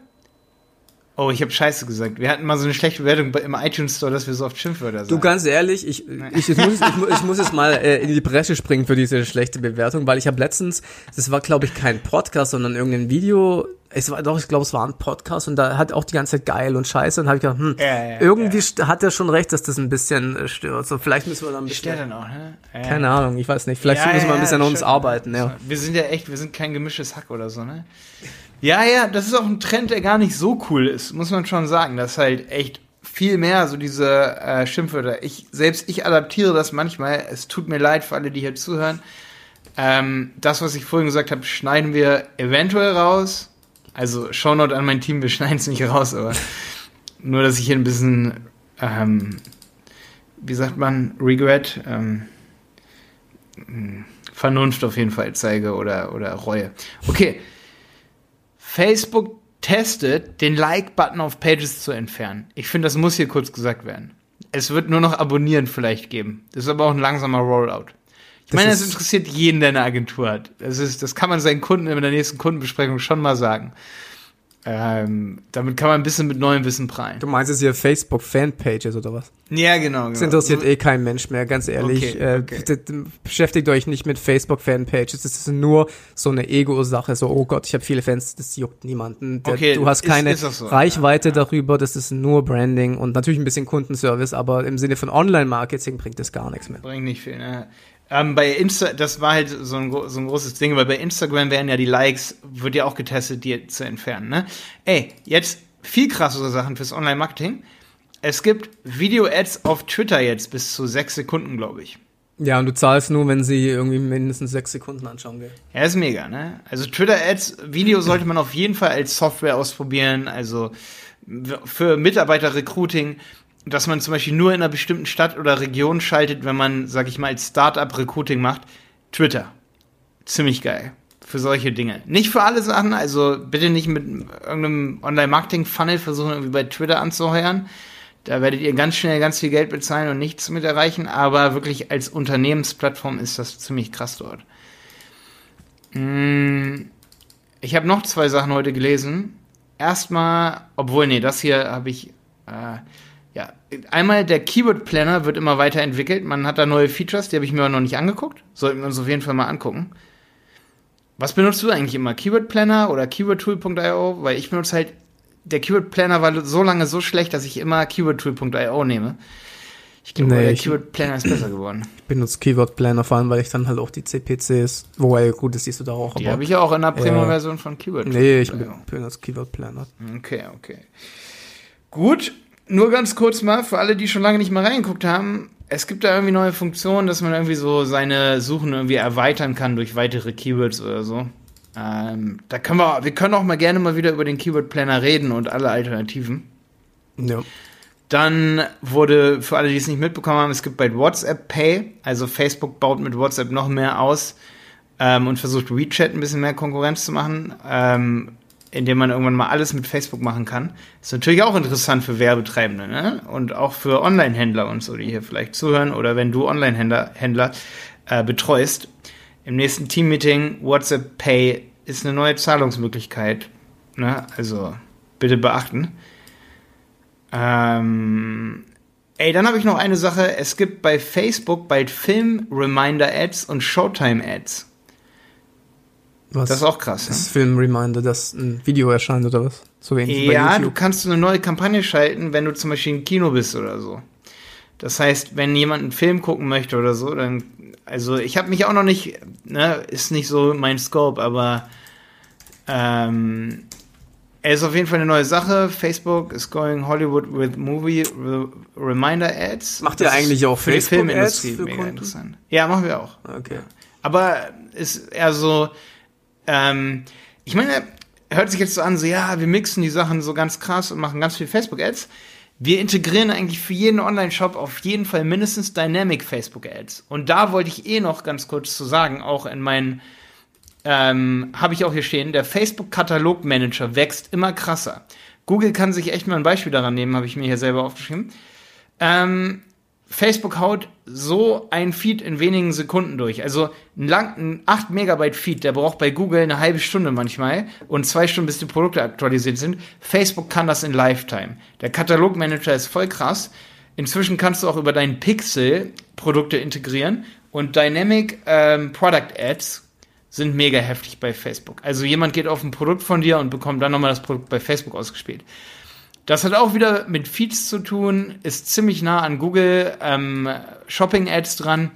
Oh, 1.18 1.32
ich 1.32 1.42
habe 1.42 1.50
Scheiße 1.50 1.88
gesagt. 1.88 2.20
Wir 2.20 2.30
hatten 2.30 2.46
mal 2.46 2.56
so 2.60 2.66
eine 2.66 2.76
schlechte 2.76 3.02
Bewertung 3.02 3.34
im 3.34 3.56
iTunes 3.56 3.98
Store, 3.98 4.12
dass 4.12 4.28
wir 4.28 4.36
so 4.36 4.46
oft 4.46 4.60
Schimpfwörter 4.60 5.00
sagen. 5.00 5.10
Du, 5.10 5.18
ganz 5.18 5.44
ehrlich, 5.48 5.88
ich, 5.88 6.08
ich, 6.08 6.50
ich, 6.50 6.58
muss, 6.58 6.76
ich, 6.76 7.14
ich 7.16 7.24
muss 7.24 7.40
jetzt 7.40 7.52
mal 7.52 7.74
äh, 7.74 8.04
in 8.04 8.10
die 8.10 8.22
Bresche 8.22 8.56
springen 8.56 8.86
für 8.86 8.96
diese 8.96 9.26
schlechte 9.26 9.58
Bewertung, 9.58 10.06
weil 10.06 10.20
ich 10.20 10.28
habe 10.28 10.38
letztens, 10.40 10.84
das 11.16 11.32
war 11.32 11.42
glaube 11.42 11.66
ich 11.66 11.74
kein 11.74 12.00
Podcast, 12.04 12.52
sondern 12.52 12.76
irgendein 12.76 13.10
Video, 13.10 13.68
es 13.92 14.10
war 14.12 14.22
doch, 14.22 14.38
ich 14.38 14.48
glaube, 14.48 14.62
es 14.64 14.74
war 14.74 14.86
ein 14.86 14.94
Podcast 14.98 15.48
und 15.48 15.56
da 15.56 15.78
hat 15.78 15.94
auch 15.94 16.04
die 16.04 16.14
ganze 16.14 16.38
Zeit 16.38 16.46
geil 16.46 16.76
und 16.76 16.88
scheiße 16.88 17.22
und 17.22 17.28
habe 17.28 17.38
ich 17.38 17.42
gedacht, 17.42 17.58
hm, 17.58 17.76
Ja, 17.80 17.86
ja, 17.86 18.22
irgendwie 18.22 18.60
st- 18.60 18.86
hat 18.86 19.02
er 19.04 19.10
schon 19.12 19.30
recht, 19.30 19.52
dass 19.52 19.64
das 19.64 19.78
ein 19.78 19.90
bisschen 19.90 20.36
äh, 20.36 20.48
stört. 20.48 20.86
So, 20.88 20.98
vielleicht 21.00 21.26
müssen 21.28 21.48
wir 21.48 21.52
da 21.52 21.58
ein 21.58 21.66
bisschen, 21.66 21.80
Stört 21.94 22.00
dann 22.00 22.14
auch, 22.14 22.28
ne? 22.28 22.58
Ja. 22.74 22.82
keine 22.82 23.10
Ahnung, 23.10 23.38
ich 23.38 23.48
weiß 23.48 23.68
nicht, 23.68 23.82
vielleicht 23.82 24.06
Ja, 24.06 24.14
müssen 24.14 24.28
wir 24.28 24.34
ein 24.34 24.38
ja, 24.38 24.42
bisschen 24.44 24.62
an 24.62 24.68
uns 24.68 24.84
arbeiten, 24.84 25.34
ja. 25.36 25.56
Wir 25.68 25.78
sind 25.78 25.96
ja 25.96 26.04
echt, 26.04 26.30
wir 26.30 26.38
sind 26.38 26.54
kein 26.54 26.74
gemischtes 26.74 27.16
Hack 27.16 27.30
oder 27.32 27.50
so, 27.50 27.64
ne? 27.64 27.86
Ja, 28.62 28.84
ja, 28.84 29.08
das 29.08 29.26
ist 29.28 29.34
auch 29.34 29.46
ein 29.46 29.60
Trend, 29.60 29.90
der 29.90 30.02
gar 30.02 30.18
nicht 30.18 30.36
so 30.38 30.62
cool 30.70 30.88
ist, 30.88 31.14
muss 31.14 31.32
man 31.32 31.46
schon 31.46 31.68
sagen. 31.68 31.98
Das 31.98 32.12
ist 32.12 32.18
halt 32.18 32.52
echt 32.52 32.82
viel 33.02 33.38
mehr 33.38 33.68
so 33.70 33.78
diese 33.78 34.38
äh, 34.42 34.68
Schimpfwörter. 34.68 35.24
Ich, 35.24 35.48
selbst 35.52 35.88
ich 35.90 36.06
adaptiere 36.06 36.54
das 36.54 36.74
manchmal. 36.74 37.24
Es 37.32 37.48
tut 37.48 37.70
mir 37.70 37.78
leid 37.78 38.04
für 38.04 38.16
alle, 38.16 38.30
die 38.32 38.42
hier 38.42 38.54
zuhören. 38.56 39.00
Ähm, 39.78 40.32
das, 40.38 40.62
was 40.62 40.76
ich 40.76 40.84
vorhin 40.86 41.06
gesagt 41.06 41.32
habe, 41.32 41.44
schneiden 41.44 41.94
wir 41.94 42.26
eventuell 42.38 42.92
raus. 42.96 43.50
Also 43.94 44.32
Shownote 44.32 44.76
an 44.76 44.86
mein 44.86 45.02
Team, 45.02 45.22
wir 45.22 45.30
schneiden 45.30 45.58
es 45.58 45.68
nicht 45.68 45.84
raus, 45.84 46.14
aber 46.14 46.34
nur, 47.22 47.44
dass 47.44 47.60
ich 47.60 47.66
hier 47.66 47.76
ein 47.76 47.84
bisschen, 47.84 48.48
ähm, 48.82 49.38
wie 50.38 50.54
sagt 50.54 50.78
man, 50.78 51.16
Regret, 51.20 51.82
ähm, 51.86 52.26
Vernunft 54.34 54.84
auf 54.84 54.96
jeden 54.96 55.12
Fall 55.12 55.34
zeige 55.34 55.76
oder, 55.76 56.16
oder 56.16 56.34
Reue. 56.34 56.72
Okay. 57.08 57.42
Facebook 58.58 59.40
testet, 59.62 60.40
den 60.42 60.56
Like-Button 60.56 61.20
auf 61.20 61.40
Pages 61.40 61.84
zu 61.84 61.92
entfernen. 61.92 62.48
Ich 62.56 62.68
finde, 62.68 62.86
das 62.86 62.96
muss 62.96 63.16
hier 63.16 63.28
kurz 63.28 63.52
gesagt 63.52 63.86
werden. 63.86 64.14
Es 64.52 64.70
wird 64.70 64.90
nur 64.90 65.02
noch 65.02 65.20
Abonnieren 65.20 65.68
vielleicht 65.68 66.10
geben. 66.10 66.46
Das 66.54 66.64
ist 66.64 66.70
aber 66.70 66.86
auch 66.86 66.92
ein 66.92 67.00
langsamer 67.00 67.40
Rollout. 67.40 67.88
Ich 68.50 68.54
meine, 68.56 68.70
das 68.70 68.82
ist- 68.82 68.88
interessiert 68.94 69.28
jeden, 69.28 69.60
der 69.60 69.70
eine 69.70 69.82
Agentur 69.84 70.30
hat. 70.30 70.52
Das, 70.60 70.78
ist, 70.80 71.02
das 71.04 71.16
kann 71.16 71.30
man 71.30 71.40
seinen 71.40 71.62
Kunden 71.62 71.88
in 71.88 72.02
der 72.02 72.12
nächsten 72.12 72.38
Kundenbesprechung 72.38 73.00
schon 73.00 73.22
mal 73.22 73.36
sagen. 73.36 73.74
Ähm, 74.66 75.40
damit 75.54 75.78
kann 75.78 75.88
man 75.88 76.02
ein 76.02 76.04
bisschen 76.04 76.28
mit 76.28 76.38
neuem 76.38 76.66
Wissen 76.66 76.88
prallen. 76.88 77.20
Du 77.20 77.28
meinst 77.28 77.50
jetzt 77.50 77.60
hier 77.62 77.74
Facebook-Fanpages 77.74 78.94
oder 78.96 79.14
was? 79.14 79.32
Ja, 79.50 79.78
genau. 79.78 80.00
genau. 80.04 80.10
Das 80.12 80.22
interessiert 80.22 80.66
eh 80.66 80.76
kein 80.76 81.02
Mensch 81.04 81.30
mehr, 81.30 81.46
ganz 81.46 81.70
ehrlich. 81.70 82.16
Okay, 82.16 82.18
äh, 82.36 82.40
okay. 82.40 82.64
bitte, 82.68 83.06
beschäftigt 83.24 83.70
euch 83.70 83.88
nicht 83.88 84.06
mit 84.06 84.20
Facebook-Fanpages. 84.20 85.22
Das 85.22 85.26
ist 85.38 85.48
nur 85.48 85.90
so 86.14 86.30
eine 86.30 86.50
Ego-Sache. 86.50 87.16
So, 87.16 87.30
oh 87.30 87.46
Gott, 87.46 87.68
ich 87.68 87.74
habe 87.74 87.86
viele 87.86 88.02
Fans, 88.02 88.36
das 88.36 88.58
juckt 88.58 88.84
niemanden. 88.84 89.44
Der, 89.44 89.54
Okay, 89.54 89.76
du 89.76 89.88
hast 89.88 90.04
ist- 90.04 90.10
keine 90.10 90.34
ist 90.34 90.44
auch 90.44 90.52
so, 90.52 90.68
Reichweite 90.68 91.30
ja, 91.30 91.36
ja. 91.36 91.44
darüber. 91.46 91.78
Das 91.78 91.96
ist 91.96 92.12
nur 92.12 92.44
Branding 92.44 92.98
und 92.98 93.16
natürlich 93.16 93.40
ein 93.40 93.46
bisschen 93.46 93.66
Kundenservice, 93.66 94.34
aber 94.34 94.66
im 94.66 94.78
Sinne 94.78 94.98
von 94.98 95.10
Online-Marketing 95.10 95.98
bringt 95.98 96.20
das 96.20 96.34
gar 96.34 96.52
nichts 96.52 96.68
mehr. 96.68 96.82
Bringt 96.82 97.06
nicht 97.06 97.22
viel, 97.22 97.38
ne? 97.38 97.68
Ähm, 98.12 98.36
bei 98.36 98.52
Insta, 98.52 98.94
das 98.94 99.22
war 99.22 99.34
halt 99.34 99.50
so 99.50 99.76
ein, 99.78 99.92
so 99.92 100.20
ein 100.20 100.28
großes 100.28 100.56
Ding, 100.56 100.76
weil 100.76 100.86
bei 100.86 100.98
Instagram 100.98 101.52
werden 101.52 101.70
ja 101.70 101.78
die 101.78 101.86
Likes, 101.86 102.38
wird 102.44 102.76
ja 102.76 102.86
auch 102.86 102.96
getestet, 102.96 103.44
die 103.44 103.68
zu 103.68 103.86
entfernen, 103.86 104.30
ne? 104.30 104.46
Ey, 104.86 105.14
jetzt 105.26 105.60
viel 105.82 106.08
krassere 106.08 106.50
Sachen 106.50 106.76
fürs 106.76 106.92
Online-Marketing. 106.92 107.64
Es 108.22 108.44
gibt 108.44 108.70
Video-Ads 108.84 109.66
auf 109.66 109.86
Twitter 109.86 110.20
jetzt 110.20 110.52
bis 110.52 110.74
zu 110.74 110.88
sechs 110.88 111.16
Sekunden, 111.16 111.58
glaube 111.58 111.84
ich. 111.84 112.00
Ja, 112.38 112.58
und 112.58 112.66
du 112.66 112.74
zahlst 112.74 113.12
nur, 113.12 113.28
wenn 113.28 113.44
sie 113.44 113.68
irgendwie 113.68 114.00
mindestens 114.00 114.52
sechs 114.52 114.72
Sekunden 114.72 115.06
anschauen, 115.08 115.40
gell? 115.42 115.52
Ja, 115.74 115.84
ist 115.84 115.96
mega, 115.96 116.28
ne? 116.30 116.62
Also 116.70 116.86
Twitter-Ads, 116.86 117.58
Video 117.68 118.02
sollte 118.02 118.26
man 118.26 118.38
auf 118.38 118.54
jeden 118.54 118.76
Fall 118.76 118.90
als 118.90 119.18
Software 119.18 119.56
ausprobieren, 119.56 120.28
also 120.28 120.72
für 121.66 121.98
Mitarbeiter-Recruiting, 121.98 123.18
dass 123.66 123.88
man 123.88 124.02
zum 124.02 124.14
Beispiel 124.14 124.34
nur 124.34 124.54
in 124.54 124.62
einer 124.62 124.70
bestimmten 124.70 125.06
Stadt 125.06 125.38
oder 125.38 125.60
Region 125.60 126.02
schaltet, 126.02 126.44
wenn 126.44 126.56
man, 126.56 126.88
sag 126.88 127.08
ich 127.08 127.18
mal, 127.20 127.28
als 127.28 127.48
Startup 127.48 127.98
Recruiting 127.98 128.42
macht. 128.42 128.62
Twitter. 129.12 129.52
Ziemlich 130.26 130.62
geil. 130.62 130.94
Für 131.26 131.40
solche 131.40 131.72
Dinge. 131.72 132.02
Nicht 132.06 132.30
für 132.30 132.42
alle 132.42 132.62
Sachen, 132.62 132.94
also 132.94 133.38
bitte 133.40 133.70
nicht 133.70 133.88
mit 133.88 134.04
irgendeinem 134.04 135.00
Online-Marketing-Funnel 135.04 136.00
versuchen, 136.00 136.32
irgendwie 136.32 136.50
bei 136.50 136.64
Twitter 136.64 137.00
anzuheuern. 137.00 137.70
Da 138.24 138.42
werdet 138.42 138.62
ihr 138.62 138.74
ganz 138.74 138.96
schnell 138.96 139.20
ganz 139.20 139.40
viel 139.40 139.50
Geld 139.50 139.70
bezahlen 139.70 140.10
und 140.10 140.20
nichts 140.20 140.50
mit 140.50 140.64
erreichen, 140.64 141.08
aber 141.08 141.54
wirklich 141.54 141.92
als 141.92 142.10
Unternehmensplattform 142.10 143.20
ist 143.20 143.40
das 143.40 143.60
ziemlich 143.60 143.92
krass 143.92 144.18
dort. 144.18 144.42
Mm, 145.94 146.86
Ich 147.62 147.76
habe 147.76 147.88
noch 147.88 148.04
zwei 148.04 148.30
Sachen 148.30 148.54
heute 148.54 148.72
gelesen. 148.74 149.38
Erstmal, 149.78 150.62
obwohl, 150.76 151.08
nee, 151.08 151.20
das 151.20 151.42
hier 151.42 151.70
habe 151.72 151.90
ich. 151.90 152.08
Äh, 152.48 152.78
ja, 153.40 153.54
einmal 153.90 154.26
der 154.26 154.42
Keyword 154.42 154.84
Planner 154.84 155.24
wird 155.24 155.38
immer 155.38 155.58
weiterentwickelt. 155.58 156.26
Man 156.26 156.46
hat 156.46 156.58
da 156.58 156.66
neue 156.66 156.90
Features, 156.90 157.30
die 157.30 157.38
habe 157.38 157.46
ich 157.46 157.54
mir 157.54 157.62
aber 157.62 157.70
noch 157.70 157.80
nicht 157.80 157.96
angeguckt. 157.96 158.44
Sollten 158.54 158.80
wir 158.80 158.88
uns 158.88 159.00
auf 159.00 159.08
jeden 159.08 159.22
Fall 159.22 159.34
mal 159.34 159.46
angucken. 159.46 159.92
Was 161.18 161.34
benutzt 161.34 161.64
du 161.64 161.70
eigentlich 161.70 161.96
immer? 161.96 162.14
Keyword 162.14 162.50
Planner 162.50 162.90
oder 162.90 163.08
keywordtool.io? 163.08 164.18
Weil 164.22 164.38
ich 164.38 164.50
benutze 164.50 164.76
halt. 164.76 164.94
Der 165.46 165.62
Keyword 165.62 165.90
Planner 165.90 166.22
war 166.22 166.46
so 166.46 166.64
lange 166.64 166.86
so 166.86 167.00
schlecht, 167.00 167.34
dass 167.34 167.46
ich 167.46 167.58
immer 167.58 167.86
keywordtool.io 167.86 168.84
nehme. 168.84 169.16
Ich 170.04 170.14
glaube, 170.14 170.36
Nee, 170.36 170.44
der 170.44 170.54
Keyword 170.56 170.92
Planner 170.92 171.16
ist 171.16 171.24
besser 171.24 171.50
geworden. 171.50 171.88
Ich 171.98 172.04
benutze 172.04 172.40
Keyword 172.40 172.76
Planner 172.76 173.06
vor 173.06 173.18
allem, 173.18 173.30
weil 173.30 173.40
ich 173.40 173.50
dann 173.50 173.68
halt 173.68 173.80
auch 173.80 173.90
die 173.90 174.04
CPCs, 174.04 174.86
wobei 174.98 175.32
gut, 175.32 175.56
das 175.56 175.64
siehst 175.64 175.80
du 175.80 175.86
da 175.86 175.94
auch. 175.94 176.16
Die 176.16 176.28
habe 176.28 176.44
ich 176.44 176.50
ja 176.50 176.60
auch 176.60 176.74
in 176.74 176.82
der 176.82 176.92
Premium-Version 176.92 177.58
von 177.58 177.78
Keyword. 177.78 178.08
nee, 178.08 178.42
ich 178.42 178.52
benutze 178.52 179.20
Keyword 179.20 179.52
Planner. 179.54 179.88
Okay, 180.18 180.44
okay. 180.54 180.80
Gut, 181.90 182.34
nur 182.70 182.90
ganz 182.92 183.16
kurz 183.16 183.42
mal, 183.42 183.64
für 183.64 183.78
alle, 183.78 183.96
die 183.96 184.08
schon 184.08 184.22
lange 184.22 184.38
nicht 184.38 184.52
mal 184.52 184.66
reingeguckt 184.66 185.04
haben, 185.04 185.50
es 185.68 185.86
gibt 185.86 186.04
da 186.04 186.14
irgendwie 186.14 186.32
neue 186.32 186.54
Funktionen, 186.54 187.08
dass 187.08 187.22
man 187.22 187.34
irgendwie 187.34 187.56
so 187.56 187.86
seine 187.86 188.42
Suchen 188.42 188.74
irgendwie 188.74 188.96
erweitern 188.96 189.54
kann 189.54 189.76
durch 189.76 189.96
weitere 189.96 190.32
Keywords 190.34 190.82
oder 190.82 191.04
so. 191.04 191.28
Ähm, 191.78 192.40
da 192.50 192.58
können 192.58 192.80
wir, 192.80 193.04
wir 193.04 193.12
können 193.12 193.36
auch 193.36 193.44
mal 193.44 193.58
gerne 193.58 193.80
mal 193.80 193.96
wieder 193.96 194.12
über 194.12 194.26
den 194.26 194.38
Keyword 194.38 194.70
Planner 194.70 195.02
reden 195.02 195.32
und 195.32 195.48
alle 195.50 195.70
Alternativen. 195.70 196.50
Ja. 197.18 197.42
Dann 198.10 198.64
wurde, 198.82 199.44
für 199.44 199.58
alle, 199.58 199.70
die 199.70 199.78
es 199.78 199.88
nicht 199.88 200.00
mitbekommen 200.00 200.40
haben, 200.40 200.52
es 200.52 200.64
gibt 200.64 200.78
bald 200.78 200.96
WhatsApp 200.96 201.48
Pay. 201.48 201.94
Also 202.04 202.26
Facebook 202.26 202.80
baut 202.80 203.00
mit 203.00 203.16
WhatsApp 203.16 203.52
noch 203.52 203.68
mehr 203.68 204.02
aus 204.02 204.36
ähm, 205.00 205.28
und 205.28 205.38
versucht 205.38 205.70
WeChat 205.70 206.14
ein 206.14 206.20
bisschen 206.20 206.42
mehr 206.42 206.56
Konkurrenz 206.56 207.06
zu 207.06 207.12
machen, 207.12 207.54
ähm, 207.68 208.32
indem 208.72 208.98
man 209.00 209.10
irgendwann 209.10 209.34
mal 209.34 209.48
alles 209.48 209.74
mit 209.74 209.88
Facebook 209.88 210.22
machen 210.22 210.46
kann. 210.46 210.74
Ist 211.02 211.12
natürlich 211.12 211.44
auch 211.44 211.56
interessant 211.56 212.04
für 212.04 212.20
Werbetreibende 212.20 212.88
ne? 212.88 213.22
und 213.28 213.54
auch 213.54 213.74
für 213.74 214.02
Online-Händler 214.02 214.68
und 214.70 214.84
so, 214.84 214.96
die 214.96 215.06
hier 215.06 215.24
vielleicht 215.24 215.56
zuhören 215.56 215.94
oder 215.94 216.16
wenn 216.16 216.32
du 216.32 216.48
Online-Händler 216.48 217.12
Händler, 217.16 217.52
äh, 218.06 218.24
betreust. 218.24 218.88
Im 219.46 219.56
nächsten 219.56 219.88
Team-Meeting 219.88 220.60
WhatsApp 220.62 221.18
Pay 221.18 221.64
ist 221.86 222.06
eine 222.06 222.14
neue 222.14 222.36
Zahlungsmöglichkeit. 222.36 223.50
Ne? 223.96 224.28
Also 224.38 224.76
bitte 225.18 225.38
beachten. 225.38 225.94
Ähm, 227.32 228.66
ey, 229.18 229.32
dann 229.34 229.48
habe 229.48 229.58
ich 229.58 229.64
noch 229.64 229.78
eine 229.78 229.96
Sache. 229.96 230.38
Es 230.38 230.58
gibt 230.58 230.82
bei 230.82 231.00
Facebook 231.00 231.68
bald 231.68 231.90
Film-Reminder-Ads 231.90 233.46
und 233.46 233.62
Showtime-Ads. 233.62 234.69
Was? 236.32 236.50
Das 236.50 236.58
ist 236.60 236.64
auch 236.64 236.78
krass. 236.78 237.08
das 237.08 237.28
Film-Reminder, 237.30 238.02
dass 238.02 238.34
ein 238.34 238.62
Video 238.64 238.92
erscheint 238.92 239.26
oder 239.26 239.46
was? 239.46 239.64
So 239.80 239.96
bei 239.96 240.04
Ja, 240.04 240.60
du 240.60 240.70
kannst 240.72 241.06
eine 241.06 241.18
neue 241.18 241.40
Kampagne 241.40 241.82
schalten, 241.82 242.34
wenn 242.34 242.46
du 242.46 242.54
zum 242.54 242.70
Beispiel 242.70 242.96
im 242.96 243.04
Kino 243.04 243.32
bist 243.32 243.56
oder 243.56 243.80
so. 243.80 244.02
Das 244.78 245.00
heißt, 245.00 245.36
wenn 245.36 245.56
jemand 245.56 245.84
einen 245.84 245.92
Film 245.92 246.22
gucken 246.22 246.48
möchte 246.48 246.78
oder 246.78 246.94
so, 246.94 247.14
dann, 247.14 247.44
also 247.86 248.18
ich 248.18 248.38
habe 248.38 248.50
mich 248.50 248.66
auch 248.66 248.74
noch 248.74 248.84
nicht, 248.84 249.20
ne, 249.44 249.84
ist 249.90 250.12
nicht 250.12 250.28
so 250.28 250.54
mein 250.54 250.78
Scope, 250.78 251.22
aber 251.22 251.68
ähm, 252.68 253.64
er 254.42 254.54
ist 254.54 254.64
auf 254.64 254.74
jeden 254.74 254.88
Fall 254.88 255.00
eine 255.00 255.06
neue 255.06 255.26
Sache. 255.26 255.68
Facebook 255.68 256.32
is 256.32 256.50
going 256.50 256.88
Hollywood 256.88 257.26
with 257.30 257.58
Movie 257.58 258.04
Re 258.18 258.48
Reminder 258.78 259.30
Ads. 259.36 259.82
Macht 259.82 260.00
ihr 260.00 260.12
eigentlich 260.12 260.46
auch 260.46 260.58
für 260.58 260.72
die 260.72 260.80
Facebook-Ads 260.80 261.40
Filmindustrie 261.42 261.54
für 261.56 261.64
mega 261.64 261.76
Kunden? 261.76 261.90
interessant. 261.90 262.38
Ja, 262.50 262.68
machen 262.68 262.86
wir 262.86 263.02
auch. 263.02 263.18
Okay. 263.24 263.60
Aber 264.02 264.50
ist 264.74 265.12
eher 265.12 265.34
so, 265.34 265.70
ähm, 266.50 267.04
ich 267.46 267.54
meine, 267.54 267.84
hört 268.32 268.50
sich 268.50 268.60
jetzt 268.60 268.74
so 268.74 268.82
an, 268.82 268.98
so 268.98 269.06
ja, 269.06 269.40
wir 269.40 269.46
mixen 269.46 269.84
die 269.84 269.90
Sachen 269.90 270.24
so 270.24 270.34
ganz 270.34 270.60
krass 270.60 270.92
und 270.92 271.00
machen 271.00 271.22
ganz 271.22 271.38
viel 271.38 271.46
Facebook-Ads. 271.46 272.10
Wir 272.58 272.82
integrieren 272.82 273.30
eigentlich 273.30 273.60
für 273.60 273.74
jeden 273.74 274.00
Online-Shop 274.00 274.56
auf 274.56 274.80
jeden 274.80 275.06
Fall 275.06 275.24
mindestens 275.24 275.74
Dynamic 275.74 276.24
Facebook-Ads. 276.24 277.06
Und 277.08 277.30
da 277.30 277.52
wollte 277.52 277.70
ich 277.70 277.86
eh 277.86 278.00
noch 278.00 278.24
ganz 278.24 278.48
kurz 278.48 278.76
zu 278.76 278.84
sagen, 278.84 279.22
auch 279.22 279.46
in 279.46 279.62
meinen, 279.62 280.02
ähm, 280.86 281.52
habe 281.56 281.76
ich 281.76 281.86
auch 281.86 281.94
hier 281.94 282.02
stehen, 282.04 282.34
der 282.34 282.44
Facebook-Katalog-Manager 282.44 283.96
wächst 283.96 284.34
immer 284.34 284.52
krasser. 284.52 285.06
Google 285.46 285.72
kann 285.72 285.94
sich 285.94 286.12
echt 286.12 286.26
mal 286.26 286.36
ein 286.36 286.44
Beispiel 286.44 286.72
daran 286.72 286.96
nehmen, 286.96 287.16
habe 287.16 287.28
ich 287.28 287.36
mir 287.36 287.46
hier 287.46 287.58
selber 287.58 287.84
aufgeschrieben. 287.84 288.32
Ähm, 289.00 289.62
Facebook 290.12 290.58
haut 290.58 290.90
so 291.06 291.68
ein 291.70 291.94
Feed 291.94 292.22
in 292.22 292.40
wenigen 292.40 292.74
Sekunden 292.74 293.18
durch. 293.18 293.44
Also 293.44 293.70
ein, 293.96 294.08
lang, 294.08 294.38
ein 294.38 294.64
8 294.66 294.90
Megabyte 294.90 295.36
Feed, 295.36 295.64
der 295.64 295.72
braucht 295.72 296.00
bei 296.00 296.10
Google 296.10 296.42
eine 296.42 296.60
halbe 296.60 296.80
Stunde 296.80 297.12
manchmal 297.12 297.68
und 297.88 298.06
zwei 298.06 298.28
Stunden, 298.28 298.48
bis 298.48 298.58
die 298.58 298.66
Produkte 298.66 299.04
aktualisiert 299.04 299.60
sind. 299.60 299.78
Facebook 300.00 300.50
kann 300.50 300.66
das 300.66 300.84
in 300.84 300.94
Lifetime. 300.94 301.58
Der 301.82 301.92
Katalogmanager 301.92 302.74
ist 302.74 302.88
voll 302.88 303.08
krass. 303.08 303.52
Inzwischen 303.96 304.38
kannst 304.38 304.64
du 304.64 304.70
auch 304.70 304.78
über 304.78 304.94
deinen 304.94 305.20
Pixel 305.20 305.94
Produkte 306.16 306.58
integrieren 306.58 307.26
und 307.52 307.76
Dynamic 307.76 308.40
ähm, 308.48 308.92
Product 308.92 309.34
Ads 309.38 309.90
sind 310.30 310.56
mega 310.56 310.80
heftig 310.80 311.20
bei 311.20 311.34
Facebook. 311.34 311.82
Also 311.84 312.06
jemand 312.06 312.34
geht 312.34 312.48
auf 312.48 312.64
ein 312.64 312.72
Produkt 312.72 313.04
von 313.04 313.22
dir 313.22 313.40
und 313.40 313.50
bekommt 313.50 313.82
dann 313.82 313.92
nochmal 313.92 314.12
das 314.12 314.22
Produkt 314.22 314.50
bei 314.50 314.60
Facebook 314.60 314.96
ausgespielt. 314.96 315.44
Das 316.30 316.44
hat 316.44 316.54
auch 316.54 316.76
wieder 316.76 317.08
mit 317.08 317.28
Feeds 317.28 317.70
zu 317.70 317.80
tun, 317.80 318.36
ist 318.44 318.68
ziemlich 318.68 319.02
nah 319.02 319.22
an 319.22 319.40
Google 319.40 319.98
ähm, 320.00 320.48
Shopping 320.86 321.28
Ads 321.28 321.56
dran. 321.56 321.90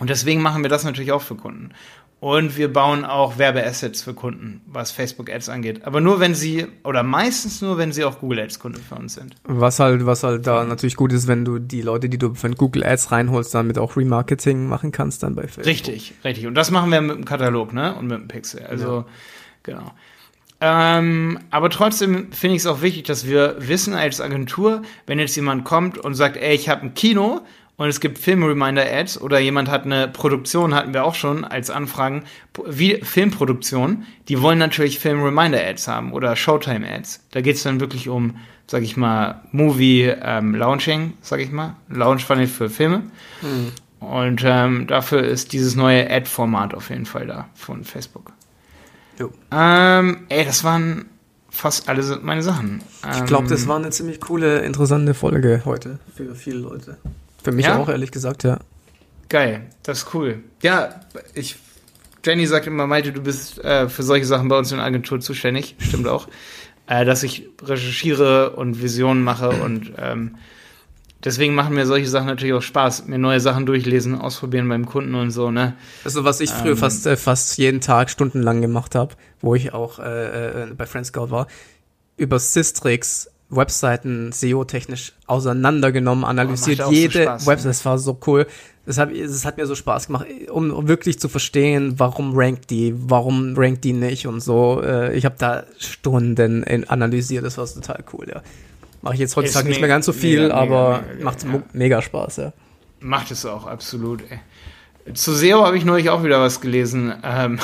Und 0.00 0.10
deswegen 0.10 0.42
machen 0.42 0.64
wir 0.64 0.68
das 0.68 0.82
natürlich 0.82 1.12
auch 1.12 1.22
für 1.22 1.36
Kunden. 1.36 1.70
Und 2.18 2.56
wir 2.56 2.72
bauen 2.72 3.04
auch 3.04 3.38
Werbeassets 3.38 4.02
für 4.02 4.12
Kunden, 4.12 4.60
was 4.66 4.90
Facebook 4.90 5.30
Ads 5.30 5.50
angeht. 5.50 5.84
Aber 5.84 6.00
nur 6.00 6.18
wenn 6.18 6.34
sie, 6.34 6.66
oder 6.82 7.04
meistens 7.04 7.62
nur, 7.62 7.78
wenn 7.78 7.92
sie 7.92 8.02
auch 8.02 8.18
Google 8.18 8.40
Ads 8.40 8.58
Kunden 8.58 8.82
für 8.82 8.96
uns 8.96 9.14
sind. 9.14 9.36
Was 9.44 9.78
halt, 9.78 10.04
was 10.04 10.24
halt 10.24 10.48
da 10.48 10.64
natürlich 10.64 10.96
gut 10.96 11.12
ist, 11.12 11.28
wenn 11.28 11.44
du 11.44 11.60
die 11.60 11.82
Leute, 11.82 12.08
die 12.08 12.18
du 12.18 12.34
von 12.34 12.56
Google 12.56 12.82
Ads 12.82 13.12
reinholst, 13.12 13.54
damit 13.54 13.78
auch 13.78 13.96
Remarketing 13.96 14.66
machen 14.66 14.90
kannst 14.90 15.22
dann 15.22 15.36
bei 15.36 15.42
Facebook. 15.42 15.66
Richtig, 15.66 16.14
richtig. 16.24 16.48
Und 16.48 16.56
das 16.56 16.72
machen 16.72 16.90
wir 16.90 17.00
mit 17.00 17.16
dem 17.18 17.24
Katalog, 17.24 17.72
ne? 17.72 17.94
Und 17.94 18.08
mit 18.08 18.18
dem 18.18 18.26
Pixel. 18.26 18.66
Also, 18.66 18.96
ja. 18.96 19.06
genau. 19.62 19.92
Ähm, 20.60 21.38
aber 21.50 21.70
trotzdem 21.70 22.32
finde 22.32 22.56
ich 22.56 22.62
es 22.62 22.66
auch 22.66 22.82
wichtig, 22.82 23.04
dass 23.04 23.26
wir 23.26 23.56
wissen 23.58 23.94
als 23.94 24.20
Agentur, 24.20 24.82
wenn 25.06 25.18
jetzt 25.18 25.36
jemand 25.36 25.64
kommt 25.64 25.96
und 25.96 26.14
sagt, 26.14 26.36
ey, 26.36 26.54
ich 26.54 26.68
habe 26.68 26.82
ein 26.82 26.94
Kino 26.94 27.40
und 27.76 27.88
es 27.88 28.00
gibt 28.00 28.18
Film-Reminder-Ads 28.18 29.22
oder 29.22 29.38
jemand 29.38 29.70
hat 29.70 29.86
eine 29.86 30.06
Produktion, 30.06 30.74
hatten 30.74 30.92
wir 30.92 31.04
auch 31.04 31.14
schon 31.14 31.46
als 31.46 31.70
Anfragen, 31.70 32.24
wie 32.66 32.96
Filmproduktion, 32.96 34.04
die 34.28 34.42
wollen 34.42 34.58
natürlich 34.58 34.98
Film-Reminder-Ads 34.98 35.88
haben 35.88 36.12
oder 36.12 36.36
Showtime-Ads. 36.36 37.28
Da 37.30 37.40
geht 37.40 37.56
es 37.56 37.62
dann 37.62 37.80
wirklich 37.80 38.10
um, 38.10 38.36
sag 38.66 38.82
ich 38.82 38.98
mal, 38.98 39.40
Movie-Launching, 39.52 41.00
ähm, 41.00 41.12
sag 41.22 41.40
ich 41.40 41.50
mal, 41.50 41.76
Launch-Funnel 41.88 42.48
für 42.48 42.68
Filme. 42.68 43.04
Hm. 43.40 43.72
Und 44.00 44.42
ähm, 44.44 44.86
dafür 44.86 45.22
ist 45.22 45.54
dieses 45.54 45.74
neue 45.74 46.10
Ad-Format 46.10 46.74
auf 46.74 46.90
jeden 46.90 47.06
Fall 47.06 47.26
da 47.26 47.48
von 47.54 47.84
Facebook. 47.84 48.32
Jo. 49.20 49.30
Ähm, 49.52 50.24
ey, 50.30 50.46
das 50.46 50.64
waren 50.64 51.04
fast 51.50 51.90
alle 51.90 52.02
meine 52.22 52.42
Sachen. 52.42 52.80
Ich 53.12 53.26
glaube, 53.26 53.48
das 53.48 53.62
ähm, 53.62 53.68
war 53.68 53.76
eine 53.76 53.90
ziemlich 53.90 54.18
coole, 54.18 54.60
interessante 54.60 55.12
Folge 55.12 55.60
heute 55.66 55.98
für 56.14 56.34
viele 56.34 56.58
Leute. 56.58 56.96
Für 57.44 57.52
mich 57.52 57.66
ja? 57.66 57.76
auch, 57.76 57.90
ehrlich 57.90 58.12
gesagt, 58.12 58.44
ja. 58.44 58.58
Geil, 59.28 59.66
das 59.82 59.98
ist 59.98 60.14
cool. 60.14 60.42
Ja, 60.62 61.00
ich, 61.34 61.56
Jenny 62.24 62.46
sagt 62.46 62.66
immer, 62.66 62.86
Malte, 62.86 63.12
du 63.12 63.20
bist 63.20 63.62
äh, 63.62 63.90
für 63.90 64.02
solche 64.02 64.24
Sachen 64.24 64.48
bei 64.48 64.56
uns 64.56 64.70
in 64.72 64.78
der 64.78 64.86
Agentur 64.86 65.20
zuständig. 65.20 65.76
Stimmt 65.78 66.08
auch. 66.08 66.26
Äh, 66.86 67.04
dass 67.04 67.22
ich 67.22 67.46
recherchiere 67.62 68.56
und 68.56 68.82
Visionen 68.82 69.22
mache 69.22 69.50
und 69.50 69.92
ähm, 69.98 70.36
deswegen 71.24 71.54
machen 71.54 71.74
mir 71.74 71.86
solche 71.86 72.08
Sachen 72.08 72.26
natürlich 72.26 72.54
auch 72.54 72.62
Spaß. 72.62 73.06
Mir 73.06 73.18
neue 73.18 73.40
Sachen 73.40 73.66
durchlesen, 73.66 74.14
ausprobieren 74.14 74.68
beim 74.68 74.86
Kunden 74.86 75.14
und 75.14 75.30
so, 75.30 75.50
ne? 75.50 75.74
Also 76.04 76.24
was 76.24 76.40
ich 76.40 76.50
früher 76.50 76.72
ähm, 76.72 76.76
fast, 76.76 77.06
äh, 77.06 77.16
fast 77.16 77.58
jeden 77.58 77.80
Tag 77.80 78.10
stundenlang 78.10 78.60
gemacht 78.60 78.94
habe, 78.94 79.14
wo 79.40 79.54
ich 79.54 79.72
auch 79.72 79.98
äh, 79.98 80.64
äh, 80.64 80.74
bei 80.76 80.86
Friendscout 80.86 81.30
war, 81.30 81.46
über 82.16 82.38
Systrix 82.38 83.30
Webseiten 83.50 84.30
SEO-technisch 84.30 85.12
auseinandergenommen, 85.26 86.24
analysiert 86.24 86.82
oh, 86.86 86.92
jede 86.92 87.24
so 87.38 87.46
Website. 87.46 87.64
Das 87.70 87.84
war 87.84 87.98
so 87.98 88.18
cool. 88.26 88.46
Das 88.86 88.96
hat, 88.96 89.10
das 89.12 89.44
hat 89.44 89.56
mir 89.56 89.66
so 89.66 89.74
Spaß 89.74 90.06
gemacht, 90.06 90.26
um 90.50 90.88
wirklich 90.88 91.18
zu 91.18 91.28
verstehen, 91.28 91.94
warum 91.98 92.36
rankt 92.36 92.70
die, 92.70 92.94
warum 92.96 93.54
rankt 93.56 93.84
die 93.84 93.92
nicht 93.92 94.26
und 94.26 94.40
so. 94.40 94.80
Äh, 94.82 95.16
ich 95.16 95.24
habe 95.24 95.34
da 95.38 95.64
Stunden 95.78 96.64
analysiert, 96.88 97.44
das 97.44 97.58
war 97.58 97.66
total 97.66 98.04
cool, 98.12 98.26
ja. 98.28 98.42
Mache 99.02 99.14
ich 99.14 99.20
jetzt 99.20 99.36
heutzutage 99.36 99.68
nicht 99.68 99.80
mehr 99.80 99.88
ganz 99.88 100.06
so 100.06 100.12
viel, 100.12 100.42
mega, 100.42 100.54
aber 100.54 101.04
mega, 101.12 101.24
macht 101.24 101.42
ja. 101.44 101.62
mega 101.72 102.02
Spaß, 102.02 102.36
ja. 102.36 102.52
Macht 103.00 103.30
es 103.30 103.46
auch, 103.46 103.66
absolut, 103.66 104.22
ey. 104.30 104.40
Zu 105.14 105.32
SEO 105.32 105.64
habe 105.64 105.78
ich 105.78 105.84
neulich 105.84 106.10
auch 106.10 106.22
wieder 106.22 106.40
was 106.40 106.60
gelesen. 106.60 107.12
Ähm, 107.24 107.58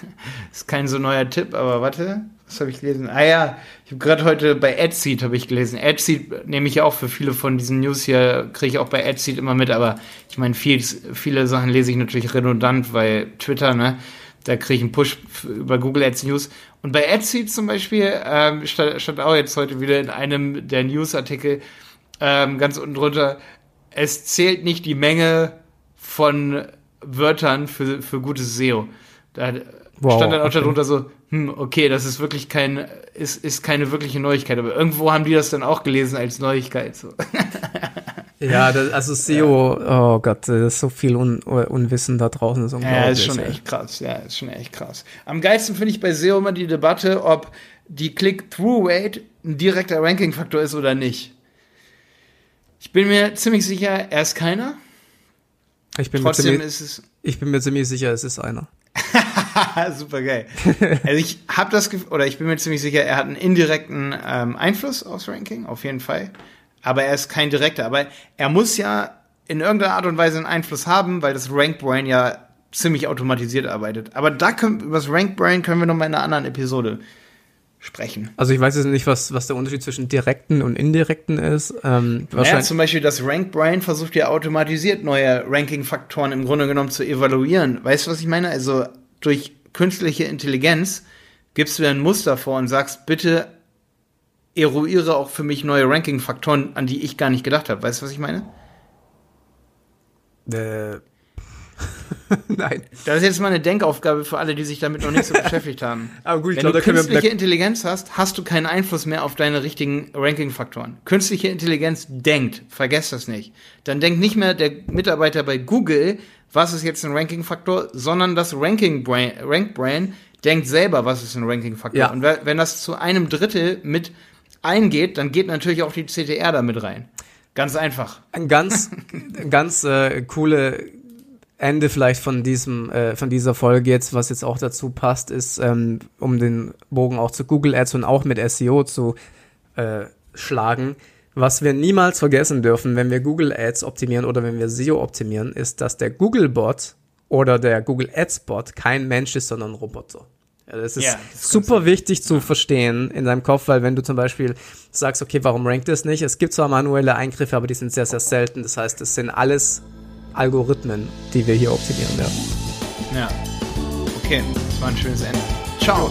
ist 0.52 0.66
kein 0.66 0.88
so 0.88 0.98
neuer 0.98 1.30
Tipp, 1.30 1.54
aber 1.54 1.80
warte, 1.80 2.22
was 2.46 2.60
habe 2.60 2.70
ich 2.70 2.80
gelesen? 2.80 3.08
Ah 3.08 3.22
ja, 3.22 3.58
ich 3.86 3.92
habe 3.92 3.98
gerade 3.98 4.24
heute 4.24 4.54
bei 4.56 4.78
AdSeed 4.82 5.22
habe 5.22 5.36
ich 5.36 5.48
gelesen. 5.48 5.78
AdSeed 5.82 6.48
nehme 6.48 6.68
ich 6.68 6.80
auch 6.80 6.92
für 6.92 7.08
viele 7.08 7.32
von 7.32 7.56
diesen 7.56 7.80
News 7.80 8.02
hier, 8.02 8.50
kriege 8.52 8.72
ich 8.72 8.78
auch 8.78 8.88
bei 8.88 9.08
AdSeed 9.08 9.38
immer 9.38 9.54
mit, 9.54 9.70
aber 9.70 9.94
ich 10.28 10.36
meine, 10.36 10.54
viel, 10.54 10.82
viele 10.82 11.46
Sachen 11.46 11.70
lese 11.70 11.92
ich 11.92 11.96
natürlich 11.96 12.34
redundant, 12.34 12.92
weil 12.92 13.28
Twitter, 13.38 13.74
ne, 13.74 13.98
da 14.44 14.56
kriege 14.56 14.74
ich 14.74 14.80
einen 14.82 14.92
Push 14.92 15.18
über 15.44 15.78
Google 15.78 16.02
Ads 16.02 16.24
News. 16.24 16.50
Und 16.82 16.92
bei 16.92 17.12
AdSeed 17.12 17.50
zum 17.50 17.66
Beispiel 17.66 18.12
ähm, 18.24 18.66
stand, 18.66 19.00
stand 19.00 19.20
auch 19.20 19.34
jetzt 19.34 19.56
heute 19.56 19.80
wieder 19.80 20.00
in 20.00 20.10
einem 20.10 20.66
der 20.66 20.84
Newsartikel 20.84 21.60
ähm, 22.20 22.58
ganz 22.58 22.78
unten 22.78 22.94
drunter, 22.94 23.38
es 23.90 24.24
zählt 24.24 24.64
nicht 24.64 24.86
die 24.86 24.94
Menge 24.94 25.52
von 25.96 26.66
Wörtern 27.00 27.68
für, 27.68 28.00
für 28.00 28.20
gutes 28.20 28.56
SEO. 28.56 28.88
Da 29.32 29.54
wow, 29.98 30.16
stand 30.16 30.32
dann 30.32 30.40
auch 30.40 30.46
okay. 30.46 30.60
darunter 30.60 30.84
so, 30.84 31.10
hm, 31.30 31.48
okay, 31.56 31.88
das 31.88 32.04
ist 32.04 32.20
wirklich 32.20 32.48
kein, 32.48 32.86
ist, 33.14 33.44
ist 33.44 33.62
keine 33.62 33.90
wirkliche 33.90 34.20
Neuigkeit, 34.20 34.58
aber 34.58 34.74
irgendwo 34.74 35.12
haben 35.12 35.24
die 35.24 35.32
das 35.32 35.50
dann 35.50 35.62
auch 35.62 35.82
gelesen 35.82 36.16
als 36.16 36.38
Neuigkeit. 36.38 36.96
So. 36.96 37.08
ja, 38.50 38.72
das, 38.72 38.92
also 38.92 39.14
SEO, 39.14 39.78
oh 39.80 40.18
Gott, 40.20 40.48
das 40.48 40.74
ist 40.74 40.80
so 40.80 40.88
viel 40.88 41.16
Un 41.16 41.42
Unwissen 41.42 42.18
da 42.18 42.28
draußen. 42.28 42.64
Ist 42.66 42.72
ja, 42.72 43.08
ist 43.08 43.24
schon 43.24 43.38
echt 43.38 43.64
krass. 43.64 44.00
Ja, 44.00 44.14
ist 44.16 44.38
schon 44.38 44.48
echt 44.48 44.72
krass. 44.72 45.04
Am 45.24 45.40
geilsten 45.40 45.74
finde 45.74 45.90
ich 45.90 46.00
bei 46.00 46.12
SEO 46.12 46.38
immer 46.38 46.52
die 46.52 46.66
Debatte, 46.66 47.24
ob 47.24 47.52
die 47.88 48.14
Click-Through-Rate 48.14 49.22
ein 49.44 49.58
direkter 49.58 50.02
Ranking-Faktor 50.02 50.62
ist 50.62 50.74
oder 50.74 50.94
nicht. 50.94 51.34
Ich 52.80 52.92
bin 52.92 53.08
mir 53.08 53.34
ziemlich 53.34 53.66
sicher, 53.66 54.10
er 54.10 54.22
ist 54.22 54.34
keiner. 54.34 54.74
Ich 55.98 56.10
bin, 56.10 56.22
Trotzdem 56.22 56.46
mir 56.46 56.50
ziemlich, 56.52 56.66
ist 56.68 56.80
es 56.80 57.02
ich 57.22 57.38
bin 57.38 57.50
mir 57.50 57.60
ziemlich 57.60 57.86
sicher, 57.86 58.12
es 58.12 58.24
ist 58.24 58.38
einer. 58.38 58.68
Super 59.96 60.22
geil. 60.22 60.46
Also 61.04 61.18
ich 61.18 61.38
habe 61.48 61.70
das 61.70 61.90
oder 62.10 62.26
ich 62.26 62.38
bin 62.38 62.46
mir 62.46 62.56
ziemlich 62.56 62.80
sicher, 62.80 63.02
er 63.04 63.16
hat 63.16 63.26
einen 63.26 63.36
indirekten 63.36 64.14
ähm, 64.26 64.56
Einfluss 64.56 65.02
aufs 65.02 65.28
Ranking, 65.28 65.66
auf 65.66 65.84
jeden 65.84 66.00
Fall. 66.00 66.30
Aber 66.82 67.04
er 67.04 67.14
ist 67.14 67.28
kein 67.28 67.50
direkter. 67.50 67.86
Aber 67.86 68.06
er 68.36 68.48
muss 68.48 68.76
ja 68.76 69.22
in 69.46 69.60
irgendeiner 69.60 69.94
Art 69.94 70.06
und 70.06 70.16
Weise 70.16 70.38
einen 70.38 70.46
Einfluss 70.46 70.86
haben, 70.86 71.22
weil 71.22 71.34
das 71.34 71.50
Rank 71.52 71.78
Brain 71.78 72.06
ja 72.06 72.38
ziemlich 72.72 73.06
automatisiert 73.06 73.66
arbeitet. 73.66 74.16
Aber 74.16 74.30
da 74.30 74.52
können, 74.52 74.80
über 74.80 74.96
das 74.96 75.08
Rank 75.08 75.36
Brain 75.36 75.62
können 75.62 75.80
wir 75.80 75.86
noch 75.86 75.94
mal 75.94 76.06
in 76.06 76.14
einer 76.14 76.24
anderen 76.24 76.44
Episode 76.46 77.00
sprechen. 77.78 78.30
Also 78.36 78.52
ich 78.52 78.60
weiß 78.60 78.76
jetzt 78.76 78.86
nicht, 78.86 79.06
was, 79.06 79.34
was 79.34 79.48
der 79.48 79.56
Unterschied 79.56 79.82
zwischen 79.82 80.08
direkten 80.08 80.62
und 80.62 80.76
indirekten 80.76 81.38
ist. 81.38 81.74
Ähm, 81.82 82.28
naja, 82.30 82.60
zum 82.60 82.78
Beispiel 82.78 83.00
das 83.00 83.24
Rank 83.24 83.50
Brain 83.50 83.82
versucht 83.82 84.14
ja 84.14 84.28
automatisiert 84.28 85.02
neue 85.02 85.44
Ranking-Faktoren 85.48 86.30
im 86.30 86.44
Grunde 86.44 86.68
genommen 86.68 86.90
zu 86.90 87.04
evaluieren. 87.04 87.80
Weißt 87.82 88.06
du, 88.06 88.12
was 88.12 88.20
ich 88.20 88.26
meine? 88.26 88.48
Also 88.48 88.86
durch 89.20 89.52
künstliche 89.72 90.24
Intelligenz 90.24 91.04
gibst 91.54 91.78
du 91.78 91.88
ein 91.88 91.98
Muster 91.98 92.36
vor 92.36 92.58
und 92.58 92.68
sagst, 92.68 93.04
bitte 93.04 93.48
eruiere 94.54 95.16
auch 95.16 95.30
für 95.30 95.42
mich 95.42 95.64
neue 95.64 95.88
Ranking-Faktoren, 95.88 96.70
an 96.74 96.86
die 96.86 97.02
ich 97.02 97.16
gar 97.16 97.30
nicht 97.30 97.44
gedacht 97.44 97.68
habe. 97.68 97.82
Weißt 97.82 98.00
du, 98.00 98.06
was 98.06 98.12
ich 98.12 98.18
meine? 98.18 98.42
Äh, 100.52 101.00
Nein. 102.48 102.82
Das 103.04 103.18
ist 103.18 103.22
jetzt 103.22 103.40
mal 103.40 103.48
eine 103.48 103.60
Denkaufgabe 103.60 104.24
für 104.24 104.38
alle, 104.38 104.54
die 104.54 104.64
sich 104.64 104.78
damit 104.78 105.02
noch 105.02 105.10
nicht 105.10 105.24
so 105.24 105.34
beschäftigt 105.42 105.82
haben. 105.82 106.10
Aber 106.24 106.42
gut, 106.42 106.52
ich 106.52 106.56
Wenn 106.58 106.70
glaub, 106.70 106.74
du 106.74 106.80
künstliche 106.80 107.28
Intelligenz 107.28 107.84
hast, 107.84 108.16
hast 108.16 108.38
du 108.38 108.44
keinen 108.44 108.66
Einfluss 108.66 109.06
mehr 109.06 109.24
auf 109.24 109.34
deine 109.34 109.62
richtigen 109.62 110.10
Ranking-Faktoren. 110.14 110.98
Künstliche 111.04 111.48
Intelligenz 111.48 112.06
denkt, 112.08 112.62
vergesst 112.68 113.12
das 113.12 113.28
nicht. 113.28 113.52
Dann 113.84 114.00
denkt 114.00 114.20
nicht 114.20 114.36
mehr 114.36 114.54
der 114.54 114.72
Mitarbeiter 114.90 115.42
bei 115.42 115.58
Google, 115.58 116.18
was 116.52 116.72
ist 116.72 116.84
jetzt 116.84 117.04
ein 117.04 117.16
Ranking-Faktor, 117.16 117.88
sondern 117.92 118.34
das 118.34 118.54
Ranking-Brain 118.54 119.32
Rank 119.42 119.76
-Brain 119.76 120.12
denkt 120.44 120.66
selber, 120.66 121.04
was 121.04 121.22
ist 121.22 121.36
ein 121.36 121.44
Ranking-Faktor. 121.44 121.98
Ja. 121.98 122.10
Und 122.10 122.22
wenn 122.22 122.56
das 122.56 122.82
zu 122.82 122.94
einem 122.94 123.28
Drittel 123.28 123.78
mit 123.82 124.12
eingeht, 124.62 125.18
dann 125.18 125.32
geht 125.32 125.46
natürlich 125.46 125.82
auch 125.82 125.92
die 125.92 126.06
CTR 126.06 126.52
da 126.52 126.62
mit 126.62 126.82
rein. 126.82 127.08
Ganz 127.54 127.76
einfach. 127.76 128.20
Ein 128.32 128.48
ganz, 128.48 128.90
ganz 129.50 129.84
äh, 129.84 130.22
coole 130.22 130.90
Ende 131.58 131.88
vielleicht 131.88 132.22
von 132.22 132.42
diesem, 132.42 132.90
äh, 132.90 133.14
von 133.14 133.30
dieser 133.30 133.54
Folge 133.54 133.90
jetzt, 133.90 134.14
was 134.14 134.30
jetzt 134.30 134.44
auch 134.44 134.58
dazu 134.58 134.90
passt, 134.90 135.30
ist, 135.30 135.58
ähm, 135.58 136.00
um 136.18 136.38
den 136.38 136.74
Bogen 136.90 137.18
auch 137.18 137.30
zu 137.30 137.44
Google 137.44 137.74
Ads 137.74 137.94
und 137.94 138.04
auch 138.04 138.24
mit 138.24 138.38
SEO 138.50 138.84
zu 138.84 139.14
äh, 139.76 140.06
schlagen. 140.34 140.96
Was 141.34 141.62
wir 141.62 141.72
niemals 141.72 142.18
vergessen 142.18 142.62
dürfen, 142.62 142.96
wenn 142.96 143.10
wir 143.10 143.20
Google 143.20 143.52
Ads 143.52 143.84
optimieren 143.84 144.24
oder 144.24 144.42
wenn 144.42 144.58
wir 144.58 144.68
SEO 144.68 145.00
optimieren, 145.02 145.52
ist, 145.52 145.80
dass 145.80 145.96
der 145.96 146.10
Google 146.10 146.48
Bot 146.48 146.96
oder 147.28 147.58
der 147.58 147.80
Google 147.80 148.10
Ads 148.14 148.40
Bot 148.40 148.76
kein 148.76 149.08
Mensch 149.08 149.36
ist, 149.36 149.48
sondern 149.48 149.70
ein 149.70 149.76
Roboter. 149.76 150.26
Das 150.72 150.96
ist, 150.96 151.04
ja, 151.04 151.18
das 151.32 151.50
super 151.50 151.84
wichtig 151.84 152.22
zu 152.22 152.40
verstehen 152.40 153.10
in 153.10 153.26
deinem 153.26 153.42
Kopf, 153.42 153.68
weil 153.68 153.82
wenn 153.82 153.94
du 153.94 154.02
zum 154.02 154.16
Beispiel 154.16 154.54
sagst, 154.90 155.20
okay, 155.20 155.40
warum 155.42 155.66
rankt 155.66 155.88
es 155.90 156.06
nicht? 156.06 156.22
Es 156.22 156.38
gibt 156.38 156.54
zwar 156.54 156.68
manuelle 156.68 157.14
Eingriffe, 157.14 157.56
aber 157.56 157.66
die 157.66 157.74
sind 157.74 157.92
sehr, 157.92 158.06
sehr 158.06 158.20
selten. 158.20 158.62
Das 158.62 158.78
heißt, 158.78 159.00
es 159.02 159.14
sind 159.14 159.28
alles 159.28 159.82
Algorithmen, 160.32 161.08
die 161.34 161.46
wir 161.46 161.54
hier 161.54 161.72
optimieren 161.72 162.16
werden. 162.16 162.32
Ja. 163.14 163.28
Okay, 164.24 164.42
das 164.54 164.80
war 164.80 164.88
ein 164.88 164.96
schönes 164.96 165.20
Ende. 165.20 165.38
Ciao. 165.78 166.10